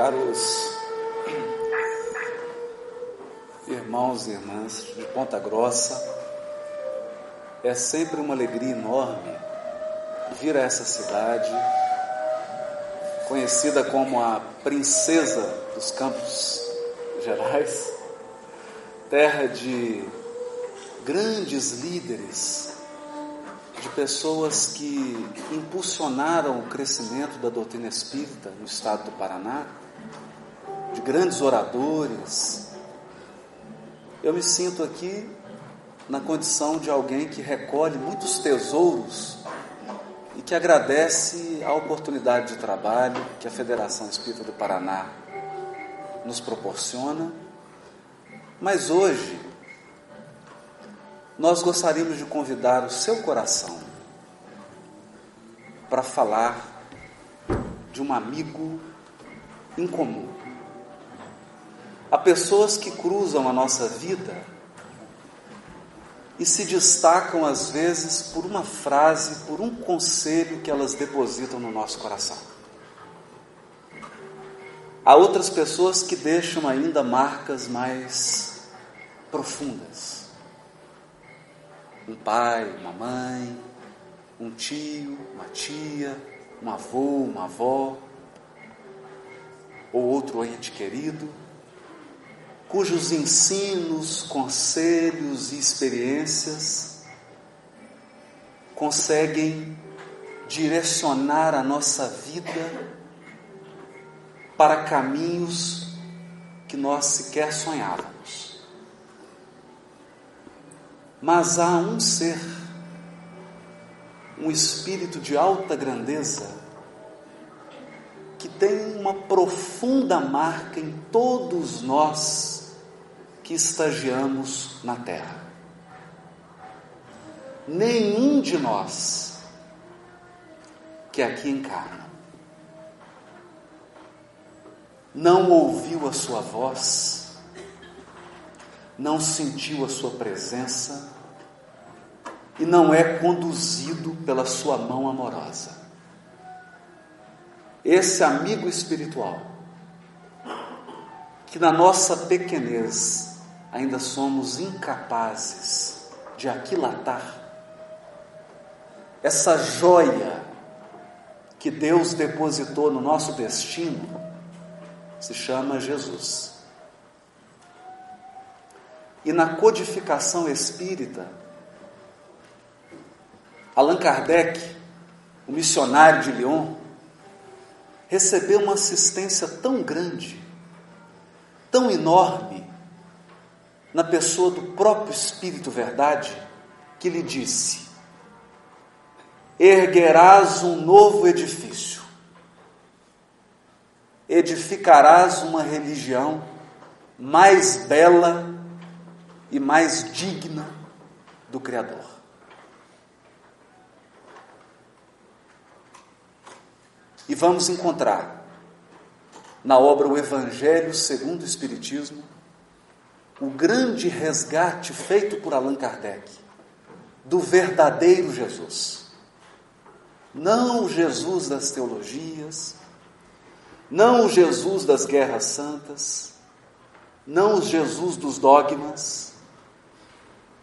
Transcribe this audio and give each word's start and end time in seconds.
Caros 0.00 0.72
irmãos 3.68 4.26
e 4.26 4.30
irmãs 4.30 4.86
de 4.96 5.04
Ponta 5.12 5.38
Grossa, 5.38 5.94
é 7.62 7.74
sempre 7.74 8.18
uma 8.18 8.32
alegria 8.32 8.70
enorme 8.70 9.36
vir 10.40 10.56
a 10.56 10.60
essa 10.60 10.84
cidade, 10.86 11.50
conhecida 13.28 13.84
como 13.84 14.18
a 14.22 14.40
princesa 14.64 15.42
dos 15.74 15.90
Campos 15.90 16.62
Gerais, 17.22 17.92
terra 19.10 19.48
de 19.48 20.02
grandes 21.04 21.72
líderes, 21.82 22.72
de 23.82 23.88
pessoas 23.90 24.68
que 24.68 25.30
impulsionaram 25.52 26.60
o 26.60 26.68
crescimento 26.68 27.38
da 27.38 27.50
doutrina 27.50 27.88
espírita 27.88 28.50
no 28.58 28.64
estado 28.64 29.04
do 29.04 29.12
Paraná, 29.12 29.66
de 30.92 31.00
grandes 31.00 31.40
oradores. 31.40 32.68
Eu 34.22 34.34
me 34.34 34.42
sinto 34.42 34.82
aqui 34.82 35.28
na 36.08 36.20
condição 36.20 36.78
de 36.78 36.90
alguém 36.90 37.28
que 37.28 37.40
recolhe 37.40 37.96
muitos 37.96 38.40
tesouros 38.40 39.38
e 40.36 40.42
que 40.42 40.54
agradece 40.54 41.62
a 41.64 41.72
oportunidade 41.72 42.54
de 42.54 42.58
trabalho 42.58 43.24
que 43.38 43.46
a 43.46 43.50
Federação 43.50 44.08
Espírita 44.08 44.42
do 44.42 44.52
Paraná 44.52 45.06
nos 46.24 46.40
proporciona. 46.40 47.32
Mas 48.60 48.90
hoje, 48.90 49.40
nós 51.38 51.62
gostaríamos 51.62 52.18
de 52.18 52.24
convidar 52.24 52.84
o 52.84 52.90
seu 52.90 53.22
coração 53.22 53.78
para 55.88 56.02
falar 56.02 56.84
de 57.92 58.02
um 58.02 58.12
amigo 58.12 58.78
em 59.76 59.86
comum. 59.86 60.28
Há 62.10 62.18
pessoas 62.18 62.76
que 62.76 62.90
cruzam 62.90 63.48
a 63.48 63.52
nossa 63.52 63.88
vida 63.88 64.36
e 66.38 66.46
se 66.46 66.64
destacam 66.64 67.44
às 67.44 67.70
vezes 67.70 68.22
por 68.32 68.44
uma 68.44 68.62
frase, 68.62 69.44
por 69.44 69.60
um 69.60 69.74
conselho 69.74 70.60
que 70.60 70.70
elas 70.70 70.94
depositam 70.94 71.60
no 71.60 71.70
nosso 71.70 71.98
coração. 71.98 72.38
Há 75.04 75.14
outras 75.14 75.48
pessoas 75.48 76.02
que 76.02 76.16
deixam 76.16 76.68
ainda 76.68 77.02
marcas 77.02 77.68
mais 77.68 78.68
profundas 79.30 80.20
um 82.10 82.16
pai, 82.16 82.76
uma 82.80 82.92
mãe, 82.92 83.56
um 84.38 84.50
tio, 84.50 85.16
uma 85.34 85.44
tia, 85.44 86.16
um 86.62 86.70
avô, 86.70 87.24
uma 87.24 87.44
avó, 87.44 87.96
ou 89.92 90.02
outro 90.02 90.44
ente 90.44 90.70
querido, 90.70 91.28
cujos 92.68 93.12
ensinos, 93.12 94.22
conselhos 94.22 95.52
e 95.52 95.58
experiências 95.58 96.90
conseguem 98.80 99.76
direcionar 100.48 101.54
a 101.54 101.62
nossa 101.62 102.08
vida 102.08 102.90
para 104.56 104.84
caminhos 104.84 105.94
que 106.66 106.76
nós 106.76 107.04
sequer 107.04 107.52
sonhávamos. 107.52 108.58
Mas 111.20 111.58
há 111.58 111.76
um 111.76 112.00
ser, 112.00 112.38
um 114.38 114.50
espírito 114.50 115.20
de 115.20 115.36
alta 115.36 115.76
grandeza, 115.76 116.59
que 118.40 118.48
tem 118.48 118.96
uma 118.96 119.12
profunda 119.12 120.18
marca 120.18 120.80
em 120.80 120.92
todos 121.12 121.82
nós 121.82 122.74
que 123.44 123.52
estagiamos 123.52 124.82
na 124.82 124.96
terra. 124.96 125.44
Nenhum 127.68 128.40
de 128.40 128.56
nós 128.56 129.42
que 131.12 131.20
aqui 131.20 131.50
encarna 131.50 132.08
não 135.14 135.50
ouviu 135.50 136.08
a 136.08 136.12
sua 136.12 136.40
voz, 136.40 137.36
não 138.96 139.20
sentiu 139.20 139.84
a 139.84 139.88
sua 139.90 140.12
presença 140.12 141.10
e 142.58 142.64
não 142.64 142.94
é 142.94 143.18
conduzido 143.18 144.16
pela 144.24 144.46
sua 144.46 144.78
mão 144.78 145.10
amorosa. 145.10 145.89
Esse 147.84 148.22
amigo 148.22 148.68
espiritual, 148.68 149.40
que 151.46 151.58
na 151.58 151.72
nossa 151.72 152.16
pequenez 152.26 153.40
ainda 153.72 153.98
somos 153.98 154.58
incapazes 154.58 156.10
de 156.36 156.48
aquilatar, 156.48 157.40
essa 159.22 159.58
joia 159.58 160.40
que 161.58 161.70
Deus 161.70 162.14
depositou 162.14 162.90
no 162.90 163.00
nosso 163.00 163.32
destino, 163.32 164.08
se 165.20 165.34
chama 165.34 165.78
Jesus. 165.78 166.54
E 169.24 169.32
na 169.32 169.56
codificação 169.56 170.48
espírita, 170.48 171.28
Allan 173.76 173.98
Kardec, 173.98 174.76
o 175.46 175.52
missionário 175.52 176.22
de 176.22 176.32
Lyon, 176.32 176.79
recebeu 178.10 178.58
uma 178.64 178.74
assistência 178.74 179.46
tão 179.46 179.84
grande, 179.84 180.42
tão 181.70 181.88
enorme, 181.88 182.68
na 183.94 184.02
pessoa 184.02 184.50
do 184.50 184.72
próprio 184.72 185.12
Espírito 185.12 185.70
Verdade, 185.70 186.36
que 186.98 187.08
lhe 187.08 187.22
disse: 187.22 187.86
Erguerás 189.60 190.64
um 190.64 190.80
novo 190.80 191.28
edifício, 191.28 192.02
edificarás 194.28 195.44
uma 195.44 195.62
religião 195.62 196.42
mais 197.16 197.86
bela 197.86 198.44
e 199.52 199.60
mais 199.60 200.12
digna 200.12 200.66
do 201.48 201.60
Criador. 201.60 202.19
E 207.30 207.34
vamos 207.36 207.68
encontrar 207.68 208.44
na 209.62 209.78
obra 209.78 210.08
O 210.08 210.18
Evangelho 210.18 210.92
segundo 210.92 211.42
o 211.42 211.44
Espiritismo 211.44 212.24
o 213.40 213.48
grande 213.48 214.08
resgate 214.08 214.92
feito 214.92 215.36
por 215.36 215.54
Allan 215.54 215.76
Kardec 215.76 216.28
do 217.24 217.38
verdadeiro 217.38 218.34
Jesus. 218.34 219.12
Não 220.34 220.86
o 220.86 220.88
Jesus 220.88 221.48
das 221.48 221.70
teologias, 221.70 222.74
não 223.88 224.26
o 224.26 224.28
Jesus 224.28 224.84
das 224.84 225.06
guerras 225.06 225.44
santas, 225.44 226.34
não 227.24 227.60
o 227.60 227.62
Jesus 227.62 228.16
dos 228.16 228.38
dogmas, 228.38 229.34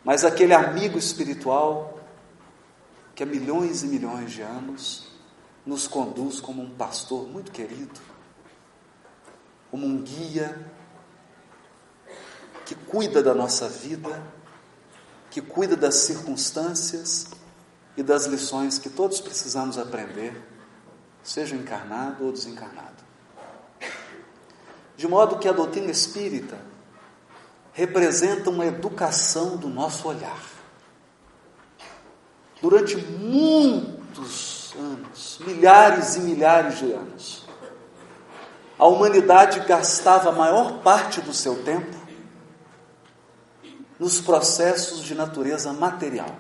mas 0.04 0.26
aquele 0.26 0.54
amigo 0.54 1.00
espiritual 1.00 1.98
que 3.16 3.24
há 3.24 3.26
milhões 3.26 3.84
e 3.84 3.88
milhões 3.88 4.34
de 4.34 4.42
anos 4.42 5.07
nos 5.68 5.86
conduz 5.86 6.40
como 6.40 6.64
um 6.64 6.70
pastor 6.70 7.28
muito 7.28 7.52
querido, 7.52 8.00
como 9.70 9.86
um 9.86 10.02
guia 10.02 10.66
que 12.66 12.74
cuida 12.74 13.22
da 13.22 13.36
nossa 13.36 13.68
vida, 13.68 14.24
que 15.30 15.42
cuida 15.42 15.76
das 15.76 15.96
circunstâncias 15.96 17.28
e 17.98 18.02
das 18.02 18.26
lições 18.28 18.80
que 18.80 18.90
todos 18.90 19.20
precisamos 19.20 19.78
aprender, 19.78 20.42
seja 21.22 21.54
encarnado 21.54 22.26
ou 22.26 22.32
desencarnado. 22.32 23.04
De 24.96 25.06
modo 25.06 25.38
que 25.38 25.50
a 25.50 25.52
doutrina 25.52 25.92
espírita 25.92 26.58
representa 27.74 28.50
uma 28.50 28.66
educação 28.66 29.58
do 29.58 29.68
nosso 29.68 30.08
olhar. 30.08 30.42
Durante 32.62 32.96
muitos 32.96 34.57
anos, 34.78 35.40
milhares 35.46 36.16
e 36.16 36.20
milhares 36.20 36.80
de 36.80 36.92
anos, 36.92 37.46
a 38.78 38.86
humanidade 38.86 39.62
gastava 39.62 40.30
a 40.30 40.32
maior 40.32 40.82
parte 40.82 41.20
do 41.22 41.34
seu 41.34 41.64
tempo 41.64 41.98
nos 44.00 44.22
processos 44.22 45.02
de 45.02 45.16
natureza 45.16 45.74
material. 45.74 46.36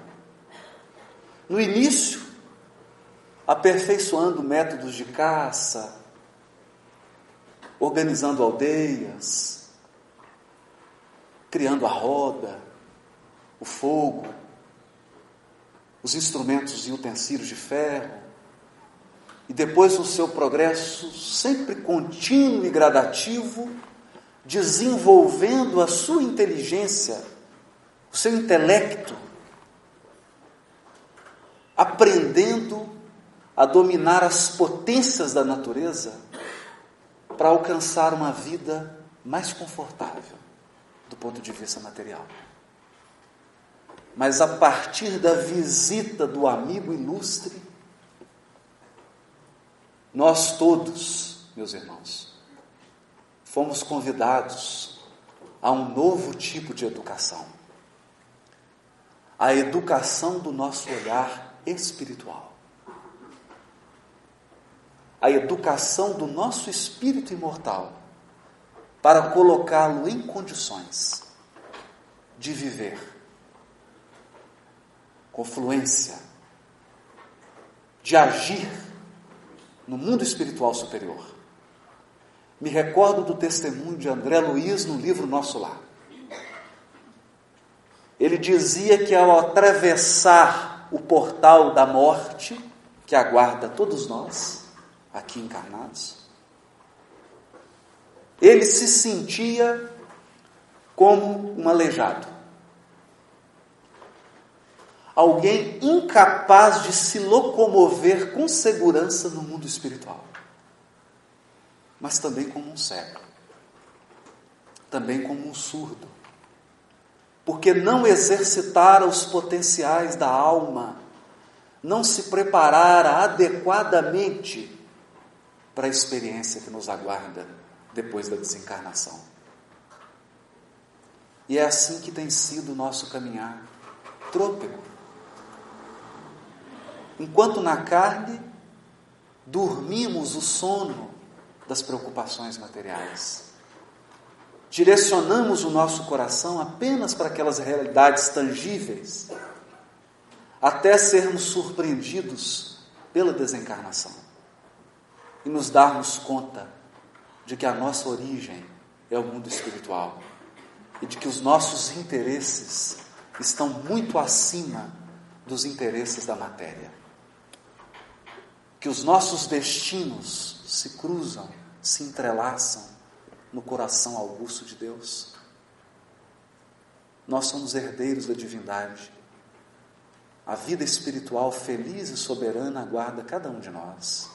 No 1.49 1.59
início, 1.59 2.21
aperfeiçoando 3.47 4.43
métodos 4.43 4.93
de 4.93 5.05
caça, 5.05 5.97
organizando 7.79 8.43
aldeias, 8.43 9.69
criando 11.49 11.85
a 11.85 11.89
roda, 11.89 12.59
o 13.59 13.65
fogo, 13.65 14.27
os 16.03 16.13
instrumentos 16.13 16.87
e 16.87 16.91
utensílios 16.91 17.47
de 17.47 17.55
ferro, 17.55 18.26
e 19.49 19.53
depois 19.53 19.97
no 19.97 20.05
seu 20.05 20.27
progresso 20.27 21.11
sempre 21.11 21.75
contínuo 21.75 22.65
e 22.65 22.69
gradativo, 22.69 23.69
desenvolvendo 24.43 25.81
a 25.81 25.87
sua 25.87 26.21
inteligência, 26.21 27.21
o 28.11 28.17
seu 28.17 28.35
intelecto, 28.35 29.15
aprendendo 31.75 32.89
a 33.55 33.65
dominar 33.65 34.23
as 34.23 34.49
potências 34.49 35.33
da 35.33 35.43
natureza 35.43 36.13
para 37.37 37.49
alcançar 37.49 38.13
uma 38.13 38.31
vida 38.31 38.99
mais 39.23 39.53
confortável 39.53 40.37
do 41.09 41.15
ponto 41.15 41.41
de 41.41 41.51
vista 41.51 41.79
material. 41.79 42.25
Mas 44.15 44.41
a 44.41 44.47
partir 44.47 45.19
da 45.19 45.33
visita 45.33 46.25
do 46.25 46.47
amigo 46.47 46.93
ilustre, 46.93 47.66
nós 50.17 50.57
todos, 50.57 51.41
meus 51.55 51.75
irmãos, 51.75 52.33
fomos 53.45 53.83
convidados 53.83 54.99
a 55.61 55.69
um 55.71 55.93
novo 55.93 56.33
tipo 56.33 56.73
de 56.73 56.87
educação. 56.87 57.45
A 59.37 59.53
educação 59.53 60.39
do 60.39 60.51
nosso 60.51 60.89
olhar 60.89 61.61
espiritual. 61.67 62.51
A 65.21 65.29
educação 65.29 66.13
do 66.13 66.25
nosso 66.25 66.67
espírito 66.67 67.31
imortal 67.31 67.93
para 69.03 69.29
colocá-lo 69.29 70.09
em 70.09 70.23
condições 70.23 71.25
de 72.39 72.53
viver 72.53 72.99
com 75.31 75.43
fluência, 75.43 76.17
de 78.01 78.15
agir 78.15 78.87
no 79.87 79.97
mundo 79.97 80.23
espiritual 80.23 80.73
superior. 80.73 81.23
Me 82.59 82.69
recordo 82.69 83.23
do 83.23 83.35
testemunho 83.35 83.97
de 83.97 84.09
André 84.09 84.39
Luiz 84.39 84.85
no 84.85 84.97
livro 84.97 85.25
Nosso 85.25 85.59
Lar. 85.59 85.79
Ele 88.19 88.37
dizia 88.37 89.05
que 89.05 89.13
ao 89.13 89.39
atravessar 89.39 90.87
o 90.91 90.99
portal 90.99 91.73
da 91.73 91.85
morte, 91.85 92.59
que 93.05 93.15
aguarda 93.15 93.69
todos 93.69 94.07
nós, 94.07 94.65
aqui 95.13 95.39
encarnados, 95.39 96.17
ele 98.41 98.65
se 98.65 98.87
sentia 98.87 99.91
como 100.95 101.59
um 101.59 101.69
aleijado. 101.69 102.36
Alguém 105.17 105.79
incapaz 105.81 106.83
de 106.83 106.93
se 106.93 107.17
locomover 107.17 108.33
com 108.33 108.47
segurança 108.47 109.29
no 109.29 109.41
mundo 109.41 109.65
espiritual. 109.65 110.23
Mas 111.99 112.19
também 112.19 112.47
como 112.47 112.71
um 112.71 112.77
cego. 112.77 113.19
Também 114.91 115.23
como 115.23 115.49
um 115.49 115.55
surdo. 115.55 116.07
Porque 117.43 117.73
não 117.73 118.05
exercitara 118.05 119.07
os 119.07 119.25
potenciais 119.25 120.15
da 120.15 120.29
alma, 120.29 120.97
não 121.81 122.03
se 122.03 122.29
preparara 122.29 123.23
adequadamente 123.23 124.71
para 125.73 125.87
a 125.87 125.89
experiência 125.89 126.61
que 126.61 126.69
nos 126.69 126.89
aguarda 126.89 127.47
depois 127.91 128.29
da 128.29 128.35
desencarnação. 128.35 129.19
E 131.49 131.57
é 131.57 131.65
assim 131.65 132.01
que 132.01 132.11
tem 132.11 132.29
sido 132.29 132.73
o 132.73 132.75
nosso 132.75 133.09
caminhar 133.09 133.65
trôpego. 134.31 134.96
Enquanto 137.19 137.61
na 137.61 137.77
carne 137.77 138.39
dormimos 139.45 140.35
o 140.35 140.41
sono 140.41 141.09
das 141.67 141.81
preocupações 141.81 142.57
materiais. 142.57 143.45
Direcionamos 144.69 145.63
o 145.63 145.69
nosso 145.69 146.05
coração 146.05 146.59
apenas 146.59 147.13
para 147.13 147.27
aquelas 147.27 147.57
realidades 147.57 148.29
tangíveis, 148.29 149.31
até 150.61 150.97
sermos 150.97 151.43
surpreendidos 151.43 152.79
pela 153.13 153.31
desencarnação 153.31 154.11
e 155.45 155.49
nos 155.49 155.69
darmos 155.69 156.17
conta 156.17 156.67
de 157.45 157.55
que 157.55 157.65
a 157.65 157.73
nossa 157.73 158.09
origem 158.09 158.65
é 159.09 159.17
o 159.17 159.23
mundo 159.23 159.47
espiritual 159.47 160.21
e 161.01 161.05
de 161.05 161.17
que 161.17 161.27
os 161.27 161.39
nossos 161.39 161.95
interesses 161.95 162.97
estão 163.39 163.69
muito 163.69 164.19
acima 164.19 164.91
dos 165.45 165.63
interesses 165.63 166.25
da 166.25 166.35
matéria. 166.35 166.91
Que 168.79 168.89
os 168.89 169.03
nossos 169.03 169.47
destinos 169.47 170.61
se 170.67 170.91
cruzam, 170.91 171.49
se 171.81 172.03
entrelaçam 172.03 172.83
no 173.51 173.61
coração 173.61 174.17
augusto 174.17 174.65
de 174.65 174.75
Deus. 174.75 175.33
Nós 177.27 177.47
somos 177.47 177.73
herdeiros 177.75 178.27
da 178.27 178.33
divindade. 178.33 179.11
A 180.45 180.55
vida 180.55 180.83
espiritual 180.83 181.51
feliz 181.51 182.09
e 182.09 182.17
soberana 182.17 182.81
aguarda 182.81 183.23
cada 183.23 183.49
um 183.49 183.59
de 183.59 183.69
nós. 183.69 184.29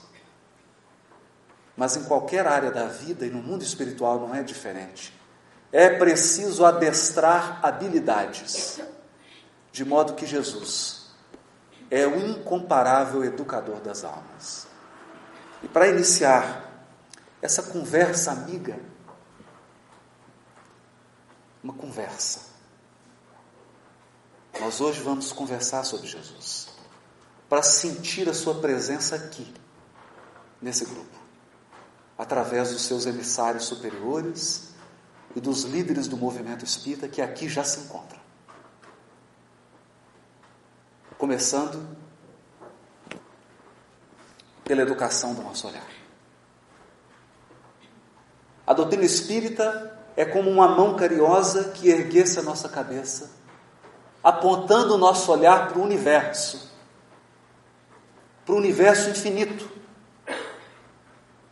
Mas 1.76 1.96
em 1.96 2.04
qualquer 2.04 2.46
área 2.46 2.70
da 2.70 2.86
vida 2.86 3.24
e 3.26 3.30
no 3.30 3.42
mundo 3.42 3.62
espiritual 3.62 4.20
não 4.20 4.34
é 4.34 4.42
diferente. 4.42 5.12
É 5.70 5.98
preciso 5.98 6.66
adestrar 6.66 7.60
habilidades, 7.64 8.78
de 9.72 9.84
modo 9.84 10.14
que 10.14 10.26
Jesus 10.26 11.01
é 11.92 12.06
o 12.06 12.18
incomparável 12.30 13.22
educador 13.22 13.80
das 13.80 14.02
almas. 14.02 14.66
E 15.62 15.68
para 15.68 15.88
iniciar 15.88 16.88
essa 17.40 17.62
conversa 17.62 18.32
amiga, 18.32 18.80
uma 21.62 21.74
conversa. 21.74 22.40
Nós 24.58 24.80
hoje 24.80 25.02
vamos 25.02 25.32
conversar 25.32 25.84
sobre 25.84 26.08
Jesus, 26.08 26.68
para 27.48 27.62
sentir 27.62 28.28
a 28.28 28.34
Sua 28.34 28.60
presença 28.60 29.14
aqui, 29.16 29.52
nesse 30.60 30.84
grupo 30.84 31.22
através 32.22 32.70
dos 32.70 32.82
seus 32.82 33.04
emissários 33.04 33.64
superiores 33.64 34.68
e 35.34 35.40
dos 35.40 35.64
líderes 35.64 36.06
do 36.06 36.16
movimento 36.16 36.64
espírita 36.64 37.08
que 37.08 37.20
aqui 37.20 37.48
já 37.48 37.64
se 37.64 37.80
encontram. 37.80 38.21
Começando 41.22 41.86
pela 44.64 44.82
educação 44.82 45.34
do 45.34 45.42
nosso 45.42 45.68
olhar. 45.68 45.86
A 48.66 48.74
doutrina 48.74 49.04
espírita 49.04 50.00
é 50.16 50.24
como 50.24 50.50
uma 50.50 50.66
mão 50.66 50.96
carinhosa 50.96 51.70
que 51.74 51.88
erguesse 51.88 52.40
a 52.40 52.42
nossa 52.42 52.68
cabeça, 52.68 53.30
apontando 54.20 54.96
o 54.96 54.98
nosso 54.98 55.30
olhar 55.30 55.68
para 55.68 55.78
o 55.78 55.84
universo, 55.84 56.72
para 58.44 58.56
o 58.56 58.58
universo 58.58 59.08
infinito 59.08 59.70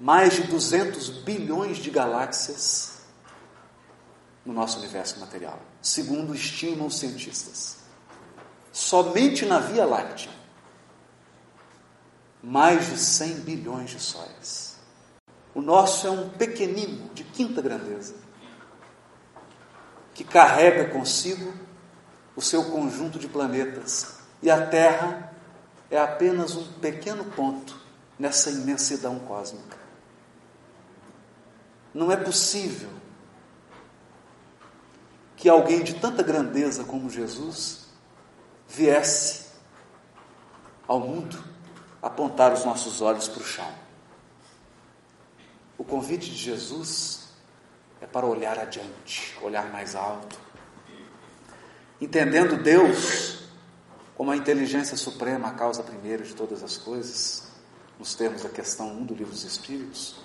mais 0.00 0.34
de 0.34 0.48
200 0.48 1.10
bilhões 1.22 1.76
de 1.76 1.90
galáxias 1.90 3.02
no 4.44 4.52
nosso 4.52 4.80
universo 4.80 5.20
material, 5.20 5.60
segundo 5.80 6.34
estimam 6.34 6.88
os 6.88 6.98
cientistas. 6.98 7.79
Somente 8.72 9.44
na 9.44 9.58
Via 9.58 9.84
Láctea, 9.84 10.30
mais 12.42 12.86
de 12.86 12.96
100 12.96 13.40
bilhões 13.40 13.90
de 13.90 13.98
sóis. 14.00 14.78
O 15.54 15.60
nosso 15.60 16.06
é 16.06 16.10
um 16.10 16.28
pequenino 16.30 17.10
de 17.12 17.24
quinta 17.24 17.60
grandeza, 17.60 18.14
que 20.14 20.22
carrega 20.22 20.90
consigo 20.90 21.52
o 22.36 22.40
seu 22.40 22.70
conjunto 22.70 23.18
de 23.18 23.26
planetas, 23.26 24.20
e 24.40 24.50
a 24.50 24.66
Terra 24.66 25.32
é 25.90 25.98
apenas 25.98 26.54
um 26.54 26.72
pequeno 26.74 27.24
ponto 27.24 27.78
nessa 28.18 28.50
imensidão 28.50 29.18
cósmica. 29.18 29.76
Não 31.92 32.12
é 32.12 32.16
possível 32.16 32.90
que 35.36 35.48
alguém 35.48 35.82
de 35.82 35.94
tanta 35.94 36.22
grandeza 36.22 36.84
como 36.84 37.10
Jesus 37.10 37.79
viesse 38.70 39.46
ao 40.86 41.00
mundo 41.00 41.42
apontar 42.00 42.52
os 42.52 42.64
nossos 42.64 43.02
olhos 43.02 43.28
para 43.28 43.42
o 43.42 43.44
chão. 43.44 43.70
O 45.76 45.84
convite 45.84 46.30
de 46.30 46.36
Jesus 46.36 47.28
é 48.00 48.06
para 48.06 48.26
olhar 48.26 48.58
adiante, 48.58 49.36
olhar 49.42 49.70
mais 49.70 49.94
alto, 49.94 50.38
entendendo 52.00 52.62
Deus 52.62 53.40
como 54.16 54.30
a 54.30 54.36
inteligência 54.36 54.96
suprema, 54.96 55.48
a 55.48 55.54
causa 55.54 55.82
primeira 55.82 56.22
de 56.22 56.34
todas 56.34 56.62
as 56.62 56.76
coisas, 56.76 57.48
nos 57.98 58.14
termos 58.14 58.42
da 58.42 58.48
questão 58.48 58.88
1 58.88 59.04
do 59.04 59.14
livro 59.14 59.32
dos 59.32 59.44
Espíritos 59.44 60.16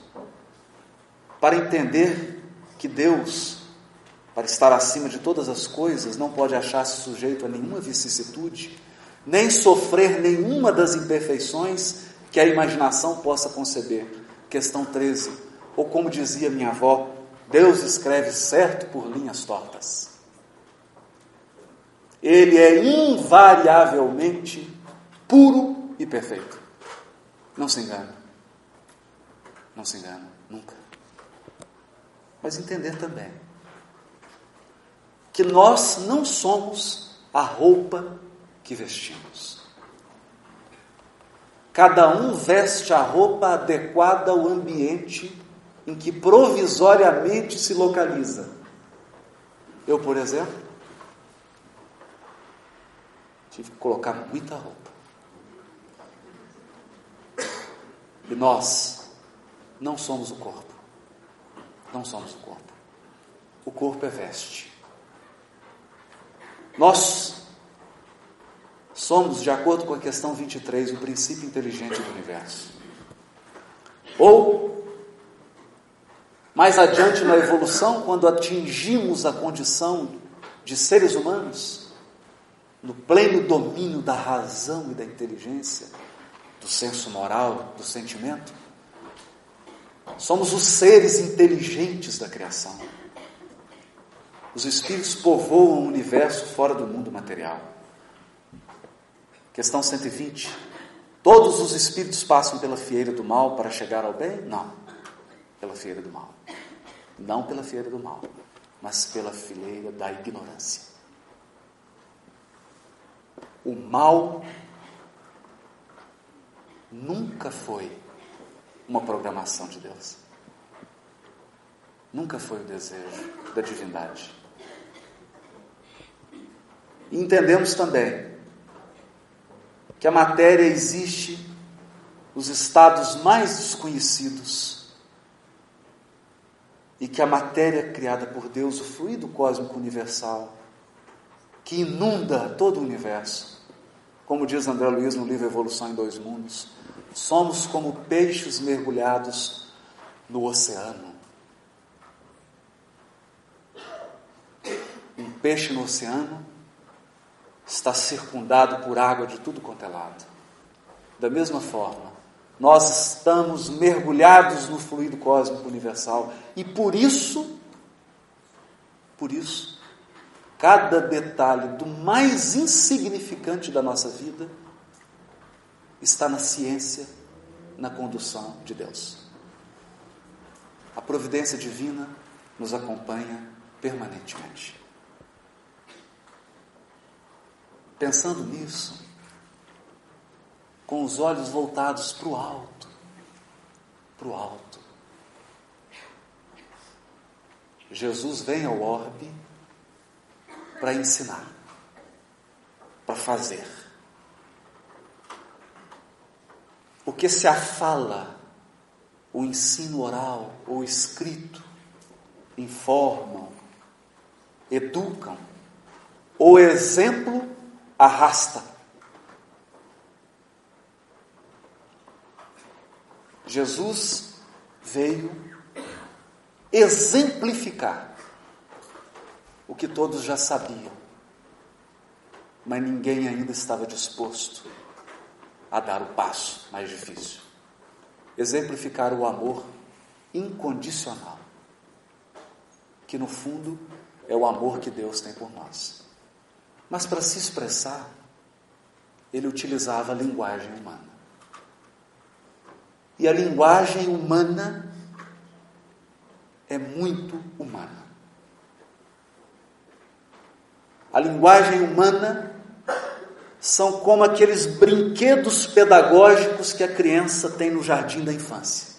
para 1.39 1.57
entender 1.57 2.41
que 2.79 2.87
Deus, 2.87 3.59
para 4.35 4.45
estar 4.45 4.73
acima 4.73 5.07
de 5.07 5.17
todas 5.19 5.47
as 5.47 5.65
coisas, 5.65 6.17
não 6.17 6.29
pode 6.29 6.53
achar-se 6.53 7.01
sujeito 7.01 7.45
a 7.45 7.49
nenhuma 7.49 7.79
vicissitude, 7.79 8.77
nem 9.25 9.49
sofrer 9.49 10.19
nenhuma 10.19 10.73
das 10.73 10.93
imperfeições 10.93 12.07
que 12.29 12.39
a 12.39 12.45
imaginação 12.45 13.21
possa 13.21 13.47
conceber. 13.47 14.05
Questão 14.49 14.83
13. 14.83 15.31
Ou 15.77 15.85
como 15.85 16.09
dizia 16.09 16.49
minha 16.49 16.67
avó, 16.69 17.09
Deus 17.49 17.81
escreve 17.81 18.33
certo 18.33 18.87
por 18.87 19.07
linhas 19.07 19.45
tortas. 19.45 20.09
Ele 22.21 22.57
é 22.57 22.83
invariavelmente 22.83 24.69
puro 25.29 25.95
e 25.97 26.05
perfeito. 26.05 26.59
Não 27.55 27.69
se 27.69 27.79
engana. 27.79 28.13
Não 29.73 29.85
se 29.85 29.97
engana, 29.97 30.27
nunca. 30.49 30.75
Mas 32.43 32.59
entender 32.59 32.97
também 32.97 33.44
que 35.35 35.43
nós 35.43 35.97
não 36.07 36.23
somos 36.23 37.11
a 37.33 37.41
roupa 37.41 38.17
que 38.63 38.73
vestimos. 38.73 39.59
Cada 41.73 42.07
um 42.07 42.33
veste 42.33 42.93
a 42.93 43.01
roupa 43.01 43.49
adequada 43.49 44.31
ao 44.31 44.47
ambiente 44.47 45.37
em 45.85 45.93
que 45.93 46.09
provisoriamente 46.09 47.59
se 47.59 47.73
localiza. 47.73 48.49
Eu, 49.85 49.99
por 49.99 50.15
exemplo, 50.15 50.55
tive 53.51 53.71
que 53.71 53.77
colocar 53.77 54.13
muita 54.31 54.55
roupa. 54.55 54.91
E 58.29 58.35
nós 58.35 59.11
não 59.81 59.97
somos 59.97 60.31
o 60.31 60.35
corpo. 60.35 60.73
Não 61.93 62.05
somos 62.05 62.33
o 62.35 62.37
corpo. 62.37 62.73
O 63.65 63.71
corpo 63.71 64.05
é 64.05 64.09
veste. 64.09 64.74
Nós 66.77 67.35
somos, 68.93 69.41
de 69.41 69.49
acordo 69.49 69.85
com 69.85 69.93
a 69.93 69.99
questão 69.99 70.33
23, 70.33 70.91
o 70.91 70.97
princípio 70.97 71.45
inteligente 71.45 72.01
do 72.01 72.11
universo. 72.11 72.71
Ou, 74.17 74.85
mais 76.53 76.79
adiante 76.79 77.23
na 77.23 77.35
evolução, 77.35 78.01
quando 78.01 78.27
atingimos 78.27 79.25
a 79.25 79.33
condição 79.33 80.15
de 80.63 80.75
seres 80.75 81.15
humanos, 81.15 81.87
no 82.81 82.93
pleno 82.93 83.47
domínio 83.47 84.01
da 84.01 84.13
razão 84.13 84.91
e 84.91 84.93
da 84.93 85.03
inteligência, 85.03 85.87
do 86.61 86.67
senso 86.67 87.09
moral, 87.09 87.73
do 87.77 87.83
sentimento, 87.83 88.53
somos 90.17 90.53
os 90.53 90.63
seres 90.63 91.19
inteligentes 91.19 92.17
da 92.17 92.29
criação. 92.29 92.77
Os 94.55 94.63
espíritos 94.63 95.13
povoam 95.15 95.79
o 95.79 95.87
universo 95.87 96.45
fora 96.45 96.73
do 96.73 96.87
mundo 96.87 97.11
material. 97.11 97.59
Questão 99.51 99.83
120. 99.83 100.49
Todos 101.21 101.59
os 101.59 101.73
espíritos 101.73 102.23
passam 102.23 102.57
pela 102.59 102.77
fieira 102.77 103.11
do 103.11 103.21
mal 103.21 103.57
para 103.57 103.69
chegar 103.69 104.05
ao 104.05 104.13
bem? 104.13 104.41
Não. 104.43 104.71
Pela 105.59 105.75
fieira 105.75 106.01
do 106.01 106.09
mal. 106.09 106.33
Não 107.19 107.43
pela 107.43 107.63
fieira 107.63 107.89
do 107.89 107.99
mal, 107.99 108.21
mas 108.81 109.05
pela 109.07 109.31
fileira 109.31 109.91
da 109.91 110.09
ignorância. 110.13 110.83
O 113.65 113.75
mal 113.75 114.41
nunca 116.89 117.51
foi 117.51 117.91
uma 118.87 119.01
programação 119.01 119.67
de 119.67 119.79
Deus. 119.79 120.15
Nunca 122.13 122.39
foi 122.39 122.61
o 122.61 122.63
desejo 122.63 123.33
da 123.53 123.61
divindade. 123.61 124.44
Entendemos 127.15 127.73
também 127.73 128.25
que 130.01 130.05
a 130.05 130.11
matéria 130.11 130.65
existe 130.65 131.49
nos 132.35 132.49
estados 132.49 133.23
mais 133.23 133.55
desconhecidos 133.55 134.93
e 136.99 137.07
que 137.07 137.21
a 137.21 137.25
matéria 137.25 137.93
criada 137.93 138.25
por 138.25 138.49
Deus, 138.49 138.81
o 138.81 138.83
fluido 138.83 139.29
cósmico 139.29 139.77
universal, 139.77 140.57
que 141.63 141.81
inunda 141.81 142.49
todo 142.49 142.81
o 142.81 142.83
universo, 142.83 143.65
como 144.25 144.45
diz 144.45 144.67
André 144.67 144.89
Luiz 144.89 145.15
no 145.15 145.25
livro 145.25 145.45
Evolução 145.45 145.91
em 145.91 145.95
Dois 145.95 146.17
Mundos, 146.17 146.67
somos 147.13 147.65
como 147.65 147.93
peixes 148.09 148.59
mergulhados 148.59 149.69
no 150.29 150.43
oceano. 150.43 151.15
Um 155.17 155.31
peixe 155.41 155.71
no 155.71 155.83
oceano 155.83 156.44
está 157.65 157.93
circundado 157.93 158.85
por 158.85 158.97
água 158.97 159.25
de 159.25 159.39
tudo 159.39 159.59
quanto 159.61 159.83
é 159.83 159.87
lado. 159.87 160.25
Da 161.19 161.29
mesma 161.29 161.59
forma, 161.59 162.13
nós 162.59 163.15
estamos 163.15 163.69
mergulhados 163.69 164.69
no 164.69 164.79
fluido 164.79 165.17
cósmico 165.17 165.67
universal 165.67 166.33
e 166.55 166.63
por 166.63 166.95
isso, 166.95 167.59
por 169.17 169.31
isso, 169.31 169.81
cada 170.57 171.01
detalhe 171.01 171.77
do 171.77 171.85
mais 171.85 172.55
insignificante 172.55 173.71
da 173.71 173.81
nossa 173.81 174.09
vida 174.09 174.49
está 176.01 176.29
na 176.29 176.39
ciência, 176.39 177.07
na 177.77 177.89
condução 177.89 178.57
de 178.63 178.73
Deus. 178.73 179.17
A 180.95 181.01
providência 181.01 181.57
divina 181.57 182.07
nos 182.57 182.73
acompanha 182.73 183.49
permanentemente. 183.81 184.84
Pensando 188.05 188.43
nisso, 188.43 189.03
com 190.85 191.03
os 191.03 191.17
olhos 191.19 191.49
voltados 191.49 192.13
para 192.13 192.27
o 192.27 192.35
alto, 192.35 192.87
para 194.15 194.27
o 194.27 194.33
alto. 194.35 194.79
Jesus 197.89 198.41
vem 198.41 198.63
ao 198.63 198.79
orbe 198.79 199.33
para 200.79 200.93
ensinar, 200.93 201.47
para 203.07 203.15
fazer. 203.15 203.67
O 207.03 207.11
que 207.11 207.27
se 207.27 207.47
afala, 207.47 208.39
o 209.33 209.43
ensino 209.43 210.01
oral 210.01 210.53
ou 210.67 210.83
escrito, 210.83 211.63
informam, 212.55 213.51
educam, 214.69 215.39
o 216.37 216.59
exemplo 216.59 217.54
arrasta. 217.97 218.63
Jesus 223.45 224.35
veio 224.81 225.31
exemplificar 226.71 228.15
o 229.67 229.75
que 229.75 229.87
todos 229.87 230.23
já 230.23 230.35
sabiam, 230.35 230.91
mas 232.65 232.81
ninguém 232.81 233.27
ainda 233.27 233.51
estava 233.51 233.85
disposto 233.85 234.63
a 235.71 235.79
dar 235.79 236.01
o 236.01 236.07
passo 236.07 236.67
mais 236.71 236.89
difícil 236.89 237.45
exemplificar 238.37 239.13
o 239.13 239.25
amor 239.25 239.65
incondicional, 240.33 241.39
que 243.07 243.17
no 243.17 243.27
fundo 243.27 243.79
é 244.27 244.35
o 244.35 244.45
amor 244.45 244.79
que 244.79 244.89
Deus 244.89 245.21
tem 245.21 245.33
por 245.33 245.51
nós. 245.51 246.04
Mas 246.89 247.05
para 247.05 247.21
se 247.21 247.37
expressar, 247.37 248.09
ele 249.33 249.47
utilizava 249.47 250.11
a 250.11 250.15
linguagem 250.15 250.71
humana. 250.73 251.15
E 253.17 253.27
a 253.27 253.33
linguagem 253.33 254.07
humana 254.07 254.93
é 256.69 256.77
muito 256.77 257.41
humana. 257.57 258.05
A 261.11 261.19
linguagem 261.19 261.81
humana 261.81 262.51
são 263.59 264.01
como 264.01 264.23
aqueles 264.23 264.65
brinquedos 264.65 265.65
pedagógicos 265.65 266.73
que 266.73 266.83
a 266.83 266.93
criança 266.93 267.49
tem 267.49 267.71
no 267.71 267.81
jardim 267.81 268.23
da 268.23 268.33
infância. 268.33 268.95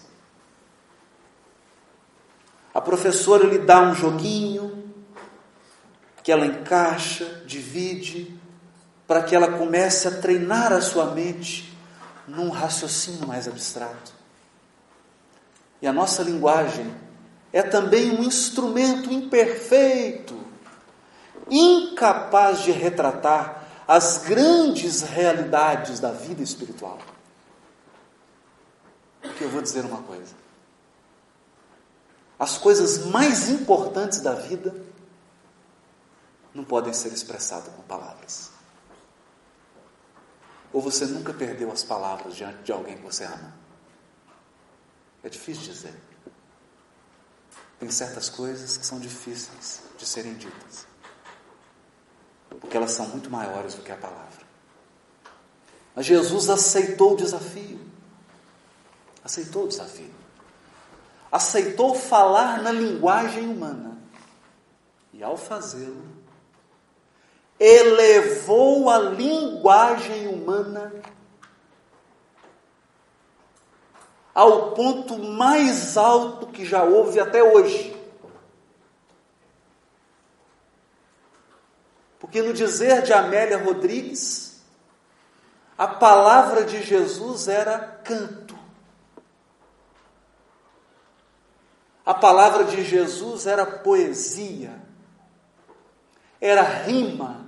A 2.73 2.81
professora 2.81 3.45
lhe 3.45 3.59
dá 3.59 3.81
um 3.81 3.93
joguinho, 3.93 4.86
que 6.27 6.31
ela 6.33 6.45
encaixa, 6.45 7.23
divide, 7.45 8.37
para 9.07 9.23
que 9.23 9.33
ela 9.33 9.57
comece 9.57 10.09
a 10.09 10.19
treinar 10.19 10.73
a 10.73 10.81
sua 10.81 11.05
mente 11.11 11.73
num 12.27 12.49
raciocínio 12.49 13.25
mais 13.25 13.47
abstrato. 13.47 14.11
E 15.81 15.87
a 15.87 15.93
nossa 15.93 16.21
linguagem 16.23 16.93
é 17.53 17.63
também 17.63 18.11
um 18.11 18.25
instrumento 18.25 19.09
imperfeito, 19.09 20.37
incapaz 21.49 22.61
de 22.63 22.73
retratar 22.73 23.65
as 23.87 24.25
grandes 24.25 25.03
realidades 25.03 26.01
da 26.01 26.11
vida 26.11 26.43
espiritual. 26.43 26.99
Porque 29.21 29.45
eu 29.45 29.49
vou 29.49 29.61
dizer 29.61 29.85
uma 29.85 30.01
coisa: 30.01 30.35
as 32.37 32.57
coisas 32.57 33.05
mais 33.05 33.47
importantes 33.47 34.19
da 34.19 34.33
vida 34.33 34.86
não 36.57 36.63
podem 36.63 36.91
ser 36.91 37.13
expressadas 37.13 37.71
com 37.71 37.83
palavras. 37.83 38.49
Ou 40.73 40.81
você 40.81 41.05
nunca 41.05 41.31
perdeu 41.31 41.71
as 41.71 41.83
palavras 41.83 42.35
diante 42.35 42.63
de 42.63 42.71
alguém 42.71 42.97
que 42.97 43.03
você 43.03 43.25
ama? 43.25 43.53
É 45.23 45.29
difícil 45.29 45.71
dizer. 45.71 45.93
Tem 47.79 47.91
certas 47.91 48.27
coisas 48.27 48.75
que 48.75 48.83
são 48.83 48.99
difíceis 48.99 49.83
de 49.99 50.05
serem 50.05 50.33
ditas, 50.33 50.87
porque 52.59 52.75
elas 52.75 52.91
são 52.91 53.07
muito 53.09 53.29
maiores 53.29 53.75
do 53.75 53.83
que 53.83 53.91
a 53.91 53.97
palavra. 53.97 54.47
Mas 55.95 56.07
Jesus 56.07 56.49
aceitou 56.49 57.13
o 57.13 57.17
desafio. 57.17 57.79
Aceitou 59.23 59.65
o 59.65 59.67
desafio. 59.67 60.13
Aceitou 61.31 61.93
falar 61.93 62.63
na 62.63 62.71
linguagem 62.71 63.47
humana. 63.47 63.95
E 65.13 65.23
ao 65.23 65.37
fazê-lo, 65.37 66.16
elevou 67.59 68.89
a 68.89 68.99
linguagem 68.99 70.27
humana 70.27 70.93
ao 74.37 74.73
ponto 74.73 75.17
mais 75.17 75.97
alto 75.97 76.45
que 76.47 76.63
já 76.63 76.83
houve 76.83 77.19
até 77.19 77.41
hoje. 77.41 77.97
Porque 82.19 82.43
no 82.43 82.53
dizer 82.53 83.01
de 83.01 83.13
Amélia 83.13 83.57
Rodrigues, 83.57 84.61
a 85.75 85.87
palavra 85.87 86.65
de 86.65 86.83
Jesus 86.83 87.47
era 87.47 87.79
canto. 88.03 88.55
A 92.05 92.13
palavra 92.13 92.63
de 92.65 92.83
Jesus 92.83 93.47
era 93.47 93.65
poesia, 93.65 94.79
era 96.39 96.61
rima, 96.61 97.46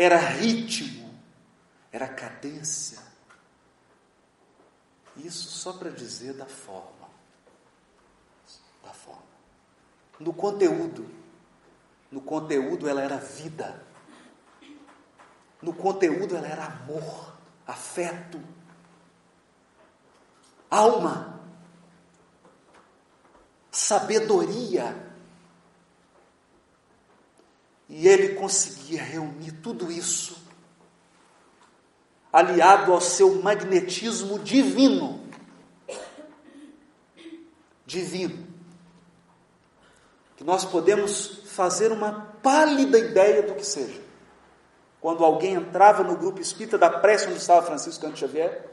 era 0.00 0.16
ritmo, 0.16 1.12
era 1.90 2.06
cadência. 2.06 3.00
Isso 5.16 5.48
só 5.48 5.72
para 5.72 5.90
dizer 5.90 6.34
da 6.34 6.46
forma. 6.46 7.08
Da 8.84 8.92
forma. 8.92 9.24
No 10.20 10.32
conteúdo. 10.32 11.04
No 12.12 12.20
conteúdo 12.20 12.88
ela 12.88 13.02
era 13.02 13.16
vida. 13.16 13.84
No 15.60 15.72
conteúdo 15.72 16.36
ela 16.36 16.46
era 16.46 16.64
amor, 16.66 17.36
afeto, 17.66 18.40
alma, 20.70 21.40
sabedoria. 23.72 25.07
E 27.88 28.06
ele 28.06 28.34
conseguia 28.34 29.02
reunir 29.02 29.52
tudo 29.52 29.90
isso 29.90 30.36
aliado 32.32 32.92
ao 32.92 33.00
seu 33.00 33.42
magnetismo 33.42 34.38
divino. 34.38 35.20
Divino. 37.86 38.46
Que 40.36 40.44
nós 40.44 40.64
podemos 40.64 41.42
fazer 41.46 41.90
uma 41.90 42.36
pálida 42.42 42.98
ideia 42.98 43.42
do 43.42 43.54
que 43.54 43.64
seja. 43.64 44.00
Quando 45.00 45.24
alguém 45.24 45.54
entrava 45.54 46.02
no 46.02 46.16
grupo 46.16 46.40
espírita 46.40 46.76
da 46.76 46.90
prece 46.90 47.26
onde 47.26 47.38
estava 47.38 47.66
Francisco 47.66 48.04
Canto 48.04 48.18
Xavier, 48.18 48.68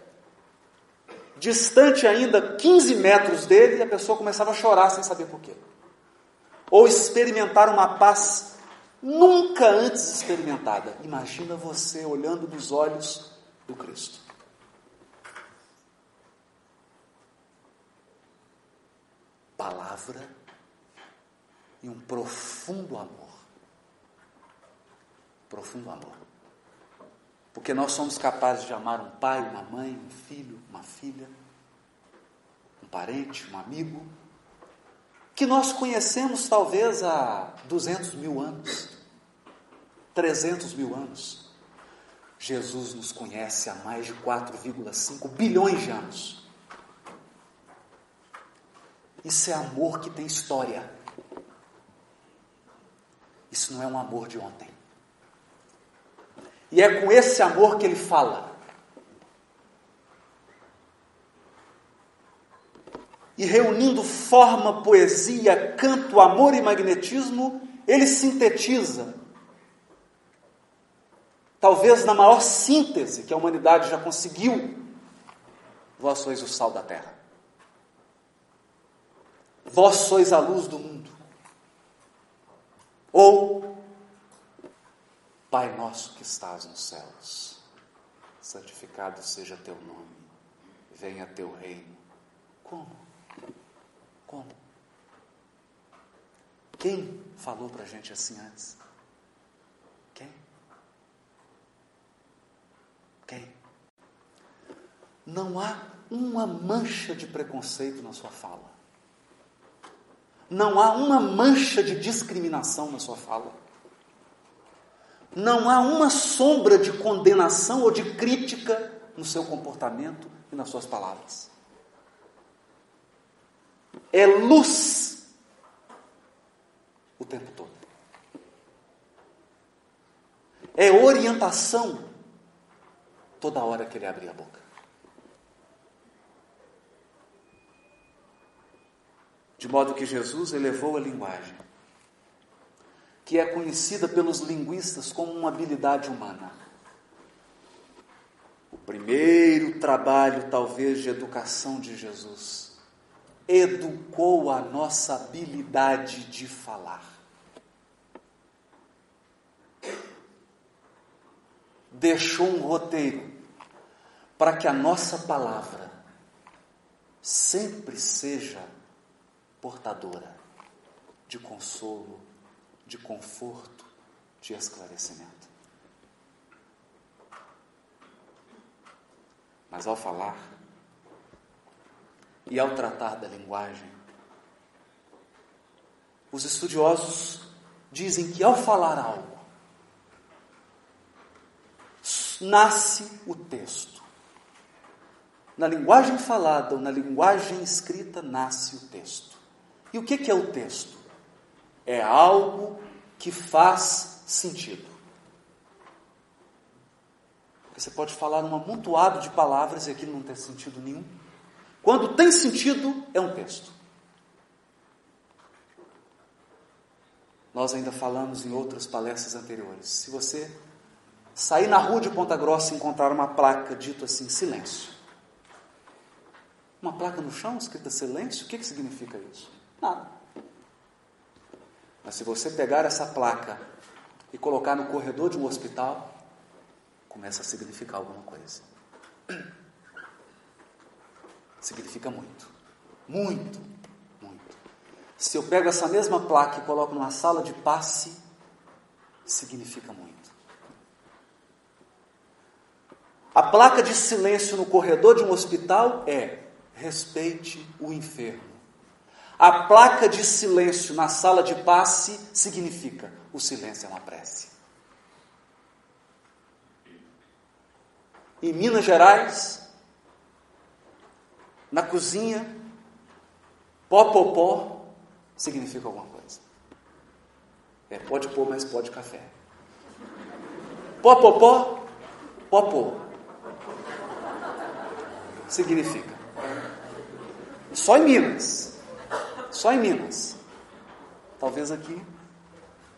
distante 1.38 2.06
ainda 2.06 2.56
15 2.56 2.96
metros 2.96 3.46
dele, 3.46 3.82
a 3.82 3.88
pessoa 3.88 4.18
começava 4.18 4.52
a 4.52 4.54
chorar 4.54 4.90
sem 4.90 5.04
saber 5.04 5.26
porquê. 5.28 5.54
Ou 6.70 6.88
experimentar 6.88 7.70
uma 7.70 7.96
paz 7.98 8.55
nunca 9.06 9.70
antes 9.70 10.16
experimentada. 10.16 10.98
Imagina 11.04 11.56
você 11.56 12.04
olhando 12.04 12.48
nos 12.48 12.72
olhos 12.72 13.32
do 13.68 13.76
Cristo. 13.76 14.20
Palavra 19.56 20.28
e 21.84 21.88
um 21.88 22.00
profundo 22.00 22.98
amor. 22.98 23.30
Profundo 25.48 25.92
amor. 25.92 26.16
Porque 27.54 27.76
nós 27.76 27.92
somos 27.92 28.18
capazes 28.18 28.66
de 28.66 28.74
amar 28.74 29.00
um 29.00 29.12
pai, 29.12 29.40
uma 29.40 29.62
mãe, 29.62 29.96
um 29.96 30.10
filho, 30.10 30.60
uma 30.68 30.82
filha, 30.82 31.30
um 32.84 32.88
parente, 32.88 33.50
um 33.54 33.58
amigo, 33.58 34.04
que 35.36 35.46
nós 35.46 35.72
conhecemos 35.72 36.50
talvez 36.50 37.04
há 37.04 37.54
200 37.66 38.16
mil 38.16 38.42
anos, 38.42 38.95
300 40.16 40.74
mil 40.74 40.96
anos. 40.96 41.46
Jesus 42.40 42.94
nos 42.94 43.12
conhece 43.12 43.70
há 43.70 43.76
mais 43.76 44.06
de 44.06 44.14
4,5 44.14 45.30
bilhões 45.30 45.82
de 45.82 45.92
anos. 45.92 46.44
Isso 49.24 49.52
é 49.52 49.54
amor 49.54 50.00
que 50.00 50.10
tem 50.10 50.26
história. 50.26 50.90
Isso 53.52 53.74
não 53.74 53.84
é 53.84 53.88
um 53.88 53.98
amor 53.98 54.28
de 54.28 54.38
ontem. 54.38 54.70
E 56.72 56.82
é 56.82 57.02
com 57.02 57.12
esse 57.12 57.42
amor 57.42 57.78
que 57.78 57.86
ele 57.86 57.96
fala. 57.96 58.56
E 63.38 63.46
reunindo 63.46 64.02
forma, 64.02 64.82
poesia, 64.82 65.74
canto, 65.76 66.22
amor 66.22 66.54
e 66.54 66.62
magnetismo, 66.62 67.62
ele 67.86 68.08
sintetiza 68.08 69.25
talvez 71.66 72.06
na 72.06 72.14
maior 72.14 72.42
síntese 72.42 73.24
que 73.24 73.34
a 73.34 73.38
humanidade 73.38 73.90
já 73.90 73.98
conseguiu, 73.98 74.78
vós 75.98 76.20
sois 76.20 76.44
o 76.44 76.48
sal 76.48 76.70
da 76.70 76.84
terra. 76.84 77.12
Vós 79.66 79.96
sois 79.96 80.32
a 80.32 80.38
luz 80.38 80.68
do 80.68 80.78
mundo. 80.78 81.10
Ou, 83.12 83.84
Pai 85.50 85.76
nosso 85.76 86.14
que 86.14 86.22
estás 86.22 86.66
nos 86.66 86.84
céus, 86.84 87.60
santificado 88.40 89.24
seja 89.24 89.58
teu 89.58 89.74
nome, 89.74 90.16
venha 90.94 91.26
teu 91.26 91.52
reino. 91.52 91.98
Como? 92.64 92.96
Como? 94.28 94.52
Quem 96.78 97.24
falou 97.38 97.72
para 97.72 97.82
a 97.82 97.88
gente 97.88 98.14
assim 98.14 98.40
antes? 98.40 98.78
Quem? 103.28 103.48
Não 105.26 105.60
há 105.60 105.78
uma 106.10 106.46
mancha 106.46 107.16
de 107.16 107.26
preconceito 107.26 108.02
na 108.02 108.14
sua 108.14 108.30
fala. 108.30 108.76
Não 110.50 110.80
há 110.80 110.94
uma 110.94 111.20
mancha 111.20 111.84
de 111.84 112.00
discriminação 112.00 112.92
na 112.92 113.00
sua 113.00 113.18
fala. 113.18 113.52
Não 115.36 115.70
há 115.70 115.80
uma 115.80 116.10
sombra 116.10 116.78
de 116.78 116.94
condenação 117.00 117.82
ou 117.82 117.92
de 117.92 118.16
crítica 118.16 118.94
no 119.18 119.26
seu 119.26 119.44
comportamento 119.46 120.30
e 120.52 120.56
nas 120.56 120.70
suas 120.70 120.86
palavras. 120.86 121.50
É 124.14 124.26
luz 124.26 125.28
o 127.18 127.26
tempo 127.26 127.52
todo. 127.52 127.72
É 130.76 130.92
orientação 130.92 132.05
toda 133.46 133.64
hora 133.64 133.86
que 133.86 133.96
ele 133.96 134.08
abria 134.08 134.32
a 134.32 134.34
boca. 134.34 134.60
De 139.56 139.68
modo 139.68 139.94
que 139.94 140.04
Jesus 140.04 140.52
elevou 140.52 140.98
a 140.98 141.00
linguagem, 141.00 141.56
que 143.24 143.38
é 143.38 143.46
conhecida 143.46 144.08
pelos 144.08 144.40
linguistas 144.40 145.14
como 145.14 145.32
uma 145.32 145.50
habilidade 145.50 146.10
humana. 146.10 146.52
O 148.72 148.78
primeiro 148.78 149.80
trabalho, 149.80 150.50
talvez, 150.50 151.04
de 151.04 151.10
educação 151.10 151.80
de 151.80 151.96
Jesus 151.96 152.80
educou 153.48 154.50
a 154.50 154.60
nossa 154.60 155.14
habilidade 155.14 156.24
de 156.32 156.48
falar. 156.48 157.06
Deixou 161.92 162.48
um 162.48 162.62
roteiro 162.62 163.35
para 164.38 164.58
que 164.58 164.68
a 164.68 164.74
nossa 164.74 165.20
palavra 165.20 165.92
sempre 167.22 168.00
seja 168.00 168.62
portadora 169.62 170.36
de 171.28 171.40
consolo, 171.40 172.20
de 172.86 172.98
conforto, 172.98 173.86
de 174.42 174.54
esclarecimento. 174.54 175.50
Mas 179.72 179.88
ao 179.88 179.96
falar 179.96 180.38
e 182.50 182.60
ao 182.60 182.76
tratar 182.76 183.16
da 183.16 183.28
linguagem, 183.28 183.92
os 186.32 186.46
estudiosos 186.46 187.42
dizem 187.92 188.32
que 188.32 188.44
ao 188.44 188.56
falar 188.56 189.00
algo, 189.00 189.40
nasce 192.42 193.22
o 193.26 193.36
texto. 193.36 193.95
Na 195.58 195.68
linguagem 195.68 196.18
falada 196.18 196.76
ou 196.76 196.82
na 196.82 196.92
linguagem 196.92 197.64
escrita 197.64 198.22
nasce 198.22 198.76
o 198.76 198.80
texto. 198.88 199.38
E 199.94 199.98
o 199.98 200.04
que 200.04 200.30
é 200.30 200.34
o 200.34 200.52
texto? 200.52 200.98
É 201.86 202.02
algo 202.02 202.80
que 203.18 203.32
faz 203.32 204.22
sentido. 204.26 204.86
Você 207.78 207.92
pode 207.92 208.14
falar 208.14 208.44
um 208.44 208.56
amontoado 208.56 209.20
de 209.20 209.30
palavras 209.30 209.88
e 209.88 209.92
aquilo 209.92 210.14
não 210.14 210.22
tem 210.22 210.36
sentido 210.36 210.82
nenhum. 210.82 211.04
Quando 211.82 212.16
tem 212.16 212.32
sentido, 212.32 213.04
é 213.14 213.20
um 213.20 213.34
texto. 213.34 213.72
Nós 217.54 217.74
ainda 217.74 217.92
falamos 217.92 218.46
em 218.46 218.52
outras 218.52 218.86
palestras 218.88 219.36
anteriores. 219.36 219.88
Se 219.88 220.10
você 220.10 220.52
sair 221.34 221.68
na 221.68 221.78
rua 221.78 222.02
de 222.02 222.10
Ponta 222.10 222.36
Grossa 222.36 222.74
e 222.74 222.78
encontrar 222.78 223.12
uma 223.12 223.28
placa 223.30 223.76
dito 223.76 224.06
assim, 224.06 224.28
silêncio. 224.28 224.95
Uma 226.86 226.94
placa 226.94 227.20
no 227.20 227.32
chão 227.32 227.58
escrita 227.58 227.90
silêncio, 227.90 228.46
o 228.46 228.48
que, 228.48 228.60
que 228.60 228.64
significa 228.64 229.18
isso? 229.18 229.52
Nada. 229.82 230.08
Mas 232.04 232.14
se 232.14 232.24
você 232.24 232.52
pegar 232.52 232.86
essa 232.86 233.08
placa 233.08 233.60
e 234.32 234.38
colocar 234.38 234.76
no 234.76 234.86
corredor 234.86 235.32
de 235.32 235.38
um 235.40 235.46
hospital, 235.46 236.14
começa 237.10 237.42
a 237.42 237.44
significar 237.44 238.02
alguma 238.02 238.22
coisa. 238.22 238.62
Significa 241.60 242.12
muito. 242.12 242.48
Muito, 243.08 243.60
muito. 244.22 244.56
Se 245.18 245.40
eu 245.40 245.42
pego 245.42 245.68
essa 245.68 245.88
mesma 245.88 246.20
placa 246.20 246.60
e 246.60 246.66
coloco 246.66 246.94
numa 246.94 247.10
sala 247.10 247.42
de 247.42 247.52
passe, 247.52 248.16
significa 249.26 249.92
muito. 249.92 250.32
A 253.34 253.42
placa 253.42 253.82
de 253.82 253.96
silêncio 253.96 254.56
no 254.56 254.68
corredor 254.68 255.16
de 255.16 255.24
um 255.24 255.32
hospital 255.32 256.04
é: 256.06 256.45
respeite 256.76 257.66
o 257.80 257.92
enfermo. 257.92 258.44
A 259.38 259.64
placa 259.64 260.08
de 260.08 260.24
silêncio 260.24 260.94
na 260.96 261.08
sala 261.08 261.44
de 261.44 261.56
passe 261.56 262.20
significa: 262.34 263.12
o 263.34 263.40
silêncio 263.40 263.86
é 263.88 263.90
uma 263.90 264.00
prece. 264.00 264.50
Em 268.42 268.54
Minas 268.54 268.86
Gerais, 268.86 269.68
na 271.72 271.82
cozinha, 271.82 272.46
pó, 273.90 274.12
pó, 274.12 274.32
pó, 274.32 274.86
significa 275.36 275.88
alguma 275.88 276.06
coisa. 276.06 276.40
É, 277.90 278.00
pode 278.00 278.28
pôr, 278.30 278.48
mas 278.50 278.64
pode 278.64 278.92
café. 278.92 279.22
Pó, 281.02 281.16
pó, 281.16 281.32
pó, 281.34 281.86
pó, 282.50 282.62
pó. 282.62 282.94
Significa. 285.48 286.15
Só 287.74 287.98
em 287.98 288.06
Minas. 288.06 288.80
Só 289.52 289.74
em 289.74 289.80
Minas. 289.80 290.36
Talvez 291.40 291.72
aqui 291.72 292.02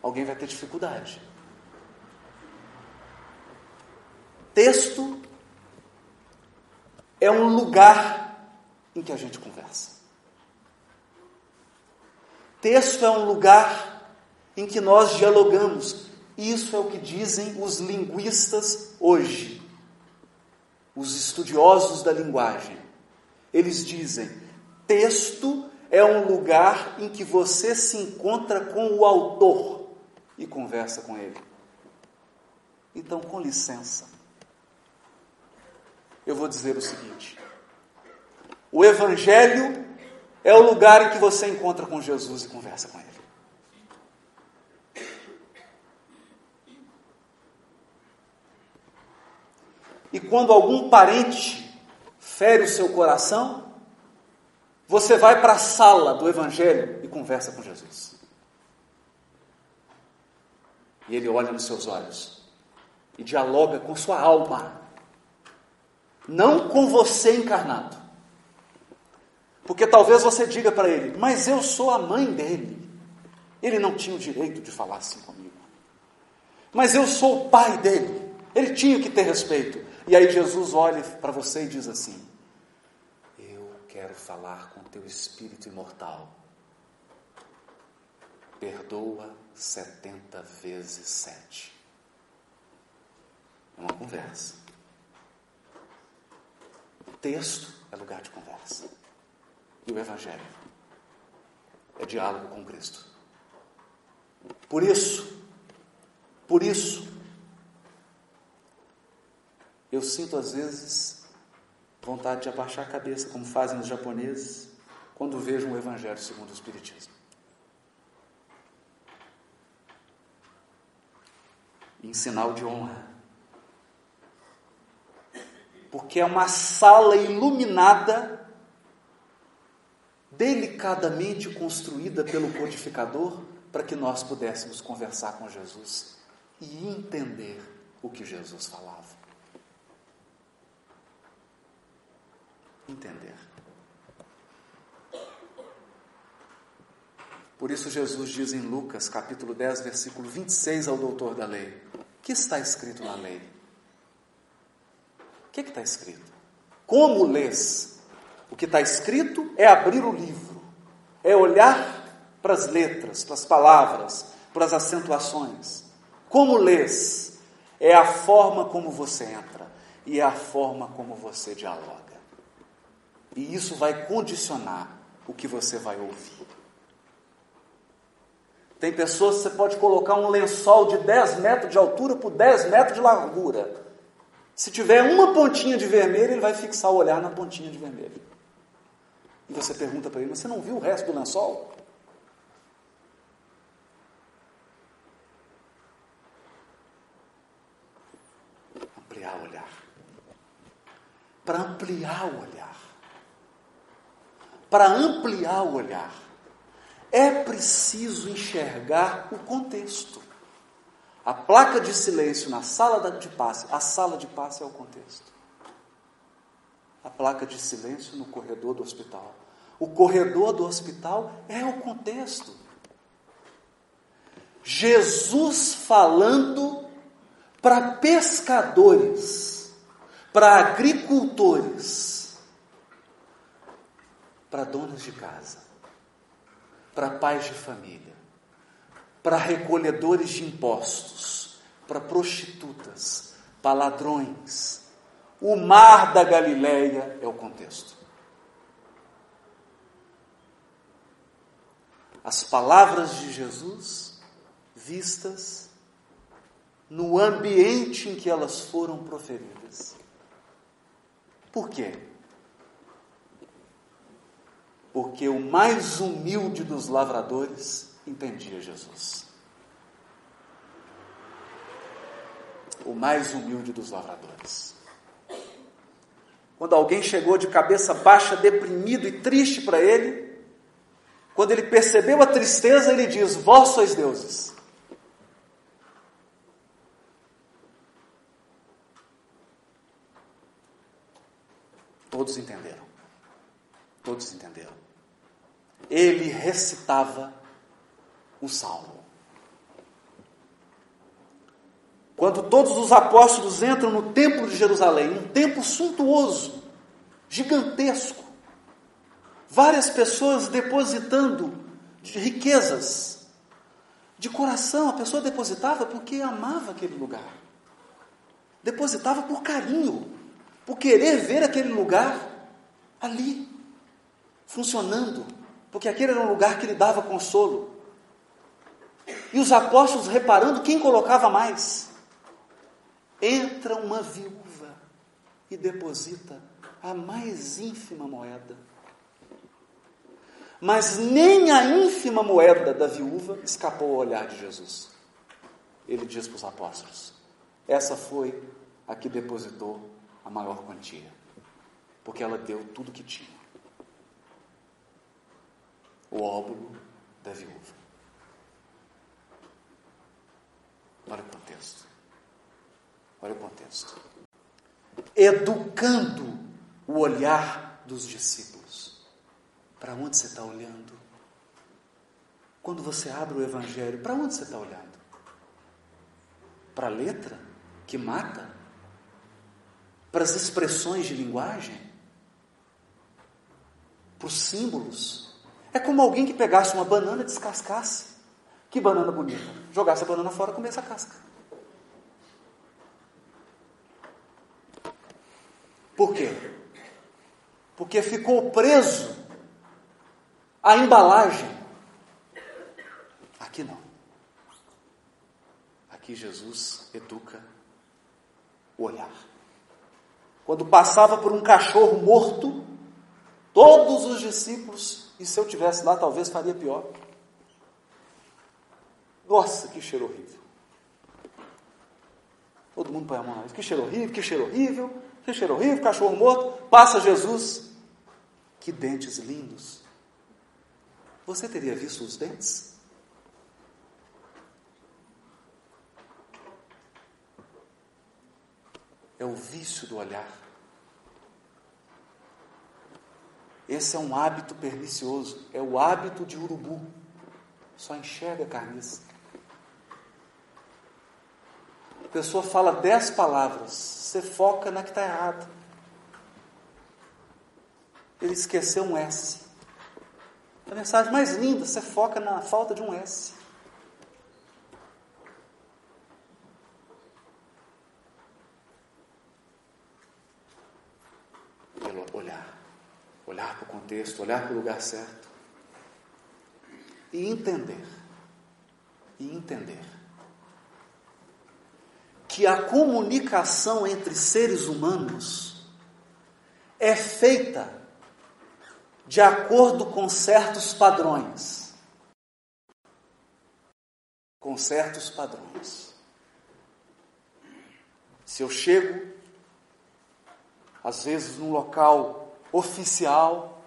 alguém 0.02 0.24
vai 0.24 0.36
ter 0.36 0.46
dificuldade. 0.46 1.20
Texto 4.54 5.20
é 7.20 7.30
um 7.30 7.54
lugar 7.54 8.52
em 8.94 9.02
que 9.02 9.12
a 9.12 9.16
gente 9.16 9.38
conversa. 9.38 9.98
Texto 12.60 13.04
é 13.04 13.10
um 13.10 13.24
lugar 13.24 14.12
em 14.56 14.66
que 14.66 14.80
nós 14.80 15.16
dialogamos. 15.16 16.06
Isso 16.36 16.74
é 16.74 16.78
o 16.78 16.84
que 16.84 16.98
dizem 16.98 17.62
os 17.62 17.78
linguistas 17.78 18.94
hoje, 18.98 19.62
os 20.94 21.14
estudiosos 21.16 22.02
da 22.02 22.12
linguagem. 22.12 22.76
Eles 23.52 23.84
dizem: 23.84 24.30
texto 24.86 25.68
é 25.90 26.04
um 26.04 26.26
lugar 26.26 26.96
em 26.98 27.08
que 27.08 27.24
você 27.24 27.74
se 27.74 27.96
encontra 27.96 28.60
com 28.66 28.94
o 28.94 29.04
autor 29.04 29.88
e 30.36 30.46
conversa 30.46 31.02
com 31.02 31.16
ele. 31.16 31.36
Então, 32.94 33.20
com 33.20 33.40
licença, 33.40 34.08
eu 36.26 36.34
vou 36.34 36.48
dizer 36.48 36.76
o 36.76 36.80
seguinte: 36.80 37.38
o 38.70 38.84
Evangelho 38.84 39.86
é 40.44 40.54
o 40.54 40.62
lugar 40.62 41.02
em 41.02 41.10
que 41.10 41.18
você 41.18 41.46
encontra 41.48 41.86
com 41.86 42.00
Jesus 42.00 42.44
e 42.44 42.48
conversa 42.48 42.88
com 42.88 42.98
Ele. 42.98 43.08
E 50.12 50.20
quando 50.20 50.52
algum 50.52 50.88
parente 50.88 51.67
fere 52.38 52.62
o 52.62 52.68
seu 52.68 52.90
coração, 52.90 53.64
você 54.86 55.18
vai 55.18 55.40
para 55.40 55.54
a 55.54 55.58
sala 55.58 56.14
do 56.14 56.28
Evangelho 56.28 57.00
e 57.02 57.08
conversa 57.08 57.50
com 57.50 57.64
Jesus. 57.64 58.14
E 61.08 61.16
ele 61.16 61.28
olha 61.28 61.50
nos 61.50 61.64
seus 61.64 61.88
olhos 61.88 62.42
e 63.18 63.24
dialoga 63.24 63.80
com 63.80 63.96
sua 63.96 64.20
alma 64.20 64.80
não 66.28 66.68
com 66.68 66.86
você 66.86 67.36
encarnado. 67.36 67.96
Porque 69.64 69.84
talvez 69.86 70.22
você 70.22 70.46
diga 70.46 70.70
para 70.70 70.88
ele, 70.88 71.18
mas 71.18 71.48
eu 71.48 71.60
sou 71.60 71.90
a 71.90 71.98
mãe 71.98 72.26
dele. 72.26 72.88
Ele 73.60 73.80
não 73.80 73.94
tinha 73.94 74.14
o 74.14 74.18
direito 74.18 74.60
de 74.60 74.70
falar 74.70 74.98
assim 74.98 75.20
comigo. 75.22 75.50
Mas 76.72 76.94
eu 76.94 77.04
sou 77.04 77.46
o 77.46 77.48
pai 77.48 77.78
dele. 77.78 78.30
Ele 78.54 78.74
tinha 78.74 79.00
que 79.00 79.10
ter 79.10 79.22
respeito. 79.22 79.87
E 80.08 80.16
aí 80.16 80.30
Jesus 80.30 80.72
olha 80.72 81.02
para 81.02 81.30
você 81.30 81.64
e 81.64 81.68
diz 81.68 81.86
assim: 81.86 82.26
Eu 83.38 83.78
quero 83.88 84.14
falar 84.14 84.70
com 84.70 84.82
teu 84.84 85.04
espírito 85.04 85.68
imortal. 85.68 86.34
Perdoa 88.58 89.36
setenta 89.54 90.40
vezes 90.62 91.06
sete. 91.06 91.78
É 93.76 93.82
uma 93.82 93.92
conversa. 93.92 94.54
Texto 97.20 97.74
é 97.92 97.96
lugar 97.96 98.22
de 98.22 98.30
conversa. 98.30 98.88
E 99.86 99.92
o 99.92 99.98
Evangelho 99.98 100.46
é 101.98 102.06
diálogo 102.06 102.48
com 102.48 102.64
Cristo. 102.64 103.04
Por 104.70 104.82
isso, 104.82 105.38
por 106.46 106.62
isso, 106.62 107.17
eu 109.90 110.02
sinto 110.02 110.36
às 110.36 110.52
vezes 110.52 111.26
vontade 112.02 112.42
de 112.42 112.48
abaixar 112.48 112.86
a 112.86 112.90
cabeça, 112.90 113.28
como 113.28 113.44
fazem 113.44 113.78
os 113.78 113.86
japoneses, 113.86 114.68
quando 115.14 115.38
vejam 115.38 115.72
o 115.72 115.76
Evangelho 115.76 116.18
segundo 116.18 116.50
o 116.50 116.54
Espiritismo. 116.54 117.12
Em 122.02 122.14
sinal 122.14 122.54
de 122.54 122.64
honra 122.64 123.08
porque 125.90 126.20
é 126.20 126.24
uma 126.24 126.48
sala 126.48 127.16
iluminada, 127.16 128.46
delicadamente 130.30 131.48
construída 131.54 132.24
pelo 132.24 132.52
codificador, 132.52 133.42
para 133.72 133.82
que 133.82 133.96
nós 133.96 134.22
pudéssemos 134.22 134.80
conversar 134.80 135.32
com 135.32 135.48
Jesus 135.48 136.16
e 136.60 136.88
entender 136.88 137.60
o 138.02 138.08
que 138.08 138.24
Jesus 138.24 138.66
falava. 138.66 139.17
Entender. 142.88 143.34
Por 147.58 147.70
isso 147.70 147.90
Jesus 147.90 148.30
diz 148.30 148.52
em 148.52 148.60
Lucas, 148.60 149.08
capítulo 149.08 149.52
10, 149.52 149.80
versículo 149.82 150.28
26 150.28 150.88
ao 150.88 150.96
doutor 150.96 151.34
da 151.34 151.44
lei: 151.44 151.82
O 151.94 152.22
que 152.22 152.32
está 152.32 152.58
escrito 152.58 153.04
na 153.04 153.16
lei? 153.16 153.42
O 155.48 155.50
que 155.50 155.60
está 155.60 155.82
escrito? 155.82 156.32
Como 156.86 157.24
lês? 157.24 157.98
O 158.50 158.56
que 158.56 158.64
está 158.64 158.80
escrito 158.80 159.52
é 159.56 159.66
abrir 159.66 160.02
o 160.04 160.12
livro, 160.12 160.62
é 161.22 161.36
olhar 161.36 161.98
para 162.40 162.54
as 162.54 162.66
letras, 162.68 163.24
para 163.24 163.34
as 163.34 163.44
palavras, 163.44 164.26
para 164.54 164.64
as 164.64 164.72
acentuações. 164.72 165.84
Como 166.28 166.56
lês? 166.56 167.38
É 167.80 167.94
a 167.94 168.06
forma 168.06 168.66
como 168.66 168.90
você 168.90 169.24
entra 169.24 169.70
e 170.06 170.20
é 170.20 170.22
a 170.22 170.32
forma 170.32 170.88
como 170.88 171.14
você 171.14 171.54
dialoga. 171.54 172.07
E 173.36 173.54
isso 173.54 173.74
vai 173.74 174.06
condicionar 174.06 174.98
o 175.26 175.32
que 175.32 175.46
você 175.46 175.78
vai 175.78 175.98
ouvir. 175.98 176.46
Tem 178.80 178.92
pessoas 178.92 179.36
que 179.36 179.42
você 179.42 179.50
pode 179.50 179.76
colocar 179.76 180.14
um 180.14 180.28
lençol 180.28 180.86
de 180.86 180.98
10 180.98 181.40
metros 181.40 181.70
de 181.70 181.78
altura 181.78 182.16
por 182.16 182.30
10 182.30 182.70
metros 182.70 182.94
de 182.94 183.00
largura. 183.00 183.74
Se 184.54 184.70
tiver 184.70 185.02
uma 185.02 185.32
pontinha 185.34 185.76
de 185.76 185.86
vermelho, 185.86 186.32
ele 186.32 186.40
vai 186.40 186.54
fixar 186.54 186.90
o 186.90 186.96
olhar 186.96 187.20
na 187.20 187.30
pontinha 187.30 187.70
de 187.70 187.78
vermelho. 187.78 188.20
E 189.48 189.52
você 189.52 189.74
pergunta 189.74 190.10
para 190.10 190.20
ele, 190.20 190.30
mas 190.30 190.38
você 190.38 190.48
não 190.48 190.60
viu 190.60 190.76
o 190.76 190.80
resto 190.80 191.10
do 191.10 191.18
lençol? 191.18 191.72
Ampliar 198.98 199.38
para 201.48 201.60
ampliar 201.60 202.26
o 202.26 202.42
olhar. 202.42 202.77
Para 204.70 204.86
ampliar 204.88 205.62
o 205.62 205.74
olhar, 205.74 206.12
é 207.10 207.42
preciso 207.42 208.28
enxergar 208.28 209.28
o 209.32 209.38
contexto. 209.38 210.20
A 211.24 211.34
placa 211.34 211.80
de 211.80 211.92
silêncio 211.92 212.50
na 212.50 212.62
sala 212.62 213.10
de 213.12 213.28
passe, 213.28 213.66
a 213.70 213.80
sala 213.80 214.16
de 214.16 214.26
passe 214.26 214.62
é 214.62 214.66
o 214.66 214.70
contexto. 214.70 215.32
A 217.02 217.10
placa 217.10 217.46
de 217.46 217.58
silêncio 217.58 218.16
no 218.16 218.24
corredor 218.26 218.74
do 218.74 218.82
hospital. 218.82 219.34
O 219.78 219.88
corredor 219.88 220.52
do 220.52 220.64
hospital 220.64 221.32
é 221.48 221.64
o 221.64 221.74
contexto. 221.80 222.52
Jesus 224.62 225.74
falando 225.74 226.84
para 227.62 227.92
pescadores, 227.92 229.72
para 230.32 230.56
agricultores, 230.56 232.17
para 234.50 234.64
donas 234.64 235.02
de 235.02 235.12
casa, 235.12 235.58
para 236.94 237.10
pais 237.10 237.44
de 237.44 237.54
família, 237.54 238.14
para 239.22 239.36
recolhedores 239.36 240.30
de 240.30 240.44
impostos, 240.44 241.60
para 241.86 242.00
prostitutas, 242.00 243.34
para 243.62 243.74
ladrões. 243.74 244.82
O 245.40 245.56
mar 245.56 246.12
da 246.12 246.24
Galileia 246.24 247.18
é 247.22 247.26
o 247.26 247.32
contexto. 247.32 247.96
As 252.24 252.42
palavras 252.42 253.16
de 253.20 253.32
Jesus 253.32 254.18
vistas 254.74 255.70
no 256.88 257.18
ambiente 257.18 258.08
em 258.08 258.16
que 258.16 258.30
elas 258.30 258.60
foram 258.60 259.04
proferidas. 259.04 259.96
Por 261.52 261.68
quê? 261.68 262.07
Porque 265.00 265.28
o 265.28 265.38
mais 265.38 266.00
humilde 266.00 266.64
dos 266.64 266.88
lavradores 266.88 267.88
entendia 268.04 268.60
Jesus. 268.60 269.28
O 272.84 272.92
mais 272.94 273.32
humilde 273.32 273.72
dos 273.72 273.92
lavradores. 273.92 274.74
Quando 276.58 276.74
alguém 276.74 277.00
chegou 277.00 277.38
de 277.38 277.46
cabeça 277.46 277.94
baixa, 277.94 278.34
deprimido 278.34 279.06
e 279.06 279.20
triste 279.20 279.60
para 279.60 279.80
ele, 279.80 280.36
quando 281.32 281.52
ele 281.52 281.62
percebeu 281.62 282.20
a 282.20 282.26
tristeza, 282.26 282.90
ele 282.90 283.06
diz: 283.06 283.36
Vós 283.36 283.68
sois 283.68 283.94
deuses. 283.94 284.52
Todos 292.10 292.36
entenderam. 292.36 292.84
Todos 294.02 294.32
entenderam. 294.32 294.77
Ele 295.90 296.28
recitava 296.28 297.32
um 298.40 298.48
salmo. 298.48 298.98
Quando 302.16 302.42
todos 302.42 302.76
os 302.76 302.90
apóstolos 302.90 303.62
entram 303.62 303.90
no 303.90 304.12
templo 304.12 304.48
de 304.48 304.56
Jerusalém, 304.56 305.10
um 305.10 305.28
templo 305.28 305.62
suntuoso, 305.62 306.64
gigantesco, 307.28 308.24
várias 309.48 309.88
pessoas 309.88 310.48
depositando 310.48 311.54
de 312.02 312.18
riquezas, 312.18 313.28
de 314.18 314.28
coração, 314.28 314.88
a 314.88 314.94
pessoa 314.94 315.22
depositava 315.22 315.86
porque 315.86 316.20
amava 316.20 316.72
aquele 316.72 316.96
lugar, 316.96 317.38
depositava 318.64 319.22
por 319.22 319.42
carinho, 319.42 320.10
por 320.66 320.76
querer 320.76 321.18
ver 321.18 321.44
aquele 321.44 321.72
lugar 321.72 322.18
ali, 323.00 323.48
funcionando, 324.44 325.24
porque 325.70 325.88
aquele 325.88 326.12
era 326.12 326.20
um 326.20 326.28
lugar 326.28 326.58
que 326.58 326.66
lhe 326.66 326.74
dava 326.74 327.02
consolo. 327.02 327.70
E 329.32 329.38
os 329.38 329.52
apóstolos 329.52 330.06
reparando 330.08 330.62
quem 330.62 330.78
colocava 330.78 331.28
mais. 331.28 331.90
Entra 333.20 333.76
uma 333.76 334.02
viúva 334.02 334.74
e 335.50 335.56
deposita 335.56 336.40
a 336.82 336.94
mais 336.94 337.58
ínfima 337.58 338.06
moeda. 338.06 338.56
Mas 340.60 340.98
nem 340.98 341.50
a 341.50 341.64
ínfima 341.64 342.22
moeda 342.22 342.74
da 342.74 342.86
viúva 342.86 343.38
escapou 343.44 343.92
ao 343.92 344.06
olhar 344.06 344.26
de 344.26 344.38
Jesus. 344.38 344.90
Ele 345.86 346.04
diz 346.04 346.26
para 346.26 346.36
os 346.36 346.44
apóstolos: 346.44 347.12
essa 347.66 347.96
foi 347.96 348.42
a 348.86 348.96
que 348.96 349.08
depositou 349.08 349.90
a 350.24 350.30
maior 350.30 350.64
quantia, 350.64 351.12
porque 352.02 352.22
ela 352.22 352.38
deu 352.38 352.64
tudo 352.74 352.90
que 352.90 353.02
tinha. 353.02 353.37
O 356.10 356.22
óbolo 356.22 356.76
da 357.22 357.32
viúva. 357.32 357.74
Olha 361.08 361.22
o 361.22 361.26
contexto. 361.26 361.86
Olha 363.20 363.34
o 363.34 363.36
contexto. 363.36 364.00
Educando 365.14 366.38
o 366.86 366.98
olhar 366.98 367.82
dos 367.86 368.06
discípulos. 368.06 369.06
Para 369.78 369.94
onde 369.94 370.16
você 370.16 370.26
está 370.26 370.42
olhando? 370.42 370.98
Quando 372.62 372.82
você 372.82 373.10
abre 373.10 373.38
o 373.38 373.42
Evangelho, 373.42 374.02
para 374.02 374.14
onde 374.14 374.34
você 374.34 374.42
está 374.42 374.58
olhando? 374.58 374.98
Para 376.74 376.88
a 376.88 376.90
letra 376.90 377.38
que 377.86 377.96
mata? 377.96 378.58
para 380.10 380.24
as 380.24 380.34
expressões 380.34 381.06
de 381.06 381.14
linguagem, 381.14 381.78
para 384.18 384.26
os 384.26 384.34
símbolos. 384.40 385.27
É 385.72 385.78
como 385.78 386.02
alguém 386.02 386.26
que 386.26 386.34
pegasse 386.34 386.74
uma 386.74 386.84
banana 386.84 387.22
e 387.22 387.26
descascasse. 387.26 388.16
Que 388.70 388.80
banana 388.80 389.12
bonita. 389.12 389.42
Jogasse 389.72 390.04
a 390.04 390.06
banana 390.06 390.30
fora 390.30 390.52
e 390.52 390.54
comesse 390.54 390.78
a 390.78 390.82
casca. 390.82 391.16
Por 395.96 396.14
quê? 396.14 396.30
Porque 397.76 398.02
ficou 398.02 398.50
preso 398.50 399.16
à 400.62 400.76
embalagem. 400.76 401.48
Aqui 403.40 403.64
não. 403.64 403.78
Aqui 405.90 406.14
Jesus 406.14 406.88
educa 406.94 407.42
o 408.76 408.84
olhar. 408.84 409.10
Quando 410.46 410.64
passava 410.64 411.18
por 411.18 411.32
um 411.32 411.42
cachorro 411.42 412.00
morto, 412.00 412.64
todos 413.52 414.04
os 414.04 414.20
discípulos, 414.20 415.07
e 415.18 415.26
se 415.26 415.38
eu 415.38 415.46
tivesse 415.46 415.84
lá, 415.84 415.96
talvez 415.96 416.28
faria 416.28 416.54
pior. 416.54 416.84
Nossa, 419.28 419.68
que 419.68 419.80
cheiro 419.80 420.06
horrível. 420.06 420.38
Todo 422.74 422.92
mundo 422.92 423.06
põe 423.06 423.18
a 423.18 423.22
mão 423.22 423.44
Que 423.48 423.62
cheiro 423.62 423.82
horrível, 423.82 424.10
que 424.12 424.22
cheiro 424.22 424.44
horrível, 424.44 424.90
que 425.24 425.34
cheiro 425.34 425.54
horrível, 425.54 425.82
cachorro 425.82 426.16
morto. 426.16 426.62
Passa 426.68 427.00
Jesus. 427.00 427.70
Que 428.60 428.70
dentes 428.70 429.18
lindos. 429.18 429.80
Você 431.26 431.48
teria 431.48 431.74
visto 431.74 432.04
os 432.04 432.16
dentes? 432.16 432.78
é 439.18 439.24
o 439.24 439.34
vício 439.34 439.86
do 439.88 439.96
olhar. 439.96 440.47
Esse 443.68 443.96
é 443.96 443.98
um 443.98 444.16
hábito 444.16 444.54
pernicioso, 444.54 445.46
é 445.52 445.60
o 445.60 445.78
hábito 445.78 446.24
de 446.24 446.38
urubu. 446.38 446.80
Só 447.76 447.94
enxerga 447.94 448.46
carniça. 448.46 449.02
A 452.04 452.08
pessoa 452.08 452.42
fala 452.42 452.72
dez 452.72 453.10
palavras, 453.10 453.72
você 453.72 454.22
foca 454.22 454.70
na 454.70 454.82
que 454.82 454.88
está 454.88 455.02
errada. 455.02 455.46
Ele 458.20 458.32
esqueceu 458.32 458.82
um 458.84 458.96
S. 458.96 459.42
A 460.70 460.74
mensagem 460.74 461.12
mais 461.12 461.36
linda, 461.36 461.66
você 461.66 461.82
foca 461.82 462.18
na 462.18 462.40
falta 462.40 462.74
de 462.74 462.82
um 462.82 462.94
S. 462.94 463.36
olhar 472.12 472.47
para 473.58 473.64
o 473.64 473.66
contexto, 473.66 474.22
olhar 474.22 474.42
para 474.42 474.52
o 474.52 474.56
lugar 474.56 474.80
certo 474.80 475.28
e 477.12 477.26
entender, 477.26 477.86
e 479.18 479.34
entender 479.34 479.84
que 482.26 482.46
a 482.46 482.62
comunicação 482.62 483.86
entre 483.86 484.14
seres 484.14 484.66
humanos 484.66 485.66
é 486.78 486.94
feita 486.94 487.82
de 489.06 489.20
acordo 489.20 489.86
com 489.86 490.08
certos 490.08 490.74
padrões. 490.74 491.74
Com 494.38 494.56
certos 494.56 495.10
padrões. 495.10 495.94
Se 498.24 498.42
eu 498.42 498.50
chego 498.50 499.16
às 500.84 501.04
vezes 501.04 501.38
num 501.38 501.50
local 501.50 502.27
oficial, 502.52 503.62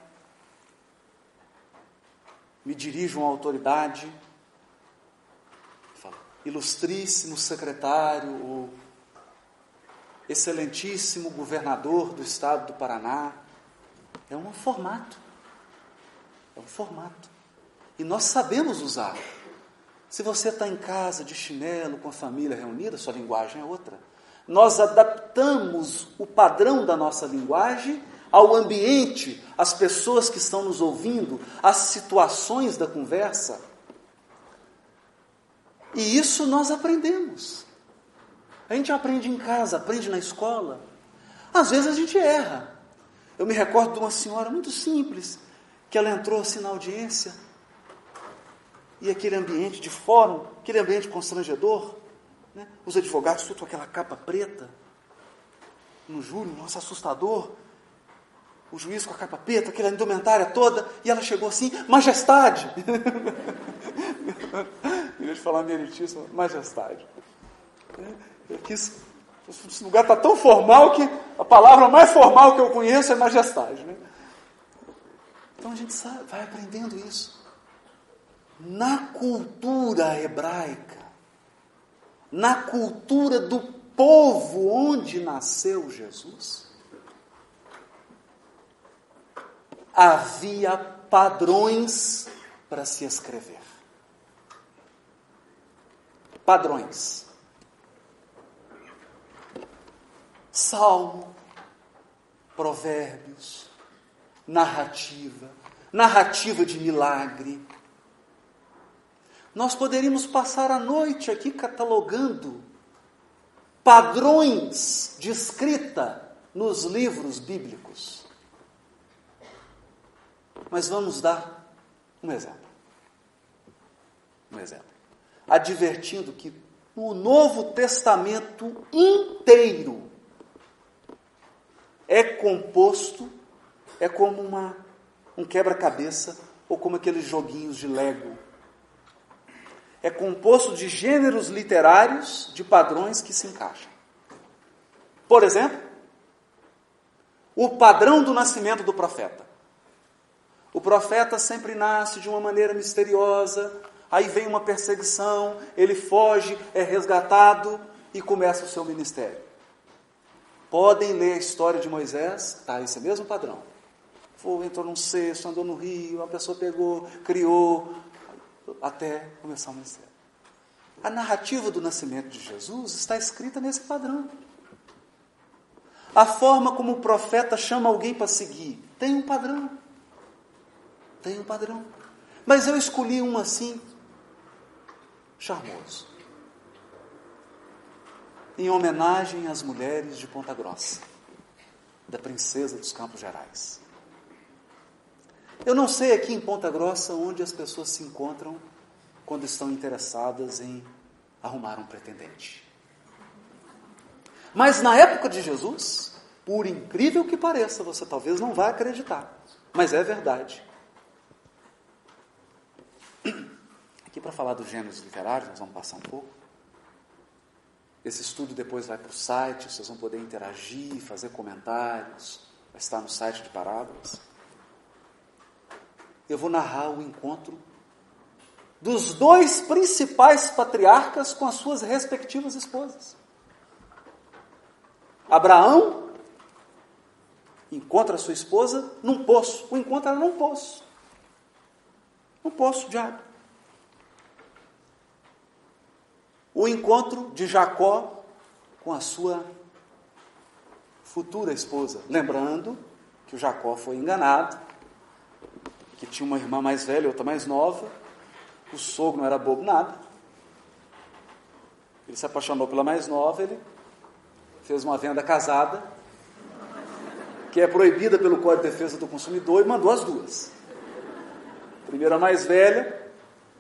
me 2.66 2.76
dirijo 2.76 3.20
a 3.20 3.24
uma 3.24 3.32
autoridade, 3.32 4.12
ilustríssimo 6.46 7.38
secretário, 7.38 8.44
ou 8.46 8.70
excelentíssimo 10.28 11.30
governador 11.30 12.14
do 12.14 12.22
estado 12.22 12.68
do 12.68 12.74
Paraná. 12.74 13.34
É 14.30 14.36
um 14.36 14.52
formato. 14.54 15.18
É 16.56 16.60
um 16.60 16.66
formato. 16.66 17.30
E 18.00 18.04
nós 18.04 18.24
sabemos 18.24 18.82
usar. 18.82 19.16
Se 20.10 20.24
você 20.24 20.50
está 20.50 20.68
em 20.68 20.78
casa 20.78 21.24
de 21.24 21.34
chinelo, 21.34 21.98
com 21.98 22.10
a 22.10 22.14
família 22.14 22.58
reunida, 22.58 22.98
sua 22.98 23.14
linguagem 23.14 23.62
é 23.62 23.66
outra. 23.66 23.98
Nós 24.48 24.80
adaptamos 24.80 26.08
o 26.18 26.26
padrão 26.26 26.86
da 26.86 26.98
nossa 26.98 27.26
linguagem 27.26 28.04
ao 28.32 28.56
ambiente, 28.56 29.44
às 29.58 29.74
pessoas 29.74 30.30
que 30.30 30.38
estão 30.38 30.64
nos 30.64 30.80
ouvindo, 30.80 31.40
às 31.62 31.78
situações 31.78 32.78
da 32.78 32.88
conversa. 32.88 33.62
E 35.94 36.18
isso 36.18 36.48
nós 36.48 36.72
aprendemos. 36.72 37.66
A 38.70 38.76
gente 38.76 38.92
aprende 38.92 39.28
em 39.28 39.38
casa, 39.38 39.78
aprende 39.78 40.10
na 40.10 40.18
escola. 40.18 40.80
Às 41.54 41.72
vezes 41.72 41.88
a 41.88 41.94
gente 41.94 42.18
erra. 42.18 42.80
Eu 43.38 43.46
me 43.46 43.54
recordo 43.54 43.94
de 43.94 44.00
uma 44.00 44.12
senhora 44.12 44.50
muito 44.50 44.72
simples, 44.72 45.38
que 45.90 45.98
ela 45.98 46.10
entrou 46.10 46.40
assim 46.40 46.60
na 46.62 46.70
audiência, 46.70 47.34
e 49.02 49.10
aquele 49.10 49.36
ambiente 49.36 49.82
de 49.82 49.90
fórum, 49.90 50.46
aquele 50.62 50.80
ambiente 50.80 51.08
constrangedor, 51.08 51.96
né? 52.54 52.68
os 52.86 52.96
advogados 52.96 53.44
tudo 53.44 53.60
com 53.60 53.66
aquela 53.66 53.88
capa 53.88 54.16
preta, 54.16 54.70
no 56.08 56.22
júri, 56.22 56.52
nossa, 56.52 56.78
assustador, 56.78 57.52
o 58.72 58.80
juiz 58.80 59.06
com 59.06 59.14
a 59.14 59.18
capa 59.18 59.38
preta, 59.38 59.70
aquela 59.70 59.90
indumentária 59.90 60.46
toda, 60.48 60.88
e 61.04 61.12
ela 61.12 61.22
chegou 61.22 61.50
assim, 61.50 61.72
majestade! 61.88 62.70
em 65.20 65.26
vez 65.26 65.38
de 65.38 65.44
falar 65.44 65.64
meritíssima, 65.64 66.26
majestade. 66.34 67.06
Eu 68.50 68.58
quis, 68.60 68.94
esse 69.50 69.84
lugar 69.84 70.04
está 70.04 70.16
tão 70.16 70.36
formal 70.38 70.94
que 70.94 71.10
a 71.38 71.44
palavra 71.44 71.90
mais 71.90 72.12
formal 72.12 72.56
que 72.56 72.62
eu 72.62 72.70
conheço 72.70 73.12
é 73.12 73.16
majestade. 73.16 73.84
Né? 73.84 73.96
Então 75.60 75.72
a 75.72 75.76
gente 75.76 75.94
sabe, 75.94 76.24
vai 76.30 76.44
aprendendo 76.44 76.96
isso. 76.96 77.42
Na 78.60 79.08
cultura 79.08 80.18
hebraica, 80.20 81.02
na 82.32 82.64
cultura 82.64 83.40
do 83.40 83.60
povo 83.96 84.70
onde 84.70 85.20
nasceu 85.20 85.90
Jesus, 85.90 86.61
havia 89.94 90.78
padrões 90.78 92.28
para 92.70 92.86
se 92.86 93.04
escrever. 93.06 93.60
Padrões. 96.46 97.26
Salmo, 100.52 101.36
Provérbios, 102.56 103.70
narrativa, 104.46 105.50
narrativa 105.92 106.66
de 106.66 106.78
milagre. 106.78 107.66
Nós 109.56 109.76
poderíamos 109.76 110.26
passar 110.26 110.72
a 110.72 110.80
noite 110.80 111.32
aqui 111.32 111.52
catalogando 111.52 112.62
padrões 113.84 115.16
de 115.20 115.30
escrita 115.30 116.36
nos 116.54 116.84
livros 116.84 117.40
bíblicos. 117.40 118.21
Mas 120.70 120.88
vamos 120.88 121.22
dar 121.22 121.74
um 122.22 122.32
exemplo. 122.32 122.60
Um 124.52 124.60
exemplo. 124.60 124.86
Advertindo 125.48 126.32
que 126.34 126.54
o 126.96 127.14
Novo 127.14 127.72
Testamento 127.72 128.86
inteiro 128.92 130.10
é 132.08 132.24
composto, 132.24 133.30
é 134.00 134.10
como 134.10 134.42
uma, 134.42 134.76
um 135.38 135.46
quebra-cabeça 135.46 136.38
ou 136.68 136.78
como 136.78 136.98
aqueles 136.98 137.26
joguinhos 137.26 137.78
de 137.78 137.88
Lego. 137.88 138.38
É 140.04 140.10
composto 140.10 140.74
de 140.74 140.90
gêneros 140.90 141.48
literários, 141.48 142.52
de 142.54 142.64
padrões 142.64 143.22
que 143.22 143.32
se 143.32 143.48
encaixam. 143.48 143.90
Por 145.28 145.44
exemplo, 145.44 145.80
o 147.56 147.70
padrão 147.78 148.24
do 148.24 148.34
nascimento 148.34 148.84
do 148.84 148.94
profeta. 148.94 149.46
O 150.74 150.80
profeta 150.80 151.38
sempre 151.38 151.76
nasce 151.76 152.20
de 152.20 152.30
uma 152.30 152.40
maneira 152.40 152.74
misteriosa, 152.74 153.82
aí 154.10 154.28
vem 154.28 154.48
uma 154.48 154.62
perseguição, 154.62 155.58
ele 155.76 155.96
foge, 155.96 156.58
é 156.74 156.82
resgatado 156.82 157.80
e 158.14 158.22
começa 158.22 158.66
o 158.66 158.68
seu 158.68 158.86
ministério. 158.86 159.38
Podem 160.70 161.14
ler 161.14 161.34
a 161.34 161.38
história 161.38 161.80
de 161.80 161.90
Moisés, 161.90 162.64
tá, 162.66 162.82
esse 162.82 162.98
é 162.98 163.02
mesmo 163.02 163.26
padrão. 163.26 163.60
Foi, 164.38 164.66
entrou 164.66 164.86
num 164.86 164.96
cesto, 164.96 165.50
andou 165.50 165.66
no 165.66 165.76
rio, 165.76 166.24
a 166.24 166.28
pessoa 166.28 166.58
pegou, 166.58 167.08
criou, 167.26 167.94
até 168.82 169.28
começar 169.42 169.72
o 169.72 169.74
ministério. 169.74 170.10
A 171.04 171.10
narrativa 171.10 171.70
do 171.70 171.82
nascimento 171.82 172.30
de 172.30 172.40
Jesus 172.40 172.94
está 172.94 173.18
escrita 173.18 173.60
nesse 173.60 173.82
padrão. 173.82 174.30
A 176.16 176.26
forma 176.26 176.76
como 176.76 176.94
o 176.94 177.02
profeta 177.02 177.58
chama 177.58 177.90
alguém 177.90 178.14
para 178.14 178.28
seguir 178.28 178.82
tem 179.02 179.16
um 179.16 179.24
padrão. 179.24 179.81
Tem 181.22 181.40
um 181.40 181.44
padrão. 181.44 181.86
Mas 182.46 182.68
eu 182.68 182.76
escolhi 182.76 183.22
um 183.22 183.38
assim, 183.38 183.80
charmoso 185.38 186.12
em 188.62 188.70
homenagem 188.70 189.48
às 189.48 189.64
mulheres 189.64 190.18
de 190.18 190.28
Ponta 190.28 190.54
Grossa, 190.54 191.02
da 192.08 192.20
princesa 192.20 192.78
dos 192.78 192.92
Campos 192.92 193.20
Gerais. 193.20 193.80
Eu 195.66 195.74
não 195.74 195.88
sei 195.88 196.14
aqui 196.14 196.34
em 196.34 196.40
Ponta 196.40 196.70
Grossa 196.70 197.14
onde 197.14 197.42
as 197.42 197.52
pessoas 197.52 197.90
se 197.90 198.04
encontram 198.04 198.58
quando 199.26 199.46
estão 199.46 199.72
interessadas 199.72 200.60
em 200.60 200.84
arrumar 201.42 201.80
um 201.80 201.86
pretendente. 201.86 202.68
Mas 204.54 204.82
na 204.82 204.98
época 204.98 205.30
de 205.30 205.42
Jesus, 205.42 206.14
por 206.46 206.68
incrível 206.68 207.26
que 207.26 207.38
pareça, 207.38 207.84
você 207.84 208.06
talvez 208.06 208.40
não 208.40 208.54
vá 208.54 208.70
acreditar, 208.70 209.42
mas 209.74 209.94
é 209.94 210.04
verdade. 210.04 210.64
Aqui 214.06 214.20
para 214.20 214.32
falar 214.32 214.54
dos 214.54 214.68
gêneros 214.68 215.00
literários, 215.00 215.50
nós 215.50 215.60
vamos 215.60 215.74
passar 215.74 215.98
um 215.98 216.02
pouco. 216.02 216.28
Esse 218.04 218.22
estudo 218.22 218.54
depois 218.54 218.88
vai 218.88 218.98
para 218.98 219.10
o 219.10 219.14
site, 219.14 219.72
vocês 219.72 219.88
vão 219.88 219.98
poder 219.98 220.18
interagir, 220.18 221.00
fazer 221.02 221.30
comentários. 221.30 222.42
Vai 222.72 222.82
estar 222.82 223.00
no 223.00 223.10
site 223.10 223.44
de 223.44 223.50
Parábolas. 223.50 224.20
Eu 226.28 226.38
vou 226.38 226.50
narrar 226.50 226.90
o 226.90 227.02
encontro 227.02 227.60
dos 228.82 229.14
dois 229.14 229.62
principais 229.62 230.50
patriarcas 230.50 231.34
com 231.34 231.46
as 231.46 231.56
suas 231.56 231.82
respectivas 231.82 232.56
esposas. 232.56 233.16
Abraão 235.30 236.10
encontra 237.72 238.18
sua 238.18 238.34
esposa 238.34 238.92
num 239.04 239.24
poço. 239.24 239.68
O 239.70 239.78
encontra 239.78 240.16
num 240.16 240.38
poço. 240.38 240.81
Poço 242.50 242.90
de 242.90 242.98
água. 242.98 243.32
o 246.54 246.68
encontro 246.68 247.32
de 247.34 247.48
Jacó 247.48 248.24
com 248.84 248.94
a 248.94 249.00
sua 249.00 249.44
futura 251.04 251.54
esposa. 251.54 252.02
Lembrando 252.10 252.78
que 253.28 253.36
o 253.36 253.38
Jacó 253.38 253.76
foi 253.76 253.96
enganado, 253.96 254.58
que 255.98 256.06
tinha 256.06 256.26
uma 256.26 256.38
irmã 256.38 256.62
mais 256.62 256.84
velha, 256.84 257.08
outra 257.08 257.24
mais 257.24 257.46
nova, 257.46 257.88
o 258.74 258.78
sogro 258.78 259.20
não 259.22 259.26
era 259.26 259.38
bobo 259.38 259.64
nada. 259.64 259.96
Ele 262.08 262.18
se 262.18 262.26
apaixonou 262.26 262.68
pela 262.68 262.84
mais 262.84 263.08
nova, 263.08 263.44
ele 263.44 263.60
fez 264.64 264.84
uma 264.84 264.98
venda 264.98 265.24
casada, 265.24 265.84
que 267.52 267.62
é 267.62 267.68
proibida 267.68 268.18
pelo 268.18 268.38
Código 268.38 268.64
de 268.64 268.70
Defesa 268.70 268.98
do 268.98 269.08
Consumidor, 269.08 269.62
e 269.62 269.68
mandou 269.68 269.92
as 269.92 270.04
duas. 270.04 270.52
Primeira 271.92 272.18
mais 272.18 272.46
velha, 272.46 273.12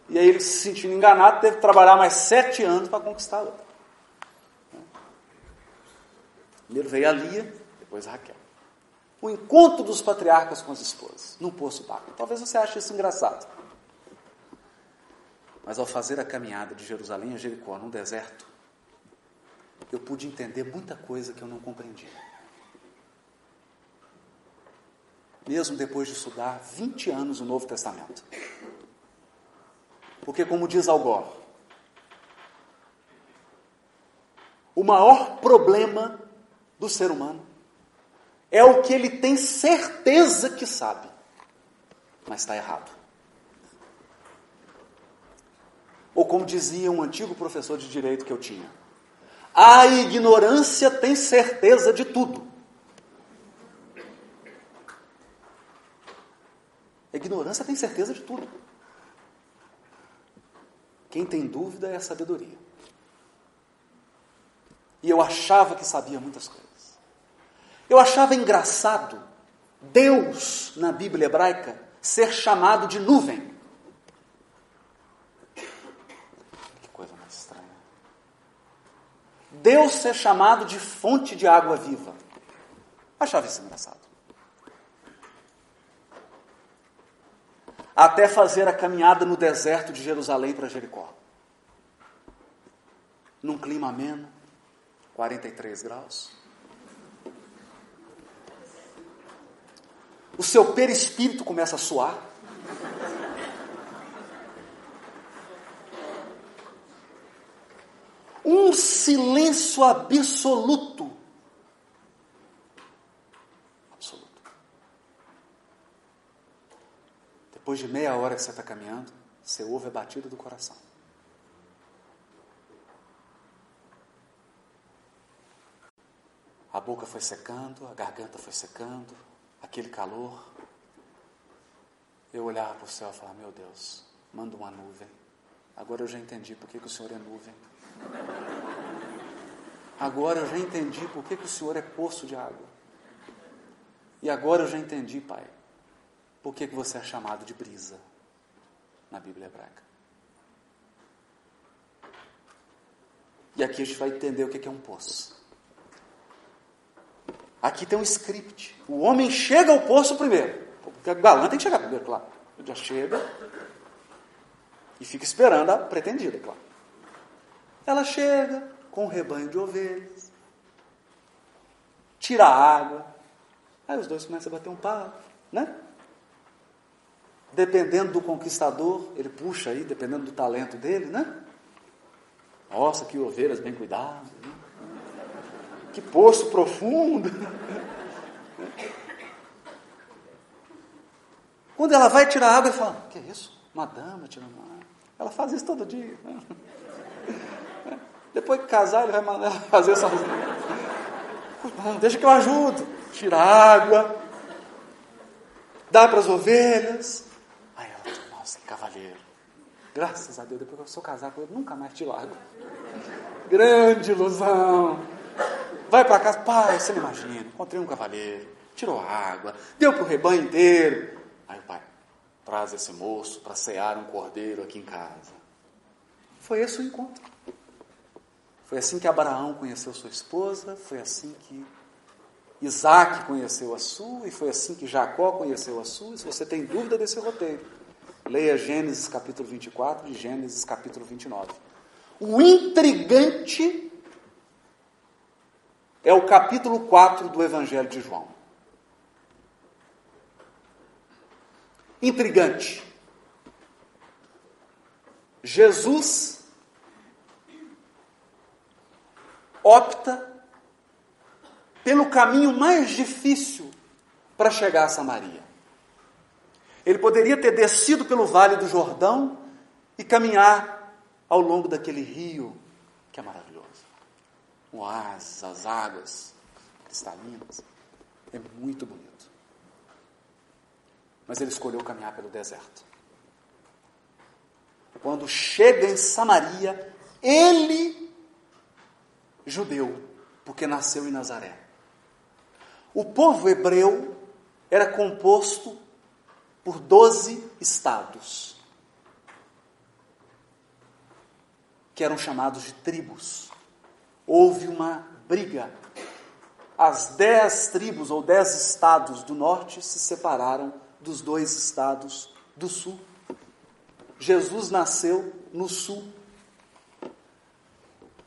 e 0.07 0.17
aí 0.17 0.29
ele 0.29 0.39
se 0.39 0.61
sentindo 0.61 0.93
enganado, 0.93 1.41
teve 1.41 1.57
que 1.57 1.61
trabalhar 1.61 1.97
mais 1.97 2.13
sete 2.13 2.63
anos 2.63 2.87
para 2.87 3.03
conquistar 3.03 3.39
a 3.39 3.41
outra. 3.41 3.65
Primeiro 6.63 6.87
veio 6.87 7.09
a 7.09 7.11
Lia, 7.11 7.53
depois 7.77 8.07
a 8.07 8.11
Raquel. 8.11 8.37
O 9.21 9.29
encontro 9.29 9.83
dos 9.83 10.01
patriarcas 10.01 10.61
com 10.61 10.71
as 10.71 10.79
esposas, 10.79 11.35
num 11.41 11.51
poço 11.51 11.83
d'água. 11.83 12.13
Talvez 12.15 12.39
você 12.39 12.57
ache 12.57 12.79
isso 12.79 12.93
engraçado. 12.93 13.45
Mas 15.65 15.77
ao 15.77 15.85
fazer 15.85 16.17
a 16.17 16.23
caminhada 16.23 16.73
de 16.73 16.85
Jerusalém 16.85 17.33
a 17.33 17.37
Jericó, 17.37 17.77
num 17.77 17.89
deserto, 17.89 18.47
eu 19.91 19.99
pude 19.99 20.25
entender 20.25 20.63
muita 20.63 20.95
coisa 20.95 21.33
que 21.33 21.41
eu 21.41 21.49
não 21.49 21.59
compreendia. 21.59 22.07
Mesmo 25.51 25.75
depois 25.75 26.07
de 26.07 26.13
estudar 26.13 26.61
20 26.63 27.11
anos 27.11 27.41
o 27.41 27.45
Novo 27.45 27.67
Testamento. 27.67 28.23
Porque, 30.21 30.45
como 30.45 30.65
diz 30.65 30.87
Algor, 30.87 31.27
o 34.73 34.81
maior 34.81 35.41
problema 35.41 36.17
do 36.79 36.87
ser 36.87 37.11
humano 37.11 37.45
é 38.49 38.63
o 38.63 38.81
que 38.81 38.93
ele 38.93 39.09
tem 39.09 39.35
certeza 39.35 40.51
que 40.51 40.65
sabe, 40.65 41.09
mas 42.25 42.41
está 42.41 42.55
errado. 42.55 42.89
Ou 46.15 46.25
como 46.25 46.45
dizia 46.45 46.89
um 46.89 47.03
antigo 47.03 47.35
professor 47.35 47.77
de 47.77 47.89
direito 47.89 48.23
que 48.23 48.31
eu 48.31 48.37
tinha, 48.37 48.69
a 49.53 49.85
ignorância 49.85 50.89
tem 50.89 51.13
certeza 51.13 51.91
de 51.91 52.05
tudo. 52.05 52.50
Ignorância 57.21 57.65
tem 57.65 57.75
certeza 57.75 58.13
de 58.13 58.21
tudo. 58.21 58.47
Quem 61.09 61.25
tem 61.25 61.45
dúvida 61.45 61.87
é 61.87 61.95
a 61.95 62.01
sabedoria. 62.01 62.57
E 65.03 65.09
eu 65.09 65.21
achava 65.21 65.75
que 65.75 65.85
sabia 65.85 66.19
muitas 66.19 66.47
coisas. 66.47 66.99
Eu 67.89 67.99
achava 67.99 68.35
engraçado 68.35 69.21
Deus, 69.81 70.73
na 70.75 70.91
Bíblia 70.91 71.25
hebraica, 71.25 71.79
ser 71.99 72.31
chamado 72.31 72.87
de 72.87 72.99
nuvem. 72.99 73.51
Que 75.55 76.89
coisa 76.93 77.13
mais 77.15 77.33
estranha. 77.33 77.63
Deus 79.51 79.93
ser 79.93 80.13
chamado 80.13 80.65
de 80.65 80.79
fonte 80.79 81.35
de 81.35 81.47
água 81.47 81.75
viva. 81.75 82.13
Achava 83.19 83.47
isso 83.47 83.61
engraçado. 83.61 84.00
Até 88.01 88.27
fazer 88.27 88.67
a 88.67 88.73
caminhada 88.73 89.25
no 89.25 89.37
deserto 89.37 89.93
de 89.93 90.01
Jerusalém 90.01 90.53
para 90.53 90.67
Jericó. 90.67 91.13
Num 93.43 93.57
clima 93.57 93.89
ameno, 93.89 94.27
43 95.13 95.83
graus. 95.83 96.41
o 100.41 100.43
seu 100.43 100.73
perispírito 100.73 101.43
começa 101.43 101.75
a 101.75 101.77
suar. 101.77 102.17
Um 108.43 108.73
silêncio 108.73 109.83
absoluto. 109.83 111.10
Depois 117.71 117.87
de 117.87 117.87
meia 117.87 118.13
hora 118.17 118.35
que 118.35 118.41
você 118.41 118.49
está 118.49 118.61
caminhando, 118.61 119.13
você 119.41 119.63
ouve 119.63 119.87
a 119.87 119.89
batida 119.89 120.27
do 120.27 120.35
coração. 120.35 120.75
A 126.73 126.81
boca 126.81 127.05
foi 127.05 127.21
secando, 127.21 127.87
a 127.87 127.93
garganta 127.93 128.37
foi 128.37 128.51
secando, 128.51 129.15
aquele 129.61 129.87
calor, 129.87 130.51
eu 132.33 132.43
olhava 132.43 132.73
para 132.73 132.83
o 132.83 132.89
céu 132.89 133.09
e 133.09 133.13
falava: 133.13 133.37
Meu 133.37 133.53
Deus, 133.53 134.03
manda 134.33 134.53
uma 134.57 134.69
nuvem. 134.69 135.07
Agora 135.77 136.01
eu 136.01 136.09
já 136.09 136.19
entendi 136.19 136.55
por 136.55 136.67
que, 136.67 136.77
que 136.77 136.87
o 136.87 136.89
Senhor 136.89 137.13
é 137.13 137.19
nuvem. 137.19 137.55
Agora 139.97 140.41
eu 140.41 140.49
já 140.49 140.57
entendi 140.57 141.07
por 141.07 141.23
que, 141.23 141.37
que 141.37 141.45
o 141.45 141.47
Senhor 141.47 141.77
é 141.77 141.81
poço 141.81 142.27
de 142.27 142.35
água. 142.35 142.67
E 144.21 144.29
agora 144.29 144.63
eu 144.63 144.67
já 144.67 144.77
entendi, 144.77 145.21
Pai, 145.21 145.47
por 146.41 146.53
que, 146.53 146.67
que 146.67 146.75
você 146.75 146.97
é 146.97 147.03
chamado 147.03 147.45
de 147.45 147.53
brisa 147.53 147.99
na 149.11 149.19
Bíblia 149.19 149.47
hebraica. 149.47 149.83
E 153.55 153.63
aqui 153.63 153.81
a 153.81 153.85
gente 153.85 153.97
vai 153.97 154.09
entender 154.09 154.43
o 154.43 154.49
que 154.49 154.65
é 154.65 154.71
um 154.71 154.79
poço. 154.79 155.39
Aqui 157.61 157.85
tem 157.85 157.99
um 157.99 158.01
script. 158.01 158.75
O 158.87 159.01
homem 159.01 159.29
chega 159.29 159.71
ao 159.71 159.81
poço 159.81 160.17
primeiro. 160.17 160.65
Porque 160.81 161.09
a 161.09 161.13
galã 161.13 161.47
tem 161.47 161.57
que 161.57 161.63
chegar 161.63 161.79
primeiro, 161.79 162.03
claro. 162.03 162.23
Ele 162.57 162.67
já 162.67 162.75
chega 162.75 163.19
e 164.99 165.05
fica 165.05 165.23
esperando 165.23 165.69
a 165.69 165.77
pretendida, 165.77 166.39
claro. 166.39 166.59
Ela 167.85 168.03
chega 168.03 168.71
com 168.89 169.05
um 169.05 169.07
rebanho 169.07 169.49
de 169.49 169.57
ovelhas, 169.57 170.31
tira 172.19 172.45
a 172.45 172.77
água, 172.77 173.05
aí 173.87 173.97
os 173.97 174.07
dois 174.07 174.25
começam 174.25 174.53
a 174.53 174.57
bater 174.57 174.69
um 174.69 174.75
papo, 174.75 175.17
né? 175.51 175.75
Dependendo 177.53 178.13
do 178.13 178.21
conquistador, 178.21 179.09
ele 179.15 179.29
puxa 179.29 179.71
aí, 179.71 179.83
dependendo 179.83 180.25
do 180.25 180.31
talento 180.31 180.77
dele, 180.77 181.05
né? 181.07 181.25
Nossa, 182.71 183.03
que 183.05 183.17
ovelhas 183.17 183.59
bem 183.59 183.73
cuidadas. 183.73 184.31
Né? 184.41 184.51
Que 185.91 186.01
poço 186.01 186.49
profundo. 186.49 187.29
Quando 191.75 191.93
ela 191.93 192.07
vai 192.07 192.25
tirar 192.27 192.51
água, 192.55 192.69
ele 192.69 192.77
fala: 192.77 193.07
Que 193.09 193.19
é 193.19 193.21
isso? 193.23 193.59
Uma 193.73 193.85
dama 193.85 194.27
tirando 194.27 194.53
água. 194.53 194.85
Ela 195.19 195.29
faz 195.29 195.51
isso 195.51 195.65
todo 195.65 195.85
dia. 195.85 196.17
Né? 196.23 196.39
Depois 198.33 198.61
que 198.61 198.67
casar, 198.67 199.03
ele 199.03 199.11
vai 199.11 199.51
fazer 199.69 199.97
sozinha. 199.97 200.21
Deixa 201.99 202.17
que 202.17 202.25
eu 202.25 202.29
ajudo. 202.29 202.87
Tira 203.11 203.37
água. 203.37 204.15
Dá 205.89 206.07
para 206.07 206.19
as 206.19 206.29
ovelhas. 206.29 207.30
Que 208.55 208.67
cavaleiro. 208.67 209.19
Graças 209.93 210.39
a 210.39 210.45
Deus, 210.45 210.59
depois 210.59 210.77
que 210.77 210.83
eu 210.83 210.87
sou 210.87 211.03
casar 211.03 211.31
com 211.31 211.41
ele, 211.41 211.53
nunca 211.53 211.75
mais 211.75 211.93
tiro 211.93 212.11
água. 212.11 212.37
Grande 213.49 214.11
ilusão. 214.11 214.99
Vai 215.89 216.05
para 216.05 216.19
casa, 216.19 216.39
pai, 216.39 216.79
você 216.79 216.93
não 216.93 216.99
imagina, 216.99 217.41
encontrei 217.41 217.81
um 217.81 217.85
cavaleiro, 217.85 218.47
tirou 218.73 218.99
água, 219.01 219.53
deu 219.77 219.91
para 219.91 220.03
o 220.03 220.05
rebanho 220.05 220.43
inteiro. 220.43 221.19
Aí 221.47 221.59
o 221.59 221.63
pai, 221.63 221.81
traz 222.45 222.73
esse 222.73 222.93
moço 222.93 223.41
para 223.41 223.55
cear 223.55 223.97
um 223.97 224.05
cordeiro 224.05 224.63
aqui 224.63 224.79
em 224.79 224.83
casa. 224.83 225.33
Foi 226.39 226.61
esse 226.61 226.79
o 226.79 226.83
encontro. 226.83 227.21
Foi 228.63 228.77
assim 228.77 228.99
que 228.99 229.07
Abraão 229.07 229.53
conheceu 229.55 229.93
sua 229.93 230.09
esposa, 230.09 230.77
foi 230.77 230.99
assim 230.99 231.35
que 231.41 231.65
Isaac 232.61 233.25
conheceu 233.25 233.75
a 233.75 233.79
sua, 233.79 234.25
e 234.25 234.31
foi 234.31 234.47
assim 234.47 234.75
que 234.75 234.87
Jacó 234.87 235.33
conheceu 235.33 235.77
a 235.81 235.83
sua. 235.83 236.15
Se 236.15 236.23
você 236.23 236.45
tem 236.45 236.63
dúvida 236.63 236.97
desse 236.97 237.19
roteiro, 237.19 237.59
leia 238.31 238.57
Gênesis 238.57 239.09
capítulo 239.09 239.47
24 239.47 240.09
e 240.09 240.13
Gênesis 240.13 240.63
capítulo 240.63 241.05
29. 241.05 241.51
O 242.17 242.41
intrigante 242.41 243.91
é 246.01 246.13
o 246.13 246.25
capítulo 246.25 246.87
4 246.87 247.27
do 247.27 247.43
Evangelho 247.43 247.89
de 247.89 247.99
João. 247.99 248.29
Intrigante. 252.01 252.81
Jesus 255.43 256.45
opta 259.61 260.43
pelo 261.83 262.09
caminho 262.09 262.53
mais 262.57 262.91
difícil 262.91 263.69
para 264.37 264.49
chegar 264.49 264.85
a 264.85 264.89
Samaria. 264.89 265.50
Ele 266.85 266.97
poderia 266.97 267.39
ter 267.39 267.51
descido 267.51 268.05
pelo 268.05 268.25
vale 268.25 268.55
do 268.55 268.67
Jordão 268.67 269.37
e 269.97 270.03
caminhar 270.03 270.93
ao 271.29 271.39
longo 271.39 271.67
daquele 271.67 272.01
rio 272.01 272.55
que 273.11 273.19
é 273.19 273.23
maravilhoso 273.23 273.61
um 274.73 274.79
oásis, 274.79 275.43
as 275.43 275.65
águas 275.65 276.33
cristalinas. 276.85 277.61
É 278.31 278.39
muito 278.55 278.85
bonito. 278.85 279.29
Mas 281.27 281.41
ele 281.41 281.51
escolheu 281.51 281.83
caminhar 281.83 282.15
pelo 282.15 282.29
deserto. 282.29 282.83
Quando 285.01 285.27
chega 285.27 285.87
em 285.87 285.97
Samaria, 285.97 286.93
ele, 287.21 288.13
judeu, 289.45 290.09
porque 290.45 290.67
nasceu 290.67 291.07
em 291.07 291.11
Nazaré. 291.11 291.57
O 292.93 293.05
povo 293.05 293.49
hebreu 293.49 294.15
era 294.69 294.91
composto 294.91 295.77
por 296.63 296.79
doze 296.79 297.43
estados, 297.59 298.55
que 301.95 302.03
eram 302.03 302.17
chamados 302.17 302.63
de 302.63 302.73
tribos 302.73 303.51
houve 304.25 304.67
uma 304.67 305.05
briga. 305.27 305.71
As 306.77 307.15
dez 307.15 307.67
tribos 307.67 308.09
ou 308.09 308.21
dez 308.21 308.69
estados 308.69 309.23
do 309.23 309.35
norte 309.35 309.81
se 309.81 309.99
separaram 309.99 310.73
dos 310.99 311.21
dois 311.21 311.51
estados 311.53 312.33
do 312.55 312.69
sul. 312.69 312.99
Jesus 314.19 314.69
nasceu 314.69 315.33
no 315.51 315.67
sul, 315.67 316.03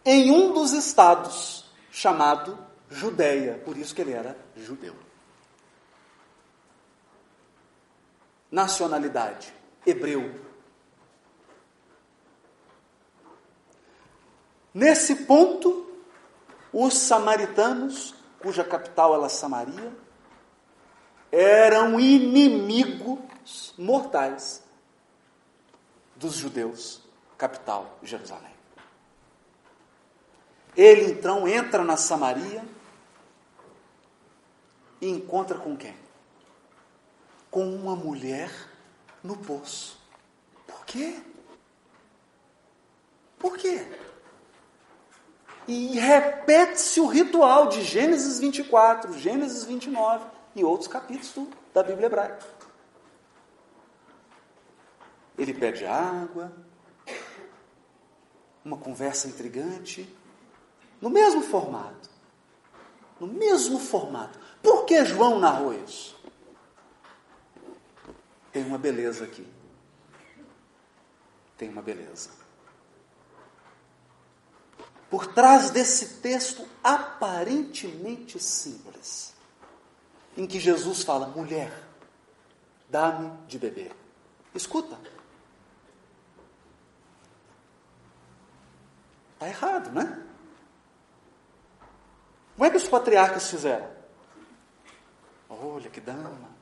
em 0.05 0.31
um 0.31 0.53
dos 0.53 0.73
estados 0.73 1.65
chamado 1.91 2.59
Judéia, 2.91 3.61
por 3.65 3.77
isso 3.77 3.95
que 3.95 4.03
ele 4.03 4.13
era 4.13 4.37
judeu. 4.57 5.04
Nacionalidade? 8.55 9.53
Hebreu. 9.85 10.33
Nesse 14.73 15.27
ponto, 15.27 15.93
os 16.73 16.95
samaritanos, 16.95 18.15
cuja 18.39 18.63
capital 18.63 19.17
era 19.17 19.29
Samaria, 19.29 19.93
eram 21.33 21.99
inimigos 21.99 23.75
mortais 23.77 24.63
dos 26.15 26.35
judeus, 26.35 27.03
capital 27.37 27.99
Jerusalém. 28.03 28.55
Ele 30.77 31.11
então 31.11 31.47
entra 31.47 31.83
na 31.83 31.97
Samaria 31.97 32.65
e 35.01 35.09
encontra 35.09 35.59
com 35.59 35.77
quem? 35.77 36.04
Com 37.55 37.73
uma 37.73 37.95
mulher 37.95 38.51
no 39.23 39.37
poço. 39.37 39.97
Por 40.67 40.85
quê? 40.85 41.23
Por 43.39 43.57
quê? 43.57 43.87
E 45.69 45.97
repete-se 45.97 46.99
o 46.99 47.07
ritual 47.07 47.69
de 47.69 47.85
Gênesis 47.85 48.41
24, 48.41 49.17
Gênesis 49.21 49.63
29 49.63 50.27
e 50.57 50.65
outros 50.65 50.89
capítulos 50.89 51.49
da 51.73 51.85
Bíblia 51.85 52.07
hebraica. 52.07 52.45
Ele 55.39 55.55
pede 55.55 55.87
água, 55.87 56.53
uma 58.65 58.79
conversa 58.79 59.29
intrigante, 59.29 60.13
no 61.01 61.09
mesmo 61.09 61.41
formato. 61.41 62.11
No 63.21 63.29
mesmo 63.29 63.79
formato. 63.79 64.41
Por 64.61 64.87
que 64.87 65.05
João 65.05 65.39
narrou 65.39 65.73
isso? 65.73 66.14
Tem 68.55 68.65
uma 68.65 68.79
beleza 68.79 69.25
aqui. 69.25 69.45
Tem 71.59 71.69
uma 71.69 71.83
beleza. 71.83 72.31
Por 75.11 75.27
trás 75.27 75.71
desse 75.71 76.21
texto 76.21 76.65
aparentemente 76.83 78.39
simples, 78.39 79.35
em 80.37 80.47
que 80.47 80.61
Jesus 80.61 81.03
fala: 81.03 81.27
mulher, 81.27 81.73
dá-me 82.89 83.37
de 83.49 83.59
beber. 83.59 83.93
Escuta. 84.55 85.01
Está 89.33 89.49
errado, 89.49 89.91
né? 89.91 90.25
Como 92.55 92.67
é 92.67 92.71
que 92.71 92.77
os 92.77 92.87
patriarcas 92.87 93.51
fizeram? 93.51 93.91
Olha 95.51 95.91
que 95.91 96.01
dama. 96.01 96.54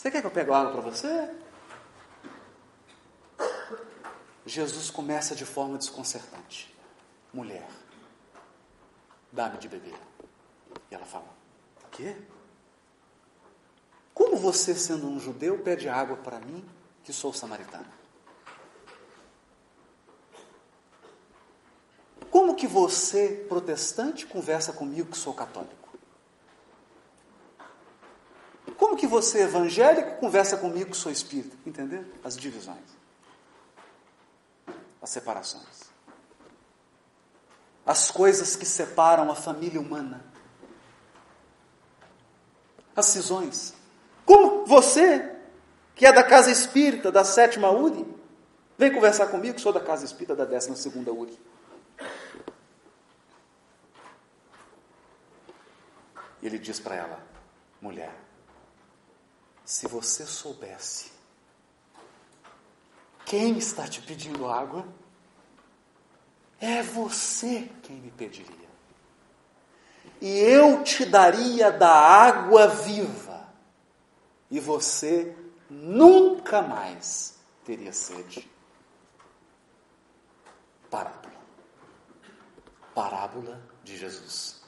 Você 0.00 0.10
quer 0.10 0.22
que 0.22 0.26
eu 0.26 0.30
pegue 0.30 0.50
água 0.50 0.72
para 0.72 0.80
você? 0.80 1.30
Jesus 4.46 4.88
começa 4.90 5.34
de 5.34 5.44
forma 5.44 5.76
desconcertante. 5.76 6.74
Mulher, 7.34 7.68
dá-me 9.30 9.58
de 9.58 9.68
beber. 9.68 10.00
E 10.90 10.94
ela 10.94 11.04
fala: 11.04 11.28
quê? 11.90 12.16
Como 14.14 14.38
você, 14.38 14.74
sendo 14.74 15.06
um 15.06 15.20
judeu, 15.20 15.58
pede 15.58 15.86
água 15.86 16.16
para 16.16 16.40
mim, 16.40 16.66
que 17.04 17.12
sou 17.12 17.34
samaritana? 17.34 17.92
Como 22.30 22.54
que 22.56 22.66
você, 22.66 23.44
protestante, 23.50 24.26
conversa 24.26 24.72
comigo 24.72 25.10
que 25.10 25.18
sou 25.18 25.34
católico? 25.34 25.79
Como 28.80 28.96
que 28.96 29.06
você, 29.06 29.42
evangélico, 29.42 30.16
conversa 30.16 30.56
comigo 30.56 30.92
que 30.92 30.96
sou 30.96 31.12
espírita? 31.12 31.54
Entendeu? 31.66 32.02
As 32.24 32.34
divisões. 32.34 32.78
As 35.02 35.10
separações. 35.10 35.90
As 37.84 38.10
coisas 38.10 38.56
que 38.56 38.64
separam 38.64 39.30
a 39.30 39.34
família 39.34 39.78
humana. 39.78 40.24
As 42.96 43.04
cisões. 43.04 43.74
Como 44.24 44.64
você, 44.64 45.30
que 45.94 46.06
é 46.06 46.12
da 46.12 46.24
casa 46.24 46.50
espírita, 46.50 47.12
da 47.12 47.22
sétima 47.22 47.70
URI, 47.70 48.06
vem 48.78 48.90
conversar 48.90 49.26
comigo, 49.26 49.56
que 49.56 49.60
sou 49.60 49.74
da 49.74 49.80
casa 49.80 50.06
espírita 50.06 50.34
da 50.34 50.46
décima 50.46 50.74
segunda 50.74 51.12
URI. 51.12 51.38
E 56.40 56.46
ele 56.46 56.58
diz 56.58 56.80
para 56.80 56.94
ela: 56.94 57.20
mulher, 57.82 58.29
se 59.70 59.86
você 59.86 60.26
soubesse 60.26 61.12
quem 63.24 63.56
está 63.56 63.86
te 63.86 64.02
pedindo 64.02 64.48
água, 64.48 64.84
é 66.58 66.82
você 66.82 67.70
quem 67.80 67.94
me 67.94 68.10
pediria. 68.10 68.68
E 70.20 70.28
eu 70.40 70.82
te 70.82 71.06
daria 71.06 71.70
da 71.70 71.88
água 71.88 72.66
viva, 72.66 73.48
e 74.50 74.58
você 74.58 75.36
nunca 75.70 76.62
mais 76.62 77.38
teria 77.64 77.92
sede. 77.92 78.50
Parábola. 80.90 81.40
Parábola 82.92 83.62
de 83.84 83.96
Jesus. 83.96 84.64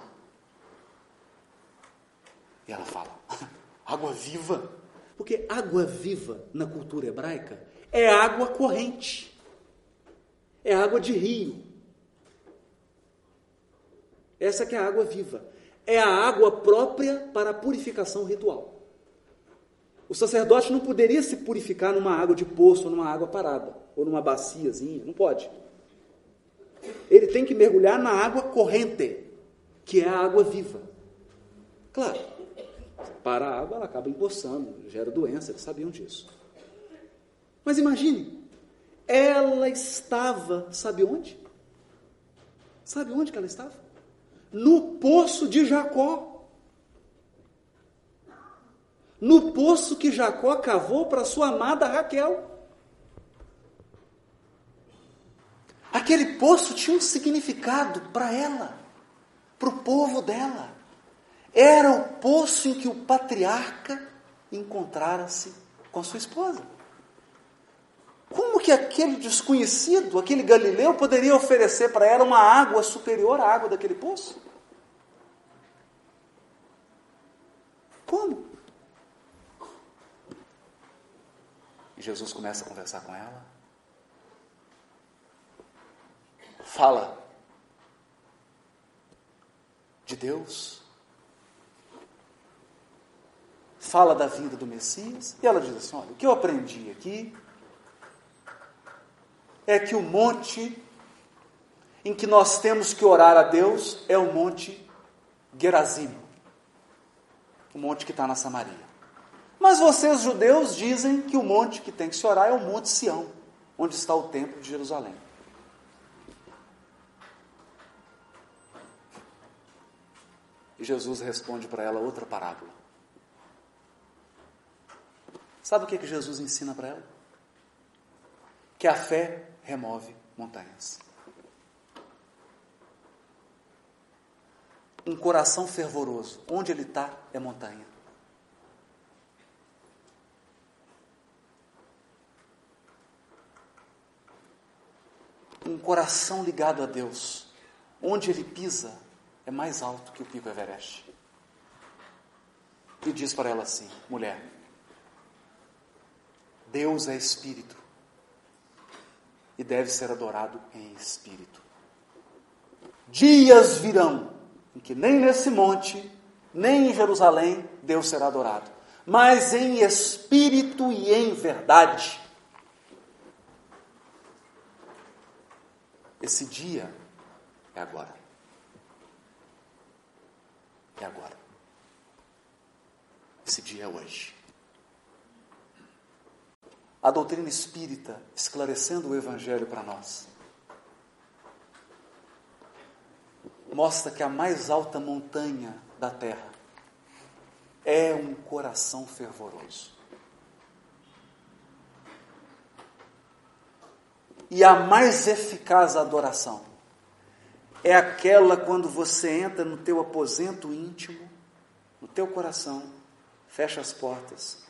E 2.68 2.72
ela 2.72 2.84
fala: 2.84 3.18
água 3.84 4.12
viva. 4.12 4.80
Porque 5.22 5.46
água 5.48 5.86
viva 5.86 6.44
na 6.52 6.66
cultura 6.66 7.06
hebraica 7.06 7.56
é 7.92 8.08
água 8.08 8.48
corrente, 8.48 9.32
é 10.64 10.74
água 10.74 10.98
de 10.98 11.12
rio. 11.12 11.62
Essa 14.40 14.66
que 14.66 14.74
é 14.74 14.78
a 14.78 14.84
água 14.84 15.04
viva. 15.04 15.44
É 15.86 16.00
a 16.00 16.08
água 16.08 16.50
própria 16.50 17.30
para 17.32 17.50
a 17.50 17.54
purificação 17.54 18.24
ritual. 18.24 18.82
O 20.08 20.14
sacerdote 20.14 20.72
não 20.72 20.80
poderia 20.80 21.22
se 21.22 21.36
purificar 21.36 21.94
numa 21.94 22.16
água 22.16 22.34
de 22.34 22.44
poço, 22.44 22.86
ou 22.86 22.90
numa 22.90 23.08
água 23.08 23.28
parada, 23.28 23.76
ou 23.94 24.04
numa 24.04 24.20
baciazinha, 24.20 25.04
não 25.04 25.12
pode. 25.12 25.48
Ele 27.08 27.28
tem 27.28 27.44
que 27.44 27.54
mergulhar 27.54 27.96
na 27.96 28.10
água 28.10 28.42
corrente, 28.42 29.22
que 29.84 30.00
é 30.00 30.08
a 30.08 30.18
água 30.18 30.42
viva. 30.42 30.80
Claro, 31.92 32.18
para 33.22 33.46
a 33.46 33.60
água, 33.60 33.76
ela 33.76 33.84
acaba 33.84 34.08
empoçando, 34.08 34.88
gera 34.88 35.10
doença, 35.10 35.50
eles 35.50 35.62
sabiam 35.62 35.90
disso. 35.90 36.28
Mas 37.64 37.78
imagine, 37.78 38.42
ela 39.06 39.68
estava, 39.68 40.68
sabe 40.72 41.04
onde? 41.04 41.38
Sabe 42.84 43.12
onde 43.12 43.30
que 43.30 43.38
ela 43.38 43.46
estava? 43.46 43.72
No 44.52 44.96
poço 44.98 45.48
de 45.48 45.64
Jacó. 45.64 46.46
No 49.20 49.52
poço 49.52 49.96
que 49.96 50.10
Jacó 50.10 50.56
cavou 50.56 51.06
para 51.06 51.24
sua 51.24 51.48
amada 51.48 51.86
Raquel. 51.86 52.50
Aquele 55.92 56.38
poço 56.38 56.74
tinha 56.74 56.96
um 56.96 57.00
significado 57.00 58.00
para 58.12 58.32
ela, 58.32 58.76
para 59.58 59.68
o 59.68 59.78
povo 59.78 60.22
dela. 60.22 60.71
Era 61.54 61.90
o 61.90 62.08
poço 62.14 62.68
em 62.68 62.74
que 62.74 62.88
o 62.88 62.94
patriarca 62.94 64.08
encontrara-se 64.50 65.54
com 65.90 66.02
sua 66.02 66.18
esposa. 66.18 66.62
Como 68.30 68.58
que 68.58 68.72
aquele 68.72 69.16
desconhecido, 69.16 70.18
aquele 70.18 70.42
galileu, 70.42 70.94
poderia 70.94 71.36
oferecer 71.36 71.92
para 71.92 72.06
ela 72.06 72.24
uma 72.24 72.38
água 72.38 72.82
superior 72.82 73.38
à 73.40 73.52
água 73.52 73.68
daquele 73.68 73.94
poço? 73.94 74.40
Como? 78.06 78.46
E 81.96 82.02
Jesus 82.02 82.32
começa 82.32 82.64
a 82.64 82.68
conversar 82.68 83.02
com 83.02 83.14
ela. 83.14 83.44
Fala 86.64 87.22
de 90.06 90.16
Deus, 90.16 90.81
fala 93.92 94.14
da 94.14 94.26
vinda 94.26 94.56
do 94.56 94.66
Messias, 94.66 95.36
e 95.42 95.46
ela 95.46 95.60
diz 95.60 95.76
assim: 95.76 95.94
olha, 95.94 96.12
o 96.12 96.14
que 96.14 96.24
eu 96.24 96.32
aprendi 96.32 96.90
aqui 96.90 97.36
é 99.66 99.78
que 99.78 99.94
o 99.94 100.00
monte 100.00 100.82
em 102.02 102.14
que 102.14 102.26
nós 102.26 102.58
temos 102.58 102.94
que 102.94 103.04
orar 103.04 103.36
a 103.36 103.42
Deus 103.42 104.02
é 104.08 104.16
o 104.16 104.32
monte 104.32 104.82
Gerazim, 105.58 106.10
o 107.74 107.78
monte 107.78 108.06
que 108.06 108.12
está 108.12 108.26
na 108.26 108.34
Samaria. 108.34 108.80
Mas 109.60 109.78
vocês, 109.78 110.22
judeus, 110.22 110.74
dizem 110.74 111.20
que 111.20 111.36
o 111.36 111.42
monte 111.42 111.82
que 111.82 111.92
tem 111.92 112.08
que 112.08 112.16
se 112.16 112.26
orar 112.26 112.48
é 112.48 112.52
o 112.52 112.58
Monte 112.58 112.88
Sião, 112.88 113.30
onde 113.78 113.94
está 113.94 114.14
o 114.14 114.24
templo 114.24 114.60
de 114.60 114.70
Jerusalém. 114.70 115.14
E 120.78 120.82
Jesus 120.82 121.20
responde 121.20 121.68
para 121.68 121.84
ela 121.84 122.00
outra 122.00 122.26
parábola. 122.26 122.71
Sabe 125.62 125.84
o 125.84 125.86
que, 125.86 125.96
que 125.96 126.06
Jesus 126.06 126.40
ensina 126.40 126.74
para 126.74 126.88
ela? 126.88 127.02
Que 128.78 128.88
a 128.88 128.94
fé 128.94 129.48
remove 129.62 130.14
montanhas. 130.36 130.98
Um 135.06 135.16
coração 135.16 135.66
fervoroso, 135.66 136.42
onde 136.48 136.72
ele 136.72 136.82
está, 136.82 137.16
é 137.32 137.38
montanha. 137.38 137.86
Um 145.64 145.78
coração 145.78 146.42
ligado 146.42 146.82
a 146.82 146.86
Deus, 146.86 147.46
onde 148.00 148.30
ele 148.30 148.42
pisa, 148.42 148.98
é 149.46 149.50
mais 149.50 149.80
alto 149.80 150.10
que 150.12 150.22
o 150.22 150.26
pico 150.26 150.48
Everest. 150.48 151.08
E 153.06 153.12
diz 153.12 153.32
para 153.32 153.48
ela 153.48 153.62
assim: 153.62 153.88
mulher, 154.08 154.51
Deus 156.72 157.06
é 157.06 157.14
espírito 157.14 157.76
e 159.58 159.62
deve 159.62 159.90
ser 159.90 160.10
adorado 160.10 160.60
em 160.74 160.94
espírito. 160.94 161.60
Dias 163.08 163.76
virão 163.76 164.32
em 164.74 164.80
que 164.80 164.94
nem 164.94 165.20
nesse 165.20 165.50
monte, 165.50 166.10
nem 166.52 166.90
em 166.90 166.94
Jerusalém 166.94 167.68
Deus 167.82 168.08
será 168.08 168.28
adorado, 168.28 168.70
mas 169.04 169.52
em 169.52 169.82
espírito 169.82 170.90
e 170.90 171.12
em 171.12 171.34
verdade. 171.34 172.18
Esse 176.22 176.46
dia 176.46 176.92
é 177.74 177.80
agora. 177.82 178.14
É 181.00 181.04
agora. 181.04 181.36
Esse 183.44 183.60
dia 183.60 183.84
é 183.84 183.88
hoje. 183.88 184.41
A 187.02 187.10
doutrina 187.10 187.48
espírita 187.48 188.22
esclarecendo 188.36 189.08
o 189.08 189.16
Evangelho 189.16 189.66
para 189.66 189.82
nós 189.82 190.28
mostra 193.74 194.12
que 194.12 194.22
a 194.22 194.28
mais 194.28 194.70
alta 194.70 195.00
montanha 195.00 195.76
da 195.98 196.10
terra 196.10 196.46
é 197.84 198.14
um 198.14 198.34
coração 198.34 199.06
fervoroso. 199.06 199.90
E 204.50 204.62
a 204.62 204.74
mais 204.74 205.26
eficaz 205.26 205.96
adoração 205.96 206.62
é 207.82 207.96
aquela 207.96 208.56
quando 208.56 208.88
você 208.88 209.40
entra 209.40 209.64
no 209.64 209.78
teu 209.78 209.98
aposento 209.98 210.72
íntimo, 210.72 211.28
no 212.00 212.06
teu 212.06 212.28
coração, 212.28 212.92
fecha 213.48 213.80
as 213.80 213.92
portas 213.92 214.62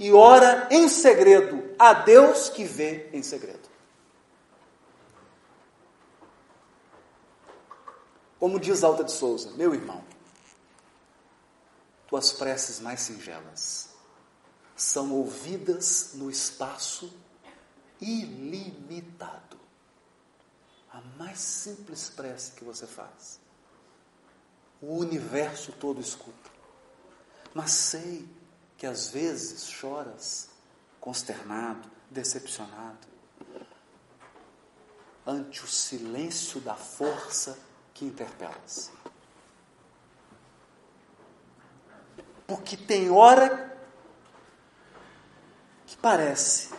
e 0.00 0.10
ora 0.14 0.66
em 0.70 0.88
segredo 0.88 1.74
a 1.78 1.92
Deus 1.92 2.48
que 2.48 2.64
vê 2.64 3.10
em 3.12 3.22
segredo. 3.22 3.68
Como 8.38 8.58
diz 8.58 8.82
Alta 8.82 9.04
de 9.04 9.12
Souza, 9.12 9.50
meu 9.50 9.74
irmão, 9.74 10.02
tuas 12.08 12.32
preces 12.32 12.80
mais 12.80 13.00
singelas 13.00 13.90
são 14.74 15.12
ouvidas 15.12 16.12
no 16.14 16.30
espaço 16.30 17.12
ilimitado. 18.00 19.60
A 20.90 21.02
mais 21.18 21.38
simples 21.38 22.08
prece 22.08 22.52
que 22.52 22.64
você 22.64 22.86
faz. 22.86 23.38
O 24.80 24.96
universo 24.96 25.72
todo 25.72 26.00
escuta. 26.00 26.50
Mas 27.52 27.72
sei 27.72 28.39
que 28.80 28.86
às 28.86 29.10
vezes 29.10 29.68
choras 29.68 30.48
consternado, 30.98 31.86
decepcionado, 32.10 33.06
ante 35.26 35.62
o 35.62 35.66
silêncio 35.66 36.62
da 36.62 36.74
força 36.74 37.58
que 37.92 38.06
interpelas. 38.06 38.90
Porque 42.46 42.74
tem 42.74 43.10
hora 43.10 43.78
que 45.86 45.98
parece 45.98 46.70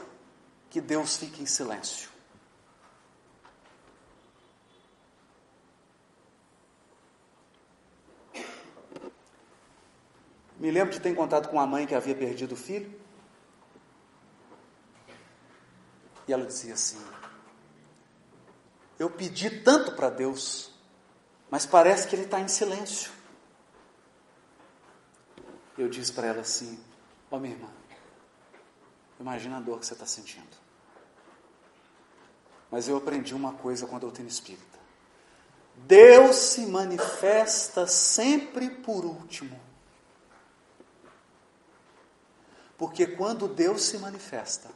que 0.72 0.82
Deus 0.82 1.18
fica 1.18 1.40
em 1.40 1.46
silêncio. 1.46 2.10
Me 10.62 10.72
lembro 10.72 10.94
de 10.94 11.02
ter 11.02 11.10
encontrado 11.10 11.50
com 11.50 11.58
uma 11.58 11.68
mãe 11.68 11.86
que 11.86 11.94
havia 11.94 12.16
perdido 12.16 12.54
o 12.54 12.58
filho. 12.58 12.98
E 16.26 16.32
ela 16.32 16.46
dizia 16.46 16.74
assim: 16.74 17.04
Eu 18.98 19.10
pedi 19.10 19.50
tanto 19.62 19.92
para 19.94 20.10
Deus 20.10 20.72
mas 21.52 21.66
parece 21.66 22.08
que 22.08 22.16
ele 22.16 22.24
está 22.24 22.40
em 22.40 22.48
silêncio. 22.48 23.12
Eu 25.78 25.90
disse 25.90 26.14
para 26.14 26.28
ela 26.28 26.40
assim: 26.40 26.80
Ó 27.30 27.36
oh, 27.36 27.40
minha 27.40 27.54
irmã, 27.54 27.68
imagina 29.20 29.58
a 29.58 29.60
dor 29.60 29.78
que 29.80 29.86
você 29.86 29.94
está 29.94 30.06
sentindo. 30.06 30.62
Mas 32.72 32.88
eu 32.88 32.96
aprendi 32.96 33.36
uma 33.36 33.52
coisa 33.52 33.86
com 33.86 33.98
a 33.98 34.00
doutrina 34.00 34.30
espírita: 34.30 34.80
Deus 35.76 36.38
se 36.38 36.66
manifesta 36.68 37.86
sempre 37.86 38.70
por 38.70 39.04
último. 39.04 39.60
Porque 42.82 43.06
quando 43.06 43.48
Deus 43.48 43.84
se 43.84 44.00
manifesta, 44.00 44.68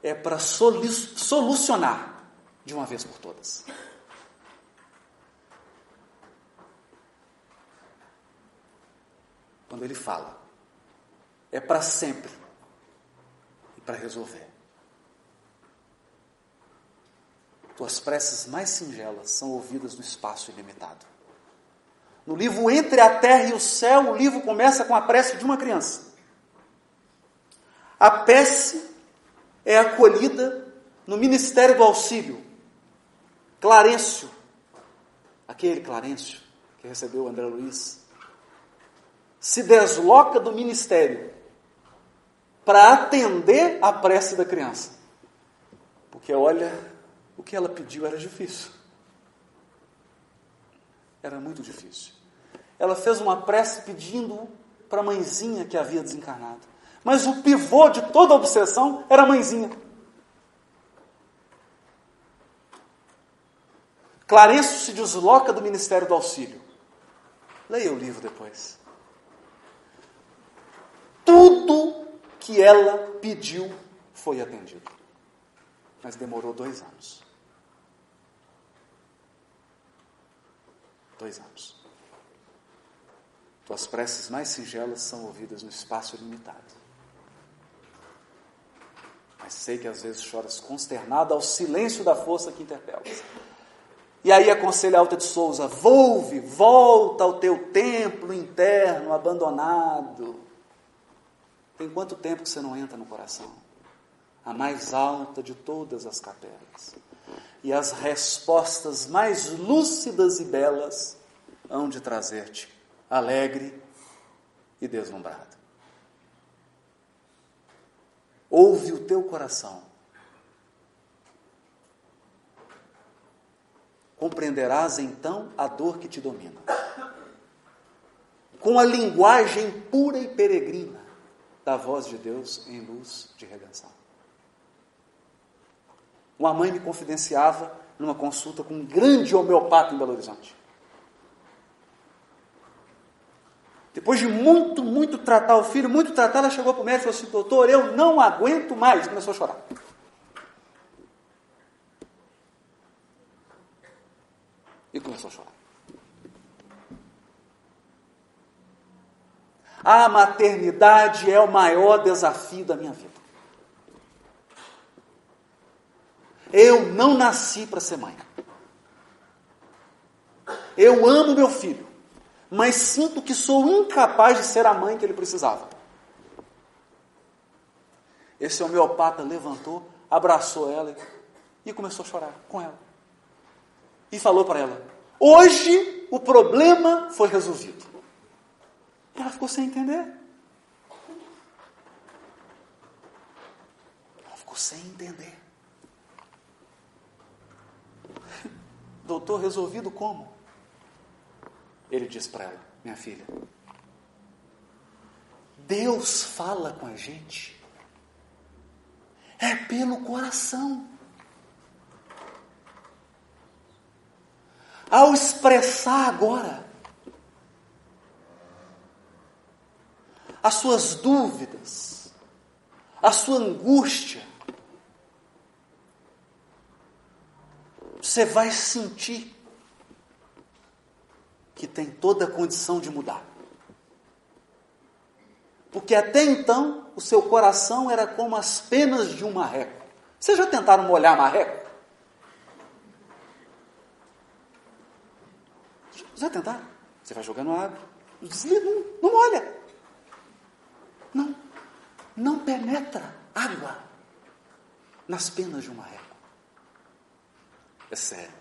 é 0.00 0.14
para 0.14 0.38
solucionar 0.38 2.22
de 2.64 2.72
uma 2.72 2.86
vez 2.86 3.02
por 3.02 3.18
todas. 3.18 3.64
quando 9.68 9.82
ele 9.82 9.94
fala. 9.94 10.38
É 11.50 11.58
para 11.58 11.82
sempre 11.82 12.30
e 13.76 13.80
para 13.80 13.96
resolver. 13.96 14.46
Tuas 17.76 17.98
preces 17.98 18.46
mais 18.46 18.70
singelas 18.70 19.32
são 19.32 19.50
ouvidas 19.50 19.96
no 19.96 20.00
espaço 20.00 20.52
ilimitado. 20.52 21.04
No 22.24 22.36
livro 22.36 22.70
Entre 22.70 23.00
a 23.00 23.18
Terra 23.18 23.48
e 23.48 23.52
o 23.52 23.58
Céu, 23.58 24.12
o 24.12 24.16
livro 24.16 24.42
começa 24.42 24.84
com 24.84 24.94
a 24.94 25.00
prece 25.00 25.38
de 25.38 25.44
uma 25.44 25.56
criança. 25.56 26.11
A 28.02 28.10
prece 28.10 28.84
é 29.64 29.78
acolhida 29.78 30.66
no 31.06 31.16
Ministério 31.16 31.76
do 31.76 31.84
Auxílio. 31.84 32.44
Clarencio, 33.60 34.28
aquele 35.46 35.82
Clarencio 35.82 36.40
que 36.80 36.88
recebeu 36.88 37.22
o 37.22 37.28
André 37.28 37.44
Luiz, 37.44 38.04
se 39.38 39.62
desloca 39.62 40.40
do 40.40 40.50
ministério 40.50 41.32
para 42.64 42.92
atender 42.92 43.78
a 43.80 43.92
prece 43.92 44.34
da 44.34 44.44
criança. 44.44 44.98
Porque 46.10 46.34
olha, 46.34 46.76
o 47.36 47.42
que 47.44 47.54
ela 47.54 47.68
pediu 47.68 48.04
era 48.04 48.18
difícil. 48.18 48.72
Era 51.22 51.38
muito 51.38 51.62
difícil. 51.62 52.14
Ela 52.80 52.96
fez 52.96 53.20
uma 53.20 53.42
prece 53.42 53.82
pedindo 53.82 54.48
para 54.88 55.02
a 55.02 55.04
mãezinha 55.04 55.64
que 55.64 55.78
havia 55.78 56.02
desencarnado. 56.02 56.71
Mas 57.04 57.26
o 57.26 57.42
pivô 57.42 57.88
de 57.88 58.02
toda 58.12 58.34
obsessão 58.34 59.04
era 59.08 59.22
a 59.22 59.26
mãezinha. 59.26 59.70
Clarencio 64.26 64.78
se 64.78 64.92
desloca 64.92 65.52
do 65.52 65.60
Ministério 65.60 66.08
do 66.08 66.14
Auxílio. 66.14 66.60
Leia 67.68 67.92
o 67.92 67.98
livro 67.98 68.20
depois. 68.20 68.78
Tudo 71.24 72.06
que 72.38 72.62
ela 72.62 73.18
pediu 73.20 73.70
foi 74.14 74.40
atendido. 74.40 74.90
Mas 76.02 76.16
demorou 76.16 76.52
dois 76.52 76.82
anos. 76.82 77.22
Dois 81.18 81.38
anos. 81.38 81.76
Tuas 83.66 83.86
preces 83.86 84.28
mais 84.28 84.48
singelas 84.48 85.02
são 85.02 85.24
ouvidas 85.26 85.62
no 85.62 85.68
espaço 85.68 86.16
limitado. 86.16 86.81
Mas 89.42 89.54
sei 89.54 89.78
que 89.78 89.88
às 89.88 90.02
vezes 90.02 90.22
choras 90.22 90.60
consternado 90.60 91.34
ao 91.34 91.40
silêncio 91.40 92.04
da 92.04 92.14
força 92.14 92.52
que 92.52 92.62
interpelas. 92.62 93.22
E 94.24 94.30
aí 94.30 94.50
aconselha 94.50 94.98
Alta 94.98 95.16
de 95.16 95.24
Souza: 95.24 95.66
volve, 95.66 96.40
volta 96.40 97.24
ao 97.24 97.40
teu 97.40 97.70
templo 97.72 98.32
interno 98.32 99.12
abandonado 99.12 100.42
tem 101.82 101.90
quanto 101.90 102.14
tempo 102.14 102.44
que 102.44 102.48
você 102.48 102.60
não 102.60 102.76
entra 102.76 102.96
no 102.96 103.04
coração? 103.04 103.50
A 104.44 104.52
mais 104.52 104.94
alta 104.94 105.42
de 105.42 105.52
todas 105.52 106.06
as 106.06 106.20
capelas. 106.20 106.94
E 107.60 107.72
as 107.72 107.90
respostas 107.90 109.08
mais 109.08 109.50
lúcidas 109.50 110.38
e 110.38 110.44
belas 110.44 111.16
hão 111.68 111.88
de 111.88 112.00
trazer-te 112.00 112.68
alegre 113.10 113.82
e 114.80 114.86
deslumbrado. 114.86 115.56
Ouve 118.52 118.92
o 118.92 119.00
teu 119.00 119.22
coração. 119.22 119.82
Compreenderás 124.18 124.98
então 124.98 125.50
a 125.56 125.66
dor 125.66 125.98
que 125.98 126.06
te 126.06 126.20
domina. 126.20 126.60
Com 128.60 128.78
a 128.78 128.84
linguagem 128.84 129.80
pura 129.90 130.18
e 130.18 130.28
peregrina 130.28 131.00
da 131.64 131.76
voz 131.76 132.06
de 132.06 132.18
Deus 132.18 132.66
em 132.68 132.80
luz 132.80 133.30
de 133.36 133.46
redenção. 133.46 133.90
Uma 136.38 136.52
mãe 136.52 136.70
me 136.70 136.78
confidenciava 136.78 137.72
numa 137.98 138.14
consulta 138.14 138.62
com 138.62 138.74
um 138.74 138.84
grande 138.84 139.34
homeopata 139.34 139.94
em 139.94 139.98
Belo 139.98 140.12
Horizonte. 140.12 140.54
Depois 143.94 144.18
de 144.18 144.26
muito, 144.26 144.82
muito 144.82 145.18
tratar 145.18 145.56
o 145.56 145.64
filho, 145.64 145.88
muito 145.88 146.12
tratar, 146.12 146.38
ela 146.38 146.50
chegou 146.50 146.72
para 146.72 146.82
o 146.82 146.84
médico 146.84 147.10
e 147.10 147.12
falou 147.12 147.18
assim: 147.18 147.30
Doutor, 147.30 147.68
eu 147.68 147.94
não 147.94 148.20
aguento 148.20 148.74
mais. 148.74 149.06
Começou 149.06 149.32
a 149.32 149.36
chorar. 149.36 149.56
E 154.94 155.00
começou 155.00 155.28
a 155.28 155.30
chorar. 155.30 155.52
A 159.84 160.08
maternidade 160.08 161.30
é 161.30 161.40
o 161.40 161.50
maior 161.50 161.98
desafio 161.98 162.64
da 162.64 162.76
minha 162.76 162.92
vida. 162.92 163.10
Eu 166.52 166.86
não 166.92 167.16
nasci 167.16 167.66
para 167.66 167.80
ser 167.80 167.96
mãe. 167.96 168.16
Eu 170.76 171.08
amo 171.08 171.34
meu 171.34 171.48
filho, 171.48 171.86
mas 172.52 172.74
sinto 172.74 173.22
que 173.22 173.34
sou 173.34 173.66
incapaz 173.66 174.36
de 174.36 174.44
ser 174.44 174.66
a 174.66 174.74
mãe 174.74 174.98
que 174.98 175.06
ele 175.06 175.14
precisava. 175.14 175.70
Esse 178.38 178.62
homeopata 178.62 179.22
levantou, 179.22 179.88
abraçou 180.10 180.70
ela 180.70 180.94
e 181.64 181.72
começou 181.72 182.04
a 182.04 182.08
chorar 182.08 182.34
com 182.50 182.60
ela. 182.60 182.78
E 184.10 184.18
falou 184.18 184.44
para 184.44 184.58
ela: 184.58 184.84
Hoje 185.18 186.06
o 186.10 186.20
problema 186.20 187.08
foi 187.12 187.28
resolvido. 187.28 187.86
Ela 189.14 189.30
ficou 189.30 189.48
sem 189.48 189.64
entender. 189.64 190.14
Ela 194.26 194.36
ficou 194.36 194.56
sem 194.56 194.78
entender. 194.78 195.38
Doutor, 199.04 199.40
resolvido 199.40 199.90
como? 199.90 200.31
Ele 201.92 202.08
disse 202.08 202.30
para 202.30 202.44
ela: 202.44 202.60
Minha 202.82 202.96
filha, 202.96 203.26
Deus 205.58 206.24
fala 206.24 206.72
com 206.72 206.86
a 206.86 206.96
gente 206.96 207.60
é 209.38 209.56
pelo 209.56 210.02
coração. 210.02 210.88
Ao 214.88 215.12
expressar 215.12 216.08
agora 216.08 216.64
as 220.42 220.54
suas 220.54 220.94
dúvidas, 220.94 222.14
a 223.02 223.10
sua 223.10 223.38
angústia, 223.38 224.22
você 228.00 228.24
vai 228.24 228.50
sentir 228.50 229.31
que 231.62 231.68
tem 231.68 231.88
toda 231.88 232.24
a 232.24 232.28
condição 232.28 232.80
de 232.80 232.90
mudar. 232.90 233.24
Porque 235.70 235.94
até 235.94 236.24
então 236.24 236.90
o 236.96 237.00
seu 237.00 237.22
coração 237.22 237.88
era 237.88 238.04
como 238.04 238.34
as 238.34 238.60
penas 238.60 239.10
de 239.10 239.24
um 239.24 239.30
marreco. 239.30 239.86
Vocês 240.18 240.36
já 240.36 240.44
tentaram 240.44 240.82
molhar 240.82 241.16
marreco? 241.16 241.70
Já 246.16 246.28
tentaram? 246.28 246.66
Você 247.00 247.14
vai 247.14 247.22
jogando 247.22 247.52
água, 247.52 247.78
não, 248.20 248.84
não 249.00 249.12
molha. 249.12 249.56
Não, 251.14 251.36
não 252.16 252.38
penetra 252.40 253.14
água 253.32 253.78
nas 255.06 255.30
penas 255.30 255.62
de 255.62 255.70
um 255.70 255.74
marreco. 255.74 256.16
É 257.88 257.94
sério. 257.94 258.34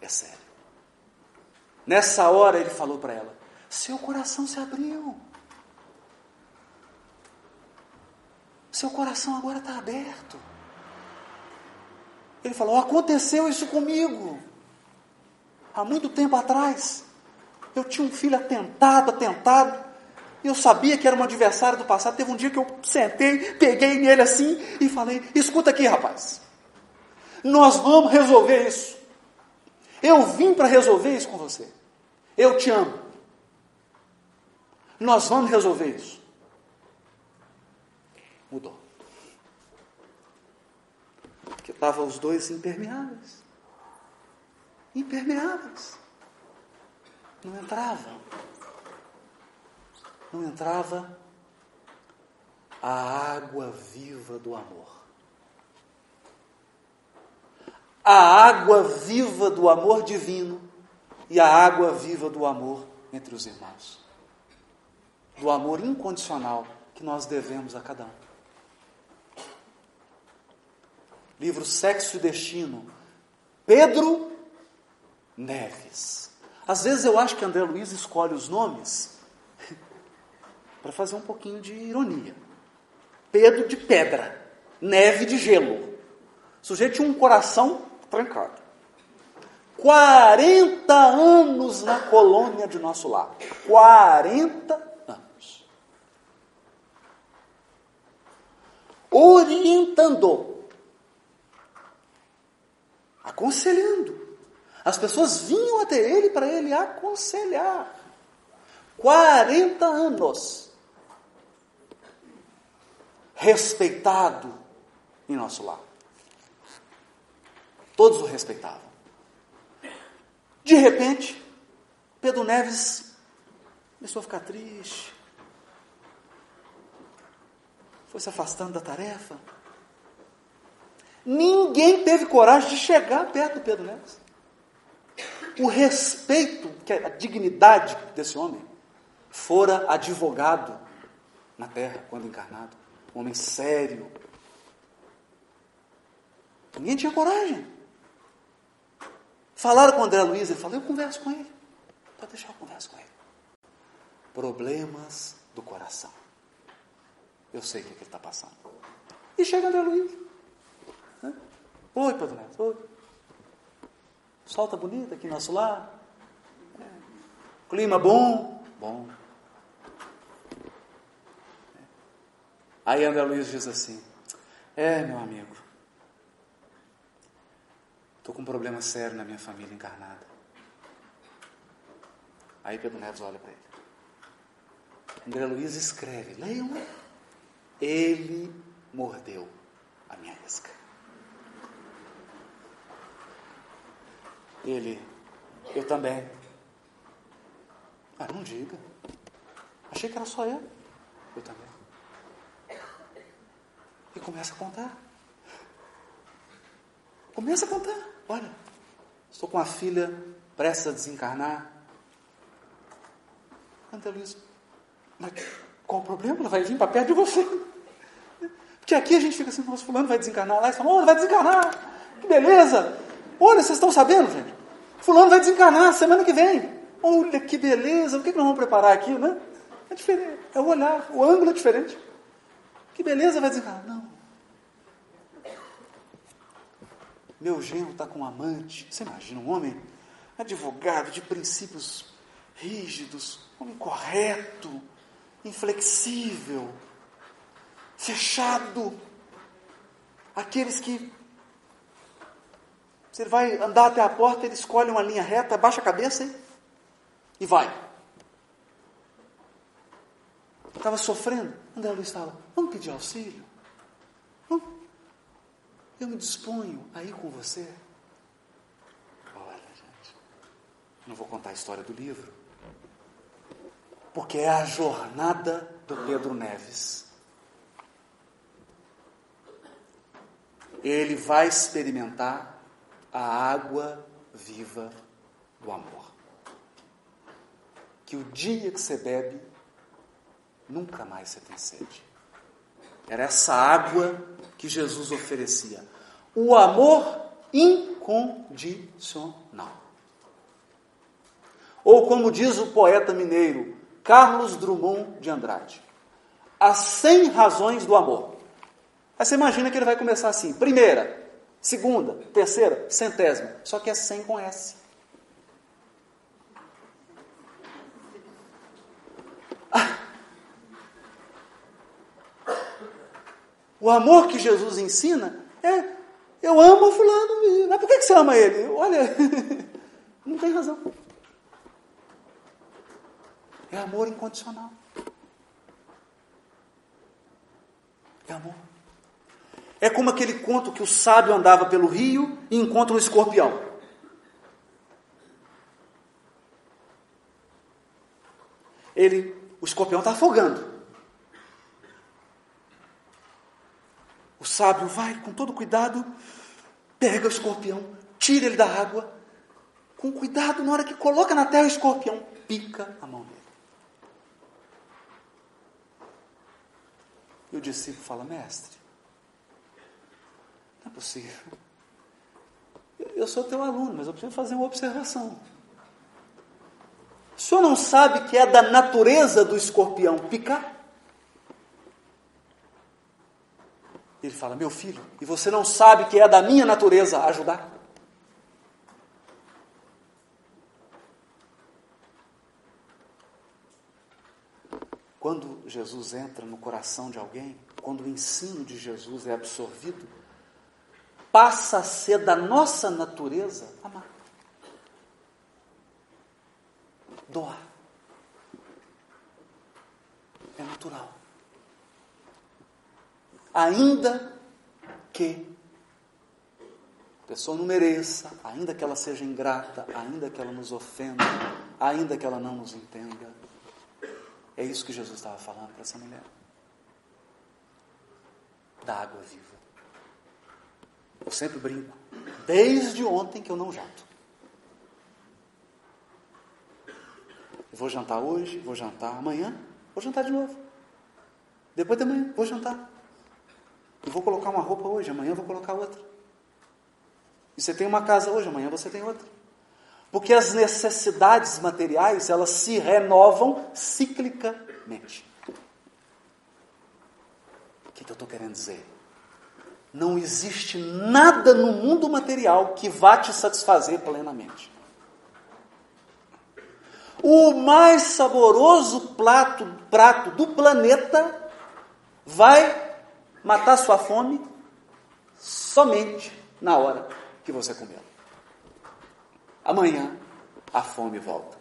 É 0.00 0.08
sério. 0.08 0.45
Nessa 1.86 2.28
hora 2.28 2.58
ele 2.58 2.70
falou 2.70 2.98
para 2.98 3.12
ela: 3.12 3.34
Seu 3.68 3.96
coração 3.98 4.46
se 4.46 4.58
abriu. 4.58 5.14
Seu 8.72 8.90
coração 8.90 9.36
agora 9.36 9.58
está 9.58 9.78
aberto. 9.78 10.38
Ele 12.42 12.54
falou: 12.54 12.76
Aconteceu 12.76 13.48
isso 13.48 13.66
comigo. 13.68 14.38
Há 15.74 15.84
muito 15.84 16.08
tempo 16.08 16.34
atrás. 16.34 17.04
Eu 17.74 17.84
tinha 17.84 18.06
um 18.06 18.10
filho 18.10 18.36
atentado, 18.36 19.10
atentado. 19.10 19.84
E 20.42 20.48
eu 20.48 20.54
sabia 20.54 20.98
que 20.98 21.06
era 21.06 21.16
um 21.16 21.22
adversário 21.22 21.78
do 21.78 21.84
passado. 21.84 22.16
Teve 22.16 22.30
um 22.30 22.36
dia 22.36 22.50
que 22.50 22.58
eu 22.58 22.66
sentei, 22.82 23.52
peguei 23.54 23.98
nele 23.98 24.22
assim 24.22 24.60
e 24.80 24.88
falei: 24.88 25.22
Escuta 25.34 25.70
aqui, 25.70 25.86
rapaz. 25.86 26.40
Nós 27.44 27.76
vamos 27.76 28.10
resolver 28.10 28.66
isso. 28.66 28.96
Eu 30.02 30.26
vim 30.26 30.52
para 30.52 30.66
resolver 30.66 31.16
isso 31.16 31.28
com 31.28 31.38
você. 31.38 31.75
Eu 32.36 32.56
te 32.58 32.70
amo. 32.70 32.98
Nós 34.98 35.28
vamos 35.28 35.50
resolver 35.50 35.96
isso. 35.96 36.22
Mudou. 38.50 38.78
Porque 41.44 41.72
estavam 41.72 42.06
os 42.06 42.18
dois 42.18 42.50
impermeáveis. 42.50 43.42
Impermeáveis. 44.94 45.98
Não 47.44 47.58
entrava. 47.58 48.10
Não 50.32 50.44
entrava 50.44 51.18
a 52.82 53.34
água 53.34 53.70
viva 53.70 54.38
do 54.38 54.54
amor 54.54 54.96
a 58.06 58.46
água 58.46 58.84
viva 58.84 59.50
do 59.50 59.68
amor 59.68 60.04
divino 60.04 60.60
e 61.28 61.40
a 61.40 61.46
água 61.46 61.92
viva 61.92 62.30
do 62.30 62.46
amor 62.46 62.86
entre 63.12 63.34
os 63.34 63.46
irmãos. 63.46 64.04
Do 65.38 65.50
amor 65.50 65.80
incondicional 65.80 66.66
que 66.94 67.04
nós 67.04 67.26
devemos 67.26 67.74
a 67.74 67.80
cada 67.80 68.04
um. 68.04 68.26
Livro 71.38 71.64
Sexo 71.64 72.16
e 72.16 72.20
Destino, 72.20 72.90
Pedro 73.66 74.32
Neves. 75.36 76.30
Às 76.66 76.84
vezes 76.84 77.04
eu 77.04 77.18
acho 77.18 77.36
que 77.36 77.44
André 77.44 77.62
Luiz 77.62 77.92
escolhe 77.92 78.34
os 78.34 78.48
nomes 78.48 79.18
para 80.82 80.90
fazer 80.90 81.16
um 81.16 81.20
pouquinho 81.20 81.60
de 81.60 81.74
ironia. 81.74 82.34
Pedro 83.30 83.68
de 83.68 83.76
pedra, 83.76 84.50
neve 84.80 85.26
de 85.26 85.36
gelo. 85.36 85.74
O 86.62 86.66
sujeito 86.66 86.94
tinha 86.94 87.08
um 87.08 87.14
coração 87.14 87.82
trancado. 88.10 88.65
40 89.86 90.92
anos 90.92 91.84
na 91.84 92.00
colônia 92.00 92.66
de 92.66 92.76
nosso 92.76 93.06
lar. 93.06 93.36
40 93.68 94.74
anos. 95.06 95.64
Orientando. 99.08 100.64
Aconselhando. 103.22 104.36
As 104.84 104.98
pessoas 104.98 105.42
vinham 105.42 105.80
até 105.80 105.98
ele 105.98 106.30
para 106.30 106.48
ele 106.48 106.72
aconselhar. 106.72 107.88
40 108.98 109.86
anos. 109.86 110.68
Respeitado 113.36 114.52
em 115.28 115.36
nosso 115.36 115.62
lar. 115.62 115.78
Todos 117.94 118.20
o 118.20 118.24
respeitavam. 118.24 118.85
De 120.66 120.74
repente, 120.74 121.40
Pedro 122.20 122.42
Neves 122.42 123.14
começou 123.98 124.18
a 124.18 124.22
ficar 124.24 124.40
triste. 124.40 125.14
Foi 128.08 128.18
se 128.18 128.28
afastando 128.28 128.72
da 128.72 128.80
tarefa. 128.80 129.38
Ninguém 131.24 132.02
teve 132.02 132.26
coragem 132.26 132.70
de 132.70 132.78
chegar 132.78 133.30
perto 133.30 133.54
do 133.54 133.60
Pedro 133.60 133.84
Neves. 133.84 134.20
O 135.60 135.68
respeito, 135.68 136.68
a 137.04 137.10
dignidade 137.10 137.96
desse 138.16 138.36
homem, 138.36 138.60
fora 139.30 139.86
advogado 139.88 140.76
na 141.56 141.68
terra 141.68 142.04
quando 142.10 142.26
encarnado. 142.26 142.76
Um 143.14 143.20
homem 143.20 143.34
sério. 143.34 144.10
Ninguém 146.76 146.96
tinha 146.96 147.12
coragem. 147.12 147.75
Falaram 149.56 149.94
com 149.94 150.02
o 150.02 150.04
André 150.04 150.22
Luiz, 150.22 150.50
ele 150.50 150.60
falou, 150.60 150.76
eu 150.76 150.82
converso 150.82 151.18
com 151.22 151.30
ele. 151.30 151.50
Pode 152.18 152.30
deixar 152.30 152.48
eu 152.50 152.54
converso 152.54 152.90
com 152.90 152.98
ele. 152.98 153.08
Problemas 154.34 155.34
do 155.54 155.62
coração. 155.62 156.12
eu 157.54 157.62
sei 157.62 157.80
o 157.80 157.84
que, 157.84 157.90
é 157.90 157.94
que 157.94 158.00
ele 158.00 158.08
está 158.08 158.18
passando. 158.18 158.52
E 159.38 159.44
chega 159.46 159.68
André 159.68 159.80
Luiz. 159.80 160.12
Né? 161.22 161.32
Oi, 161.94 162.14
Pedro 162.14 162.36
Neto, 162.36 162.62
oi. 162.62 162.76
Sol 164.44 164.68
tá 164.68 164.76
bonito 164.76 165.14
aqui 165.14 165.26
nosso 165.26 165.50
lar. 165.52 165.90
É. 166.78 166.84
Clima 167.70 167.98
bom. 167.98 168.62
Bom. 168.78 169.08
É. 171.74 171.80
Aí 172.84 173.04
André 173.04 173.22
Luiz 173.22 173.50
diz 173.50 173.66
assim: 173.66 174.02
É, 174.76 175.02
meu 175.02 175.18
amigo, 175.18 175.56
estou 178.26 178.34
com 178.34 178.42
um 178.42 178.44
problema 178.44 178.80
sério 178.80 179.16
na 179.16 179.24
minha 179.24 179.38
família 179.38 179.72
encarnada. 179.72 180.26
Aí 182.64 182.76
Pedro 182.76 182.98
Neves 182.98 183.20
olha 183.20 183.38
para 183.38 183.52
ele. 183.52 183.60
André 185.28 185.46
Luiz 185.46 185.76
escreve, 185.76 186.34
leiam. 186.34 186.68
Ele 187.80 188.52
mordeu 188.92 189.48
a 190.08 190.16
minha 190.16 190.36
isca. 190.44 190.72
Ele, 194.64 195.00
eu 195.72 195.86
também. 195.86 196.28
Ah, 198.18 198.26
não 198.34 198.42
diga. 198.42 198.76
Achei 199.92 200.10
que 200.10 200.16
era 200.16 200.26
só 200.26 200.44
eu. 200.44 200.68
Eu 201.36 201.42
também. 201.42 201.68
E 204.16 204.18
começa 204.18 204.52
a 204.52 204.56
contar. 204.56 204.98
Começa 207.32 207.66
a 207.66 207.68
contar. 207.68 208.15
Olha, 208.28 208.50
estou 209.30 209.48
com 209.48 209.58
a 209.58 209.64
filha 209.64 210.12
prestes 210.56 210.86
a 210.86 210.90
desencarnar. 210.90 211.70
André 213.92 214.10
Luiz, 214.10 214.36
mas 215.18 215.32
qual 215.86 216.00
o 216.00 216.04
problema? 216.04 216.40
Ela 216.40 216.48
vai 216.48 216.64
vir 216.64 216.76
para 216.76 216.88
perto 216.88 217.08
de 217.08 217.12
você. 217.12 217.46
Porque 218.80 218.94
aqui 218.94 219.16
a 219.16 219.20
gente 219.20 219.36
fica 219.36 219.50
assim, 219.50 219.62
nossa, 219.62 219.84
fulano 219.84 220.08
vai 220.08 220.18
desencarnar. 220.18 220.60
Lá 220.60 220.66
eles 220.66 220.76
falam, 220.76 221.02
oh, 221.02 221.04
vai 221.04 221.14
desencarnar. 221.14 221.70
Que 222.20 222.26
beleza. 222.26 222.98
Olha, 223.38 223.62
vocês 223.62 223.76
estão 223.76 223.90
sabendo, 223.90 224.30
gente? 224.30 224.54
Fulano 224.98 225.30
vai 225.30 225.40
desencarnar 225.40 225.92
semana 225.92 226.24
que 226.24 226.32
vem. 226.32 226.72
Olha 227.02 227.40
que 227.40 227.58
beleza. 227.58 228.18
O 228.18 228.22
que, 228.22 228.32
que 228.32 228.38
nós 228.38 228.46
vamos 228.46 228.58
preparar 228.58 228.92
aqui, 228.92 229.10
né? 229.10 229.36
É 229.90 229.94
diferente. 229.94 230.38
É 230.54 230.60
o 230.60 230.66
olhar. 230.66 231.06
O 231.10 231.22
ângulo 231.22 231.50
é 231.50 231.52
diferente. 231.52 231.98
Que 232.94 233.02
beleza 233.02 233.40
vai 233.40 233.50
desencarnar. 233.50 233.84
Não. 233.86 234.05
Meu 237.40 237.60
genro 237.60 237.90
está 237.90 238.06
com 238.06 238.20
um 238.20 238.24
amante. 238.24 238.86
Você 238.90 239.04
imagina 239.04 239.40
um 239.40 239.50
homem 239.50 239.80
advogado 240.38 241.10
de 241.10 241.20
princípios 241.20 242.06
rígidos, 242.54 243.40
homem 243.58 243.76
correto, 243.76 244.80
inflexível, 245.44 246.72
fechado. 247.96 248.98
Aqueles 250.34 250.80
que 250.80 251.12
você 253.12 253.24
vai 253.24 253.56
andar 253.62 253.86
até 253.86 254.02
a 254.02 254.08
porta, 254.08 254.44
ele 254.44 254.54
escolhe 254.54 254.90
uma 254.90 255.02
linha 255.02 255.22
reta, 255.22 255.56
baixa 255.56 255.80
a 255.80 255.84
cabeça 255.84 256.22
e, 256.22 256.36
e 257.40 257.46
vai. 257.46 257.66
Estava 260.74 260.98
sofrendo. 260.98 261.54
André 261.74 261.92
Luiz 261.92 262.08
estava, 262.08 262.36
vamos 262.54 262.72
pedir 262.72 262.90
auxílio? 262.90 263.42
Vamos. 264.48 264.75
Eu 265.98 266.08
me 266.08 266.16
disponho 266.16 266.84
a 266.94 267.02
ir 267.02 267.12
com 267.12 267.30
você. 267.30 267.66
Olha, 269.34 269.56
gente, 269.74 270.14
não 271.06 271.14
vou 271.14 271.26
contar 271.26 271.50
a 271.50 271.54
história 271.54 271.82
do 271.82 271.92
livro 271.92 272.36
porque 274.16 274.38
é 274.38 274.48
a 274.48 274.64
jornada 274.64 275.70
do 275.86 275.94
Pedro 276.06 276.32
Neves. 276.32 277.04
Ele 280.82 281.14
vai 281.14 281.48
experimentar 281.48 282.58
a 283.12 283.20
água 283.20 284.06
viva 284.32 284.90
do 285.60 285.70
amor. 285.70 286.10
Que 288.06 288.16
o 288.16 288.24
dia 288.24 288.70
que 288.70 288.80
você 288.80 288.96
bebe, 288.96 289.38
nunca 290.66 291.04
mais 291.04 291.28
você 291.28 291.40
tem 291.40 291.58
sede. 291.58 292.02
Era 293.08 293.24
essa 293.24 293.54
água 293.54 294.16
que 294.58 294.68
Jesus 294.68 295.12
oferecia. 295.12 295.82
O 296.34 296.56
amor 296.56 297.20
incondicional. 297.52 299.84
Ou 301.84 302.06
como 302.06 302.32
diz 302.32 302.58
o 302.58 302.68
poeta 302.68 303.12
mineiro, 303.12 303.76
Carlos 304.02 304.56
Drummond 304.56 305.20
de 305.20 305.30
Andrade. 305.30 305.80
As 306.58 306.78
100 306.78 307.28
razões 307.28 307.86
do 307.86 307.94
amor. 307.94 308.34
Aí 309.18 309.24
você 309.24 309.34
imagina 309.34 309.70
que 309.70 309.78
ele 309.78 309.84
vai 309.84 309.96
começar 309.96 310.28
assim: 310.28 310.52
primeira, 310.52 311.30
segunda, 311.60 312.14
terceira, 312.32 312.86
centésima. 312.88 313.52
Só 313.62 313.78
que 313.78 313.88
é 313.88 313.94
100 313.94 314.24
com 314.24 314.38
S. 314.38 314.74
O 323.80 323.90
amor 323.90 324.28
que 324.28 324.38
Jesus 324.38 324.78
ensina 324.78 325.44
é: 325.62 325.96
eu 326.42 326.60
amo 326.60 326.92
fulano, 326.92 327.68
mas 327.68 327.80
por 327.80 327.88
que 327.88 328.02
você 328.02 328.14
ama 328.14 328.36
ele? 328.36 328.68
Olha, 328.70 329.16
não 330.24 330.38
tem 330.38 330.52
razão. 330.52 330.78
É 333.70 333.78
amor 333.78 334.08
incondicional. 334.08 334.70
É 338.28 338.32
amor. 338.32 338.54
É 339.80 339.90
como 339.90 340.10
aquele 340.10 340.38
conto 340.40 340.72
que 340.72 340.82
o 340.82 340.86
sábio 340.86 341.34
andava 341.34 341.66
pelo 341.66 341.86
rio 341.86 342.38
e 342.50 342.56
encontra 342.56 342.94
um 342.94 342.98
escorpião. 342.98 343.60
Ele, 348.94 349.36
o 349.60 349.66
escorpião 349.66 349.98
está 349.98 350.12
afogando. 350.12 350.75
O 354.46 354.48
sábio 354.48 354.86
vai 354.86 355.20
com 355.22 355.32
todo 355.32 355.52
cuidado, 355.52 356.06
pega 357.00 357.26
o 357.26 357.28
escorpião, 357.28 357.82
tira 358.16 358.46
ele 358.46 358.56
da 358.56 358.64
água, 358.64 359.12
com 359.96 360.12
cuidado, 360.12 360.62
na 360.62 360.72
hora 360.72 360.84
que 360.84 360.94
coloca 360.94 361.34
na 361.34 361.46
terra 361.46 361.64
o 361.64 361.66
escorpião, 361.66 362.24
pica 362.46 362.96
a 363.02 363.06
mão 363.08 363.22
dele. 363.22 363.40
E 367.50 367.56
o 367.56 367.60
discípulo 367.60 368.04
fala: 368.04 368.22
Mestre, 368.22 368.76
não 370.84 370.92
é 370.92 370.94
possível. 370.94 371.52
Eu 373.16 373.26
sou 373.26 373.42
teu 373.42 373.60
aluno, 373.64 373.94
mas 373.94 374.06
eu 374.06 374.12
preciso 374.12 374.32
fazer 374.32 374.54
uma 374.54 374.66
observação. 374.66 375.40
O 377.36 377.40
senhor 377.40 377.62
não 377.62 377.74
sabe 377.74 378.28
que 378.28 378.38
é 378.38 378.46
da 378.46 378.62
natureza 378.62 379.44
do 379.44 379.56
escorpião 379.56 380.20
picar? 380.20 380.75
Ele 384.26 384.34
fala: 384.34 384.56
Meu 384.56 384.70
filho, 384.70 385.04
e 385.20 385.24
você 385.24 385.50
não 385.50 385.64
sabe 385.64 386.06
que 386.06 386.18
é 386.18 386.28
da 386.28 386.42
minha 386.42 386.66
natureza 386.66 387.24
ajudar? 387.24 387.72
Quando 395.20 395.62
Jesus 395.66 396.14
entra 396.14 396.44
no 396.44 396.56
coração 396.56 397.10
de 397.10 397.18
alguém, 397.18 397.58
quando 397.82 398.02
o 398.02 398.08
ensino 398.08 398.64
de 398.64 398.76
Jesus 398.76 399.26
é 399.26 399.34
absorvido, 399.34 400.06
passa 401.32 401.78
a 401.78 401.82
ser 401.82 402.24
da 402.24 402.36
nossa 402.36 402.90
natureza 402.90 403.72
amar. 403.82 404.06
Doar. 407.28 407.58
É 410.58 410.62
natural. 410.62 411.12
Ainda 413.56 414.34
que 415.14 415.50
a 417.24 417.26
pessoa 417.26 417.56
não 417.56 417.64
mereça, 417.64 418.38
ainda 418.44 418.74
que 418.74 418.84
ela 418.84 418.94
seja 418.94 419.24
ingrata, 419.24 419.86
ainda 419.94 420.28
que 420.28 420.38
ela 420.38 420.52
nos 420.52 420.72
ofenda, 420.72 421.24
ainda 421.80 422.18
que 422.18 422.26
ela 422.26 422.38
não 422.38 422.54
nos 422.54 422.74
entenda, 422.74 423.32
é 424.58 424.62
isso 424.62 424.84
que 424.84 424.92
Jesus 424.92 425.16
estava 425.16 425.38
falando 425.38 425.72
para 425.72 425.80
essa 425.80 425.96
mulher. 425.96 426.20
Da 428.84 428.96
água 428.96 429.22
viva. 429.22 429.56
Eu 431.24 431.32
sempre 431.32 431.58
brinco. 431.58 431.96
Desde 432.46 433.02
ontem 433.04 433.40
que 433.40 433.50
eu 433.50 433.56
não 433.56 433.72
janto. 433.72 434.04
Eu 436.86 436.92
vou 437.72 437.88
jantar 437.88 438.18
hoje, 438.18 438.58
vou 438.58 438.74
jantar 438.74 439.16
amanhã, 439.16 439.58
vou 439.94 440.04
jantar 440.04 440.24
de 440.24 440.30
novo. 440.30 440.54
Depois 441.74 441.96
de 441.96 442.02
amanhã, 442.02 442.34
vou 442.36 442.44
jantar. 442.44 442.95
Eu 444.06 444.12
vou 444.12 444.22
colocar 444.22 444.50
uma 444.50 444.62
roupa 444.62 444.86
hoje, 444.86 445.10
amanhã 445.10 445.34
vou 445.34 445.44
colocar 445.44 445.74
outra. 445.74 446.00
E 447.56 447.60
você 447.60 447.74
tem 447.74 447.86
uma 447.86 448.02
casa 448.02 448.30
hoje, 448.30 448.48
amanhã 448.48 448.70
você 448.70 448.88
tem 448.88 449.02
outra. 449.02 449.26
Porque 450.12 450.32
as 450.32 450.54
necessidades 450.54 451.58
materiais, 451.58 452.30
elas 452.30 452.50
se 452.50 452.78
renovam 452.78 453.66
ciclicamente. 453.74 455.26
que, 457.96 458.04
que 458.04 458.12
eu 458.12 458.14
estou 458.14 458.28
querendo 458.28 458.52
dizer? 458.52 458.86
Não 459.92 460.18
existe 460.18 460.76
nada 460.76 461.54
no 461.54 461.72
mundo 461.72 462.08
material 462.08 462.74
que 462.74 462.88
vá 462.88 463.16
te 463.16 463.32
satisfazer 463.32 464.00
plenamente. 464.00 464.70
O 467.22 467.54
mais 467.54 468.02
saboroso 468.02 469.14
prato 469.90 470.30
do 470.32 470.48
planeta 470.48 471.50
vai 472.24 472.85
matar 473.46 473.76
sua 473.76 473.96
fome 473.96 474.44
somente 475.38 476.36
na 476.60 476.76
hora 476.76 477.08
que 477.44 477.52
você 477.52 477.72
comeu. 477.72 478.00
Amanhã 479.64 480.16
a 480.74 480.82
fome 480.82 481.20
volta. 481.20 481.56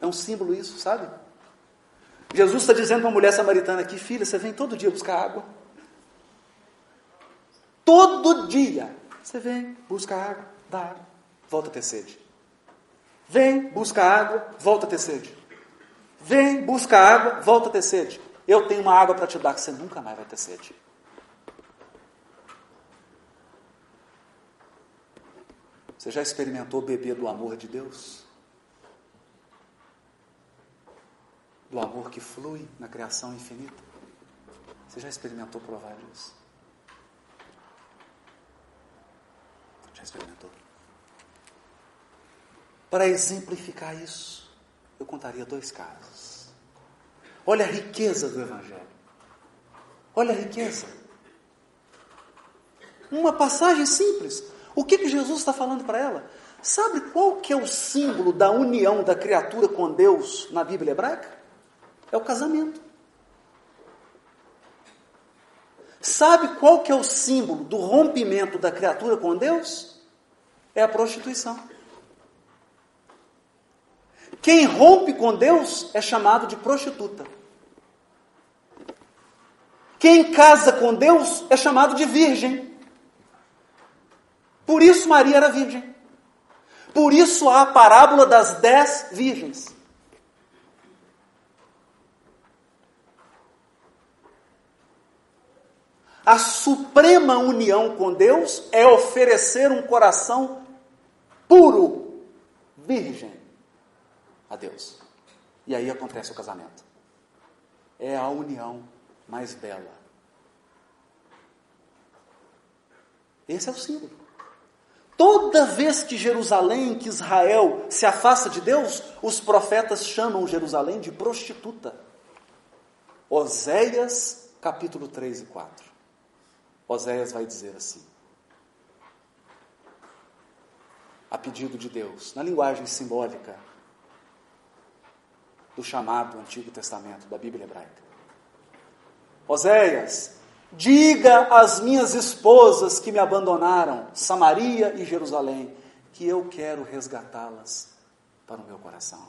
É 0.00 0.06
um 0.06 0.12
símbolo 0.12 0.54
isso, 0.54 0.78
sabe? 0.78 1.06
Jesus 2.32 2.62
está 2.62 2.72
dizendo 2.72 3.02
para 3.02 3.10
a 3.10 3.12
mulher 3.12 3.32
samaritana 3.32 3.82
aqui, 3.82 3.98
filha, 3.98 4.24
você 4.24 4.38
vem 4.38 4.50
todo 4.50 4.78
dia 4.78 4.90
buscar 4.90 5.24
água. 5.24 5.44
Todo 7.84 8.48
dia 8.48 8.96
você 9.22 9.38
vem, 9.38 9.76
busca 9.90 10.16
água, 10.16 10.46
dá 10.70 10.78
água, 10.78 11.06
volta 11.50 11.68
a 11.68 11.72
ter 11.72 11.82
sede. 11.82 12.18
Vem, 13.28 13.68
busca 13.68 14.02
água, 14.02 14.54
volta 14.58 14.86
a 14.86 14.88
ter 14.88 14.98
sede. 14.98 15.36
Vem, 16.18 16.62
busca 16.62 16.98
água, 16.98 17.40
volta 17.42 17.68
a 17.68 17.72
ter 17.72 17.82
sede. 17.82 18.29
Eu 18.50 18.66
tenho 18.66 18.82
uma 18.82 18.92
água 18.92 19.14
para 19.14 19.28
te 19.28 19.38
dar 19.38 19.54
que 19.54 19.60
você 19.60 19.70
nunca 19.70 20.02
mais 20.02 20.16
vai 20.16 20.26
ter 20.26 20.36
sede. 20.36 20.74
Você 25.96 26.10
já 26.10 26.20
experimentou 26.20 26.82
beber 26.82 27.14
do 27.14 27.28
amor 27.28 27.56
de 27.56 27.68
Deus? 27.68 28.24
Do 31.70 31.78
amor 31.78 32.10
que 32.10 32.18
flui 32.18 32.68
na 32.80 32.88
criação 32.88 33.32
infinita? 33.32 33.84
Você 34.88 34.98
já 34.98 35.08
experimentou 35.08 35.60
provar 35.60 35.94
disso? 35.94 36.34
Já 39.94 40.02
experimentou? 40.02 40.50
Para 42.90 43.06
exemplificar 43.06 43.94
isso, 43.94 44.52
eu 44.98 45.06
contaria 45.06 45.44
dois 45.46 45.70
casos. 45.70 46.39
Olha 47.50 47.64
a 47.64 47.68
riqueza 47.68 48.28
do 48.28 48.40
Evangelho. 48.40 48.86
Olha 50.14 50.30
a 50.30 50.36
riqueza. 50.36 50.86
Uma 53.10 53.32
passagem 53.32 53.84
simples. 53.84 54.44
O 54.72 54.84
que, 54.84 54.96
que 54.96 55.08
Jesus 55.08 55.40
está 55.40 55.52
falando 55.52 55.82
para 55.82 55.98
ela? 55.98 56.30
Sabe 56.62 57.00
qual 57.10 57.38
que 57.38 57.52
é 57.52 57.56
o 57.56 57.66
símbolo 57.66 58.32
da 58.32 58.52
união 58.52 59.02
da 59.02 59.16
criatura 59.16 59.66
com 59.66 59.90
Deus 59.90 60.46
na 60.52 60.62
Bíblia 60.62 60.92
hebraica? 60.92 61.28
É 62.12 62.16
o 62.16 62.20
casamento. 62.20 62.80
Sabe 66.00 66.54
qual 66.60 66.84
que 66.84 66.92
é 66.92 66.94
o 66.94 67.02
símbolo 67.02 67.64
do 67.64 67.78
rompimento 67.78 68.60
da 68.60 68.70
criatura 68.70 69.16
com 69.16 69.36
Deus? 69.36 70.00
É 70.72 70.84
a 70.84 70.88
prostituição. 70.88 71.58
Quem 74.40 74.66
rompe 74.66 75.14
com 75.14 75.34
Deus 75.34 75.90
é 75.92 76.00
chamado 76.00 76.46
de 76.46 76.54
prostituta. 76.54 77.39
Quem 80.00 80.32
casa 80.32 80.72
com 80.72 80.94
Deus 80.94 81.44
é 81.50 81.56
chamado 81.58 81.94
de 81.94 82.06
virgem. 82.06 82.74
Por 84.64 84.82
isso 84.82 85.06
Maria 85.06 85.36
era 85.36 85.50
virgem. 85.50 85.94
Por 86.94 87.12
isso 87.12 87.50
há 87.50 87.60
a 87.60 87.66
parábola 87.66 88.24
das 88.24 88.54
dez 88.60 89.08
virgens. 89.12 89.76
A 96.24 96.38
suprema 96.38 97.36
união 97.36 97.94
com 97.96 98.14
Deus 98.14 98.68
é 98.72 98.86
oferecer 98.86 99.70
um 99.70 99.82
coração 99.82 100.62
puro, 101.46 102.24
virgem 102.78 103.34
a 104.48 104.56
Deus. 104.56 104.98
E 105.66 105.74
aí 105.74 105.90
acontece 105.90 106.32
o 106.32 106.34
casamento. 106.34 106.82
É 107.98 108.16
a 108.16 108.28
união 108.28 108.82
mais 109.30 109.54
bela. 109.54 110.00
Esse 113.48 113.68
é 113.68 113.72
o 113.72 113.76
símbolo. 113.76 114.12
Toda 115.16 115.66
vez 115.66 116.02
que 116.02 116.16
Jerusalém, 116.16 116.98
que 116.98 117.08
Israel 117.08 117.86
se 117.90 118.06
afasta 118.06 118.48
de 118.48 118.60
Deus, 118.60 119.02
os 119.22 119.38
profetas 119.40 120.06
chamam 120.06 120.46
Jerusalém 120.46 121.00
de 121.00 121.12
prostituta. 121.12 121.94
Oséias, 123.28 124.50
capítulo 124.60 125.08
3 125.08 125.42
e 125.42 125.44
4. 125.46 125.86
Oséias 126.88 127.32
vai 127.32 127.44
dizer 127.44 127.76
assim: 127.76 128.02
a 131.30 131.38
pedido 131.38 131.78
de 131.78 131.88
Deus, 131.88 132.34
na 132.34 132.42
linguagem 132.42 132.86
simbólica 132.86 133.56
do 135.76 135.84
chamado 135.84 136.38
Antigo 136.38 136.70
Testamento, 136.70 137.26
da 137.26 137.38
Bíblia 137.38 137.64
hebraica. 137.64 138.09
Oséias, 139.50 140.34
diga 140.70 141.48
às 141.48 141.80
minhas 141.80 142.14
esposas 142.14 143.00
que 143.00 143.10
me 143.10 143.18
abandonaram, 143.18 144.06
Samaria 144.14 144.94
e 144.94 145.04
Jerusalém, 145.04 145.74
que 146.12 146.24
eu 146.24 146.46
quero 146.48 146.84
resgatá-las 146.84 147.88
para 148.46 148.60
o 148.60 148.64
meu 148.64 148.78
coração. 148.78 149.26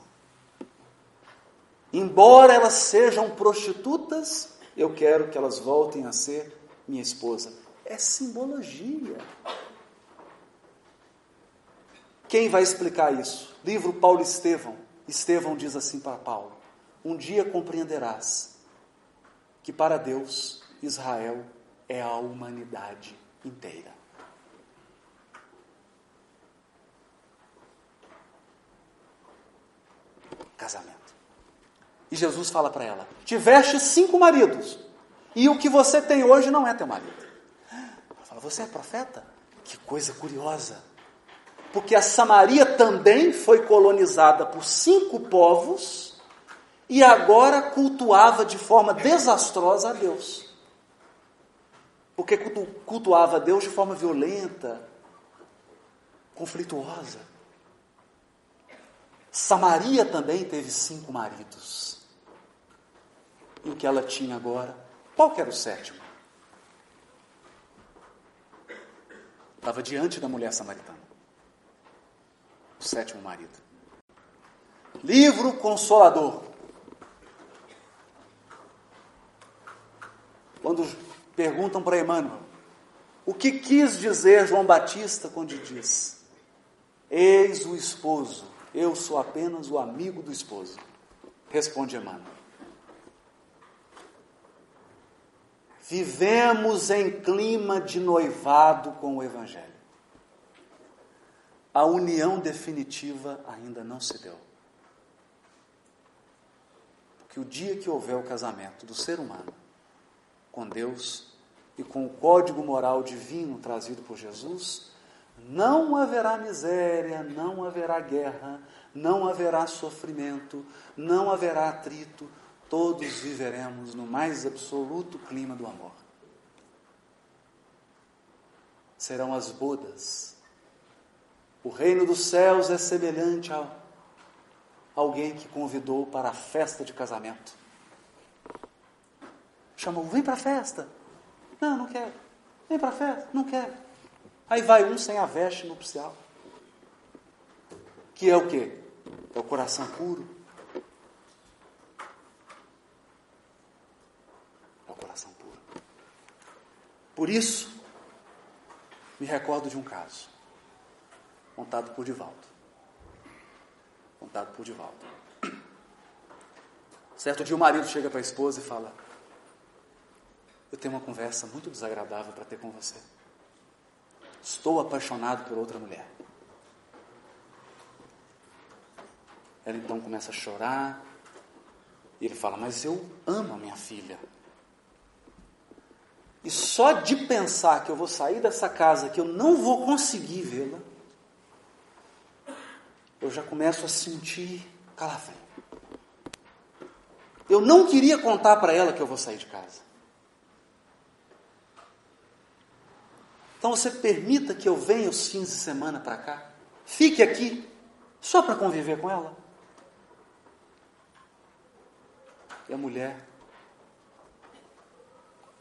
Embora 1.92 2.52
elas 2.52 2.74
sejam 2.74 3.30
prostitutas, 3.30 4.50
eu 4.76 4.94
quero 4.94 5.28
que 5.28 5.36
elas 5.36 5.58
voltem 5.58 6.06
a 6.06 6.12
ser 6.12 6.56
minha 6.86 7.02
esposa. 7.02 7.52
É 7.84 7.98
simbologia. 7.98 9.18
Quem 12.28 12.48
vai 12.48 12.62
explicar 12.62 13.12
isso? 13.12 13.56
Livro 13.64 13.92
Paulo 13.94 14.22
Estevão. 14.22 14.76
Estevão 15.08 15.56
diz 15.56 15.74
assim 15.74 15.98
para 15.98 16.16
Paulo: 16.16 16.52
Um 17.04 17.16
dia 17.16 17.44
compreenderás 17.44 18.51
que 19.62 19.72
para 19.72 19.96
Deus 19.96 20.62
Israel 20.82 21.44
é 21.88 22.02
a 22.02 22.14
humanidade 22.14 23.18
inteira. 23.44 23.92
Casamento. 30.56 30.92
E 32.10 32.16
Jesus 32.16 32.50
fala 32.50 32.70
para 32.70 32.84
ela: 32.84 33.08
Tiveste 33.24 33.80
cinco 33.80 34.18
maridos, 34.18 34.78
e 35.34 35.48
o 35.48 35.58
que 35.58 35.68
você 35.68 36.00
tem 36.00 36.24
hoje 36.24 36.50
não 36.50 36.66
é 36.66 36.74
teu 36.74 36.86
marido. 36.86 37.26
Ela 37.70 38.24
fala: 38.24 38.40
Você 38.40 38.62
é 38.62 38.66
profeta? 38.66 39.24
Que 39.64 39.76
coisa 39.78 40.12
curiosa 40.14 40.82
porque 41.72 41.94
a 41.94 42.02
Samaria 42.02 42.66
também 42.66 43.32
foi 43.32 43.64
colonizada 43.64 44.44
por 44.44 44.64
cinco 44.64 45.20
povos 45.20 46.11
e 46.92 47.02
agora 47.02 47.70
cultuava 47.70 48.44
de 48.44 48.58
forma 48.58 48.92
desastrosa 48.92 49.88
a 49.88 49.92
Deus. 49.94 50.46
Porque 52.14 52.36
cultuava 52.36 53.36
a 53.36 53.40
Deus 53.40 53.64
de 53.64 53.70
forma 53.70 53.94
violenta, 53.94 54.86
conflituosa. 56.34 57.20
Samaria 59.30 60.04
também 60.04 60.44
teve 60.44 60.70
cinco 60.70 61.10
maridos. 61.10 62.02
E 63.64 63.70
o 63.70 63.76
que 63.76 63.86
ela 63.86 64.02
tinha 64.02 64.36
agora? 64.36 64.76
Qual 65.16 65.32
era 65.34 65.48
o 65.48 65.52
sétimo? 65.52 65.98
Estava 69.56 69.82
diante 69.82 70.20
da 70.20 70.28
mulher 70.28 70.52
samaritana 70.52 71.00
o 72.78 72.84
sétimo 72.84 73.22
marido. 73.22 73.62
Livro 75.02 75.54
Consolador. 75.54 76.51
Quando 80.62 80.86
perguntam 81.36 81.82
para 81.82 81.98
Emmanuel, 81.98 82.38
o 83.26 83.34
que 83.34 83.52
quis 83.52 83.98
dizer 83.98 84.46
João 84.46 84.64
Batista 84.64 85.28
quando 85.28 85.56
diz: 85.62 86.24
Eis 87.10 87.66
o 87.66 87.74
esposo, 87.74 88.44
eu 88.74 88.96
sou 88.96 89.18
apenas 89.18 89.70
o 89.70 89.78
amigo 89.78 90.22
do 90.22 90.32
esposo? 90.32 90.78
Responde 91.50 91.96
Emmanuel. 91.96 92.32
Vivemos 95.88 96.90
em 96.90 97.10
clima 97.10 97.80
de 97.80 98.00
noivado 98.00 98.92
com 98.92 99.16
o 99.16 99.22
Evangelho 99.22 99.72
a 101.74 101.84
união 101.84 102.38
definitiva 102.38 103.40
ainda 103.46 103.82
não 103.82 103.98
se 103.98 104.20
deu. 104.22 104.36
Porque 107.18 107.40
o 107.40 107.44
dia 107.44 107.76
que 107.78 107.88
houver 107.88 108.16
o 108.16 108.22
casamento 108.22 108.84
do 108.84 108.94
ser 108.94 109.18
humano 109.18 109.54
com 110.52 110.68
Deus 110.68 111.32
e 111.76 111.82
com 111.82 112.04
o 112.04 112.10
código 112.10 112.62
moral 112.62 113.02
divino 113.02 113.58
trazido 113.58 114.02
por 114.02 114.18
Jesus, 114.18 114.92
não 115.48 115.96
haverá 115.96 116.36
miséria, 116.36 117.22
não 117.22 117.64
haverá 117.64 117.98
guerra, 117.98 118.60
não 118.94 119.26
haverá 119.26 119.66
sofrimento, 119.66 120.64
não 120.96 121.30
haverá 121.30 121.70
atrito, 121.70 122.28
todos 122.68 123.20
viveremos 123.20 123.94
no 123.94 124.06
mais 124.06 124.46
absoluto 124.46 125.18
clima 125.18 125.56
do 125.56 125.66
amor. 125.66 125.92
Serão 128.96 129.34
as 129.34 129.50
bodas. 129.50 130.36
O 131.64 131.70
reino 131.70 132.06
dos 132.06 132.26
céus 132.26 132.70
é 132.70 132.78
semelhante 132.78 133.52
a 133.52 133.68
alguém 134.94 135.34
que 135.34 135.48
convidou 135.48 136.06
para 136.06 136.28
a 136.28 136.34
festa 136.34 136.84
de 136.84 136.92
casamento. 136.92 137.61
Chamou, 139.82 140.04
vem 140.04 140.22
para 140.22 140.34
a 140.34 140.36
festa. 140.36 140.88
Não, 141.60 141.76
não 141.76 141.86
quero. 141.88 142.12
Vem 142.68 142.78
para 142.78 142.90
a 142.90 142.92
festa, 142.92 143.28
não 143.32 143.42
quero. 143.42 143.72
Aí 144.48 144.62
vai 144.62 144.84
um 144.84 144.96
sem 144.96 145.18
a 145.18 145.26
veste 145.26 145.66
nupcial. 145.66 146.16
Que 148.14 148.30
é 148.30 148.36
o 148.36 148.46
quê? 148.46 148.78
É 149.34 149.38
o 149.40 149.42
coração 149.42 149.84
puro. 149.88 150.24
É 154.86 154.92
o 154.92 154.94
coração 154.94 155.32
puro. 155.32 155.58
Por 157.16 157.28
isso, 157.28 157.68
me 159.18 159.26
recordo 159.26 159.68
de 159.68 159.76
um 159.76 159.82
caso, 159.82 160.28
contado 161.56 161.92
por 161.92 162.04
Divaldo. 162.04 162.46
Contado 164.20 164.54
por 164.54 164.64
Divaldo. 164.64 165.04
Certo 167.16 167.42
dia 167.42 167.56
o 167.56 167.58
marido 167.58 167.88
chega 167.88 168.08
para 168.08 168.20
a 168.20 168.22
esposa 168.22 168.60
e 168.60 168.62
fala: 168.62 169.01
Eu 170.72 170.78
tenho 170.78 170.94
uma 170.94 171.00
conversa 171.00 171.46
muito 171.46 171.70
desagradável 171.70 172.32
para 172.32 172.46
ter 172.46 172.58
com 172.58 172.70
você. 172.70 172.96
Estou 174.42 174.80
apaixonado 174.80 175.46
por 175.46 175.58
outra 175.58 175.78
mulher. 175.78 176.08
Ela 179.66 179.76
então 179.76 180.00
começa 180.00 180.30
a 180.30 180.34
chorar. 180.34 181.04
E 182.18 182.24
ele 182.24 182.34
fala: 182.34 182.56
Mas 182.56 182.84
eu 182.86 183.04
amo 183.26 183.52
a 183.52 183.56
minha 183.58 183.76
filha. 183.76 184.18
E 186.42 186.50
só 186.50 186.92
de 186.92 187.14
pensar 187.26 187.84
que 187.84 187.90
eu 187.90 187.94
vou 187.94 188.08
sair 188.08 188.40
dessa 188.40 188.68
casa, 188.68 189.10
que 189.10 189.20
eu 189.20 189.24
não 189.24 189.56
vou 189.56 189.84
conseguir 189.84 190.42
vê-la, 190.42 190.78
eu 193.20 193.30
já 193.30 193.42
começo 193.42 193.84
a 193.84 193.88
sentir 193.88 194.66
calafrio. 194.96 195.36
Eu 197.48 197.60
não 197.60 197.86
queria 197.86 198.18
contar 198.18 198.56
para 198.56 198.72
ela 198.72 198.92
que 198.92 199.00
eu 199.00 199.06
vou 199.06 199.16
sair 199.16 199.36
de 199.36 199.46
casa. 199.46 199.91
Então 203.62 203.76
você 203.76 203.92
permita 203.92 204.56
que 204.56 204.68
eu 204.68 204.76
venha 204.76 205.08
os 205.08 205.28
fins 205.28 205.46
de 205.46 205.54
semana 205.54 206.00
para 206.00 206.16
cá, 206.16 206.50
fique 206.84 207.22
aqui, 207.22 207.64
só 208.20 208.42
para 208.42 208.56
conviver 208.56 209.00
com 209.00 209.08
ela. 209.08 209.36
E 212.68 212.74
a 212.74 212.76
mulher, 212.76 213.24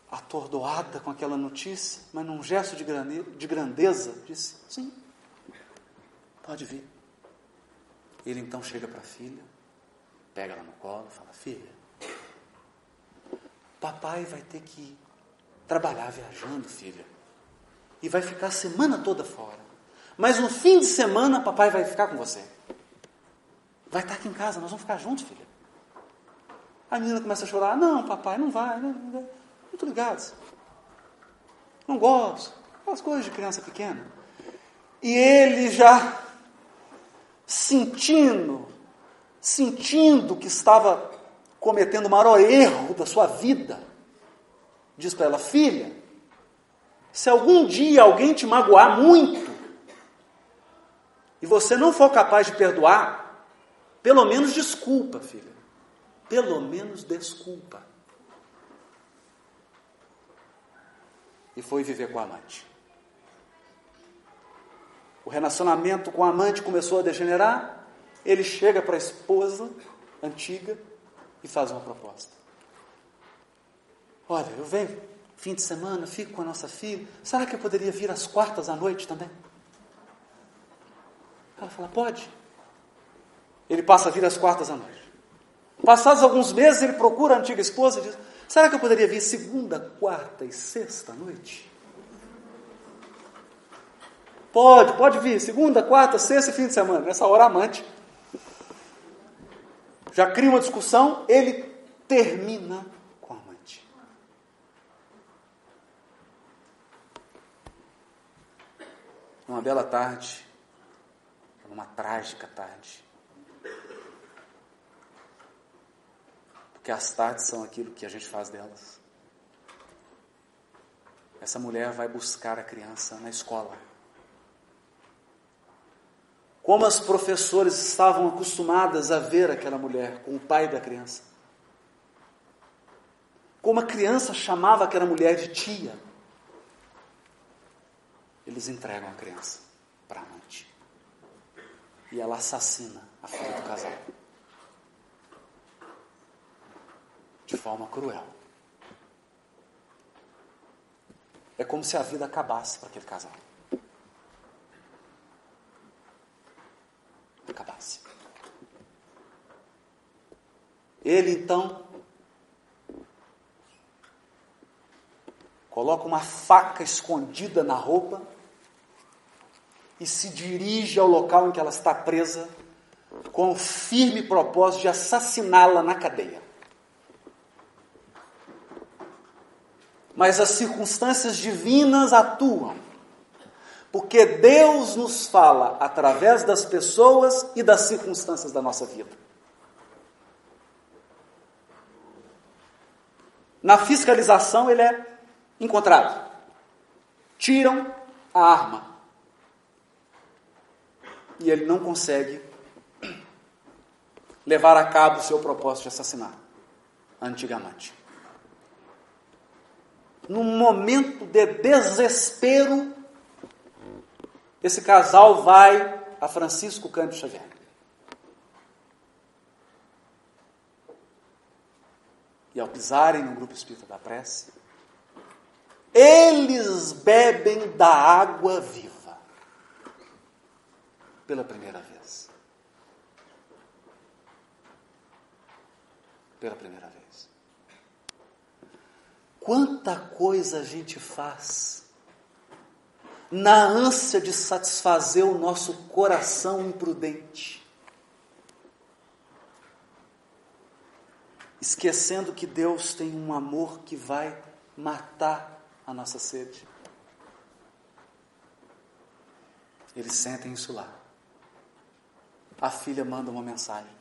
atordoada 0.09 0.99
com 0.99 1.11
aquela 1.11 1.37
notícia, 1.37 2.01
mas 2.11 2.25
num 2.25 2.41
gesto 2.41 2.75
de, 2.75 2.83
de 2.83 3.47
grandeza, 3.47 4.23
disse: 4.25 4.55
Sim, 4.67 4.91
pode 6.41 6.65
vir. 6.65 6.83
Ele 8.25 8.39
então 8.39 8.63
chega 8.63 8.87
para 8.87 8.97
a 8.97 9.03
filha, 9.03 9.43
pega 10.33 10.53
ela 10.53 10.63
no 10.63 10.71
colo 10.71 11.05
e 11.07 11.13
fala: 11.13 11.31
Filha, 11.33 11.69
papai 13.79 14.25
vai 14.25 14.41
ter 14.41 14.61
que 14.61 14.97
trabalhar 15.67 16.09
viajando, 16.09 16.67
filha, 16.67 17.05
e 18.01 18.09
vai 18.09 18.21
ficar 18.21 18.47
a 18.47 18.51
semana 18.51 18.97
toda 18.97 19.23
fora. 19.23 19.59
Mas 20.17 20.39
no 20.39 20.49
fim 20.49 20.79
de 20.79 20.85
semana, 20.85 21.41
papai 21.41 21.69
vai 21.69 21.83
ficar 21.85 22.07
com 22.07 22.17
você. 22.17 22.43
Vai 23.89 24.01
estar 24.01 24.15
aqui 24.15 24.27
em 24.27 24.33
casa, 24.33 24.59
nós 24.59 24.69
vamos 24.69 24.81
ficar 24.81 24.97
juntos, 24.97 25.23
filha. 25.23 25.45
A 26.89 26.99
menina 26.99 27.21
começa 27.21 27.45
a 27.45 27.47
chorar: 27.47 27.77
Não, 27.77 28.03
papai, 28.03 28.37
não 28.37 28.51
vai, 28.51 28.79
não 28.79 29.25
estou 29.73 29.87
ligado. 29.87 30.33
Não 31.87 31.97
gosto. 31.97 32.53
As 32.87 33.01
coisas 33.01 33.25
de 33.25 33.31
criança 33.31 33.61
pequena. 33.61 34.05
E 35.01 35.13
ele 35.13 35.69
já 35.69 36.19
sentindo, 37.45 38.67
sentindo 39.39 40.35
que 40.35 40.47
estava 40.47 41.11
cometendo 41.59 42.05
o 42.07 42.09
maior 42.09 42.39
erro 42.39 42.93
da 42.93 43.05
sua 43.05 43.27
vida, 43.27 43.81
diz 44.97 45.13
para 45.13 45.27
ela: 45.27 45.39
Filha, 45.39 46.00
se 47.11 47.29
algum 47.29 47.65
dia 47.65 48.03
alguém 48.03 48.33
te 48.33 48.45
magoar 48.45 48.99
muito, 48.99 49.51
e 51.41 51.45
você 51.45 51.75
não 51.75 51.91
for 51.91 52.09
capaz 52.11 52.47
de 52.47 52.55
perdoar, 52.55 53.45
pelo 54.01 54.25
menos 54.25 54.53
desculpa, 54.53 55.19
filha 55.19 55.51
pelo 56.31 56.61
menos 56.61 57.03
desculpa. 57.03 57.85
E 61.57 61.61
foi 61.61 61.83
viver 61.83 62.09
com 62.09 62.19
a 62.19 62.23
amante. 62.23 62.65
O 65.25 65.29
relacionamento 65.29 66.09
com 66.09 66.23
a 66.23 66.29
amante 66.29 66.61
começou 66.61 66.99
a 66.99 67.01
degenerar. 67.01 67.85
Ele 68.23 68.45
chega 68.45 68.81
para 68.81 68.95
a 68.95 68.97
esposa 68.97 69.69
antiga 70.23 70.79
e 71.43 71.49
faz 71.49 71.69
uma 71.71 71.81
proposta. 71.81 72.31
Olha, 74.29 74.49
eu 74.57 74.63
venho 74.63 75.01
fim 75.41 75.55
de 75.55 75.61
semana, 75.61 76.05
fico 76.05 76.33
com 76.33 76.43
a 76.43 76.45
nossa 76.45 76.67
filha. 76.67 77.05
Será 77.23 77.47
que 77.47 77.55
eu 77.55 77.59
poderia 77.59 77.91
vir 77.91 78.11
às 78.11 78.27
quartas 78.27 78.69
à 78.69 78.75
noite 78.75 79.07
também? 79.07 79.29
Ela 81.59 81.69
fala, 81.69 81.87
pode. 81.87 82.29
Ele 83.67 83.81
passa 83.81 84.09
a 84.09 84.11
vir 84.11 84.23
às 84.23 84.37
quartas 84.37 84.69
à 84.69 84.75
noite. 84.75 85.01
Passados 85.83 86.21
alguns 86.21 86.53
meses, 86.53 86.83
ele 86.83 86.93
procura 86.93 87.35
a 87.35 87.39
antiga 87.39 87.59
esposa 87.59 87.99
e 87.99 88.03
diz: 88.03 88.17
Será 88.47 88.69
que 88.69 88.75
eu 88.75 88.79
poderia 88.79 89.07
vir 89.07 89.19
segunda, 89.19 89.79
quarta 89.99 90.45
e 90.45 90.51
sexta 90.51 91.11
noite? 91.13 91.71
Pode, 94.53 94.93
pode 94.93 95.19
vir, 95.19 95.39
segunda, 95.39 95.81
quarta, 95.81 96.19
sexta 96.19 96.51
e 96.51 96.53
fim 96.53 96.67
de 96.67 96.73
semana. 96.73 96.99
Nessa 96.99 97.25
hora, 97.25 97.45
amante. 97.45 97.83
Já 100.13 100.29
cria 100.29 100.49
uma 100.49 100.59
discussão, 100.59 101.25
ele 101.27 101.63
termina 102.07 102.85
com 103.21 103.33
a 103.33 103.37
amante. 103.37 103.87
Uma 109.51 109.61
bela 109.61 109.83
tarde, 109.83 110.47
uma 111.69 111.85
trágica 111.85 112.47
tarde, 112.47 113.03
Porque 116.71 116.89
as 116.89 117.11
tardes 117.11 117.47
são 117.47 117.61
aquilo 117.61 117.91
que 117.91 118.05
a 118.05 118.09
gente 118.09 118.29
faz 118.29 118.47
delas. 118.47 118.97
Essa 121.41 121.59
mulher 121.59 121.91
vai 121.91 122.07
buscar 122.07 122.57
a 122.59 122.63
criança 122.63 123.17
na 123.17 123.29
escola. 123.29 123.77
Como 126.63 126.85
as 126.85 127.01
professoras 127.01 127.77
estavam 127.77 128.29
acostumadas 128.29 129.11
a 129.11 129.19
ver 129.19 129.51
aquela 129.51 129.77
mulher 129.77 130.23
com 130.23 130.33
o 130.33 130.39
pai 130.39 130.69
da 130.69 130.79
criança. 130.79 131.23
Como 133.61 133.81
a 133.81 133.85
criança 133.85 134.33
chamava 134.33 134.85
aquela 134.85 135.05
mulher 135.05 135.35
de 135.35 135.49
tia. 135.49 135.93
Eles 138.61 138.69
entregam 138.69 139.09
a 139.09 139.13
criança 139.13 139.59
para 140.07 140.19
a 140.19 140.23
amante. 140.23 140.71
E 142.11 142.21
ela 142.21 142.35
assassina 142.35 143.01
a 143.23 143.27
filha 143.27 143.53
do 143.53 143.67
casal. 143.67 143.91
de 147.47 147.57
forma 147.57 147.87
cruel. 147.87 148.23
É 151.57 151.65
como 151.65 151.83
se 151.83 151.97
a 151.97 152.03
vida 152.03 152.23
acabasse 152.25 152.77
para 152.77 152.87
aquele 152.87 153.03
casal. 153.03 153.31
Acabasse. 157.49 157.99
Ele 161.03 161.31
então 161.31 161.83
coloca 165.69 166.05
uma 166.05 166.19
faca 166.19 166.83
escondida 166.83 167.63
na 167.63 167.73
roupa 167.73 168.21
e 170.01 170.05
se 170.05 170.27
dirige 170.29 170.99
ao 170.99 171.07
local 171.07 171.47
em 171.47 171.51
que 171.51 171.59
ela 171.61 171.69
está 171.69 171.95
presa 171.95 172.49
com 173.31 173.51
o 173.51 173.55
firme 173.55 174.21
propósito 174.21 174.81
de 174.81 174.87
assassiná-la 174.89 175.81
na 175.81 175.95
cadeia. 175.95 176.41
mas 180.15 180.39
as 180.39 180.49
circunstâncias 180.49 181.37
divinas 181.37 182.13
atuam. 182.13 182.75
Porque 183.91 184.23
Deus 184.23 184.95
nos 184.95 185.27
fala 185.27 185.77
através 185.79 186.43
das 186.43 186.63
pessoas 186.63 187.49
e 187.55 187.63
das 187.63 187.81
circunstâncias 187.81 188.51
da 188.51 188.61
nossa 188.61 188.85
vida. 188.85 189.09
Na 193.63 193.79
fiscalização, 193.79 194.69
ele 194.69 194.83
é 194.83 195.17
encontrado. 195.59 196.29
Tiram 197.39 197.93
a 198.31 198.41
arma. 198.41 198.90
E 201.41 201.49
ele 201.49 201.65
não 201.65 201.79
consegue 201.79 202.41
levar 204.45 204.77
a 204.77 204.85
cabo 204.85 205.19
o 205.19 205.23
seu 205.23 205.39
propósito 205.39 205.83
de 205.83 205.87
assassinar. 205.89 206.33
antigamente. 207.19 207.93
Num 210.27 210.43
momento 210.43 211.25
de 211.25 211.45
desespero, 211.45 212.95
esse 214.63 214.81
casal 214.81 215.43
vai 215.43 216.01
a 216.19 216.27
Francisco 216.27 216.89
Cândido 216.89 217.15
Xavier. 217.15 217.47
E 222.55 222.59
ao 222.59 222.67
pisarem 222.67 223.23
no 223.23 223.35
grupo 223.35 223.53
espírita 223.53 223.85
da 223.85 223.99
prece, 223.99 224.51
eles 225.93 226.91
bebem 226.91 227.71
da 227.77 227.93
água 227.93 228.59
viva 228.61 228.90
pela 231.31 231.45
primeira 231.45 231.79
vez. 231.79 232.29
Pela 236.41 236.57
primeira 236.57 236.87
vez. 236.89 237.29
Quanta 239.39 239.97
coisa 239.97 240.59
a 240.59 240.63
gente 240.65 240.99
faz 240.99 241.85
na 243.31 243.63
ânsia 243.63 244.19
de 244.19 244.33
satisfazer 244.33 245.23
o 245.23 245.37
nosso 245.37 245.73
coração 245.83 246.67
imprudente, 246.67 247.65
esquecendo 251.61 252.33
que 252.33 252.45
Deus 252.45 252.93
tem 252.93 253.15
um 253.15 253.33
amor 253.33 253.83
que 253.83 253.95
vai 253.95 254.37
matar 254.75 255.63
a 255.87 255.93
nossa 255.93 256.19
sede. 256.19 256.67
Eles 259.95 260.11
sentem 260.11 260.51
isso 260.51 260.73
lá. 260.73 261.00
A 262.61 262.69
filha 262.69 263.03
manda 263.03 263.29
uma 263.29 263.41
mensagem. 263.41 263.91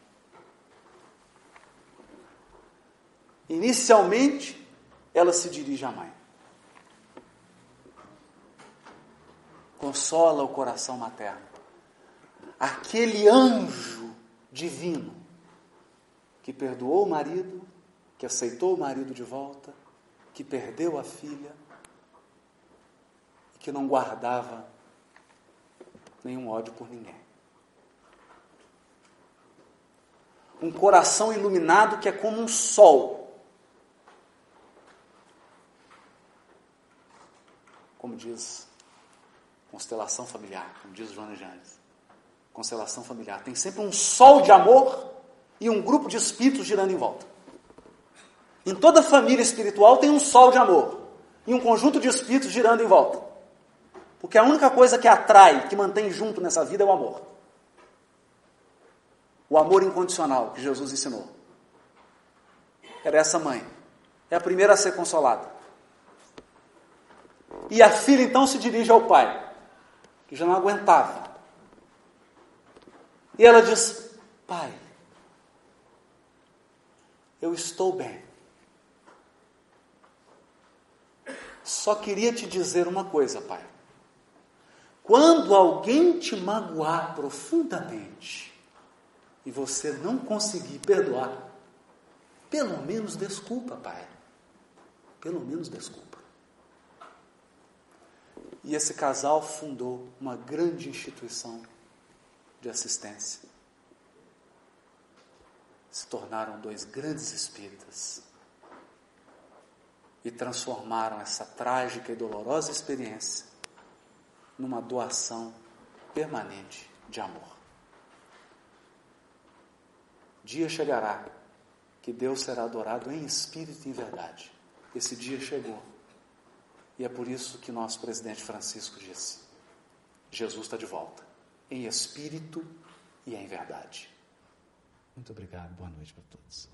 Inicialmente, 3.49 4.69
ela 5.13 5.33
se 5.33 5.51
dirige 5.51 5.85
à 5.85 5.91
mãe. 5.91 6.21
consola 9.81 10.43
o 10.43 10.49
coração 10.49 10.99
materno. 10.99 11.41
Aquele 12.59 13.27
anjo 13.27 14.15
divino 14.53 15.15
que 16.43 16.53
perdoou 16.53 17.07
o 17.07 17.09
marido, 17.09 17.63
que 18.19 18.27
aceitou 18.27 18.75
o 18.75 18.79
marido 18.79 19.15
de 19.15 19.23
volta, 19.23 19.73
que 20.35 20.45
perdeu 20.45 20.99
a 20.99 21.03
filha 21.03 21.53
e 23.55 23.59
que 23.59 23.73
não 23.73 23.89
guardava 23.89 24.69
nenhum 26.23 26.51
ódio 26.51 26.75
por 26.75 26.89
ninguém. 26.91 27.19
Um 30.61 30.71
coração 30.71 31.33
iluminado 31.33 31.99
que 31.99 32.09
é 32.09 32.13
como 32.13 32.41
um 32.41 32.49
sol. 32.49 33.33
Como 37.99 38.17
diz 38.17 38.69
Constelação 39.71 40.27
familiar, 40.27 40.75
como 40.83 40.93
diz 40.93 41.13
Joana 41.13 41.37
Janes. 41.37 41.79
Constelação 42.53 43.05
familiar. 43.05 43.43
Tem 43.45 43.55
sempre 43.55 43.81
um 43.81 43.93
sol 43.93 44.43
de 44.43 44.51
amor 44.51 45.11
e 45.61 45.71
um 45.71 45.81
grupo 45.81 46.09
de 46.09 46.17
espíritos 46.17 46.67
girando 46.67 46.91
em 46.91 46.97
volta. 46.97 47.25
Em 48.67 48.75
toda 48.75 49.03
família 49.03 49.43
espiritual 49.43 49.99
tem 49.99 50.11
um 50.11 50.19
sol 50.19 50.51
de 50.51 50.59
amor 50.59 51.01
e 51.47 51.55
um 51.55 51.61
conjunto 51.61 52.01
de 52.01 52.09
espíritos 52.09 52.51
girando 52.51 52.83
em 52.83 52.87
volta. 52.87 53.21
Porque 54.19 54.37
a 54.37 54.43
única 54.43 54.69
coisa 54.71 54.99
que 54.99 55.09
atrai, 55.09 55.69
que 55.69 55.77
mantém 55.77 56.11
junto 56.11 56.41
nessa 56.41 56.65
vida 56.65 56.83
é 56.83 56.87
o 56.87 56.93
amor. 56.93 57.23
O 59.51 59.59
amor 59.59 59.83
incondicional 59.83 60.53
que 60.53 60.63
Jesus 60.63 60.93
ensinou. 60.93 61.29
Era 63.05 63.19
essa 63.19 63.39
mãe. 63.39 63.67
É 64.31 64.37
a 64.37 64.41
primeira 64.41 64.75
a 64.75 64.77
ser 64.77 64.93
consolada. 64.93 65.51
E 67.69 67.83
a 67.83 67.91
filha 67.91 68.23
então 68.23 68.47
se 68.47 68.59
dirige 68.59 68.91
ao 68.91 69.07
pai 69.07 69.49
que 70.29 70.37
já 70.37 70.47
não 70.47 70.55
aguentava. 70.55 71.29
E 73.37 73.45
ela 73.45 73.61
diz: 73.61 74.11
Pai, 74.47 74.73
eu 77.43 77.53
estou 77.53 77.93
bem. 77.93 78.23
Só 81.65 81.97
queria 81.97 82.33
te 82.33 82.47
dizer 82.47 82.87
uma 82.87 83.05
coisa, 83.05 83.41
Pai. 83.41 83.65
Quando 85.03 85.55
alguém 85.55 86.19
te 86.21 86.37
magoar 86.37 87.15
profundamente 87.17 88.50
e 89.45 89.51
você 89.51 89.93
não 89.93 90.19
conseguir 90.19 90.79
perdoar, 90.81 91.51
pelo 92.51 92.83
menos 92.83 93.17
desculpa, 93.17 93.77
Pai. 93.77 94.07
Pelo 95.21 95.41
menos 95.41 95.69
desculpa. 95.69 96.19
E 98.63 98.75
esse 98.75 98.95
casal 98.95 99.43
fundou 99.43 100.09
uma 100.21 100.37
grande 100.37 100.89
instituição 100.89 101.63
de 102.61 102.69
assistência. 102.69 103.49
Se 105.91 106.07
tornaram 106.07 106.61
dois 106.61 106.85
grandes 106.85 107.33
espíritas 107.33 108.23
e 110.25 110.31
transformaram 110.31 111.21
essa 111.21 111.45
trágica 111.45 112.13
e 112.13 112.17
dolorosa 112.17 112.71
experiência 112.71 113.47
numa 114.59 114.81
doação 114.81 115.55
permanente 116.15 116.91
de 117.09 117.21
amor. 117.21 117.60
Dia 120.51 120.69
chegará 120.69 121.25
que 122.03 122.13
Deus 122.13 122.41
será 122.41 122.65
adorado 122.65 123.13
em 123.13 123.25
espírito 123.25 123.87
e 123.87 123.91
em 123.91 123.93
verdade. 123.93 124.51
Esse 124.93 125.15
dia 125.15 125.39
chegou. 125.39 125.81
E 126.99 127.05
é 127.05 127.09
por 127.09 127.29
isso 127.29 127.59
que 127.59 127.71
nosso 127.71 128.01
presidente 128.01 128.43
Francisco 128.43 128.99
disse: 128.99 129.39
Jesus 130.29 130.67
está 130.67 130.77
de 130.77 130.87
volta, 130.87 131.23
em 131.71 131.87
espírito 131.87 132.67
e 133.25 133.37
em 133.37 133.47
verdade. 133.47 134.11
Muito 135.15 135.31
obrigado, 135.31 135.73
boa 135.77 135.91
noite 135.91 136.13
para 136.13 136.25
todos. 136.29 136.69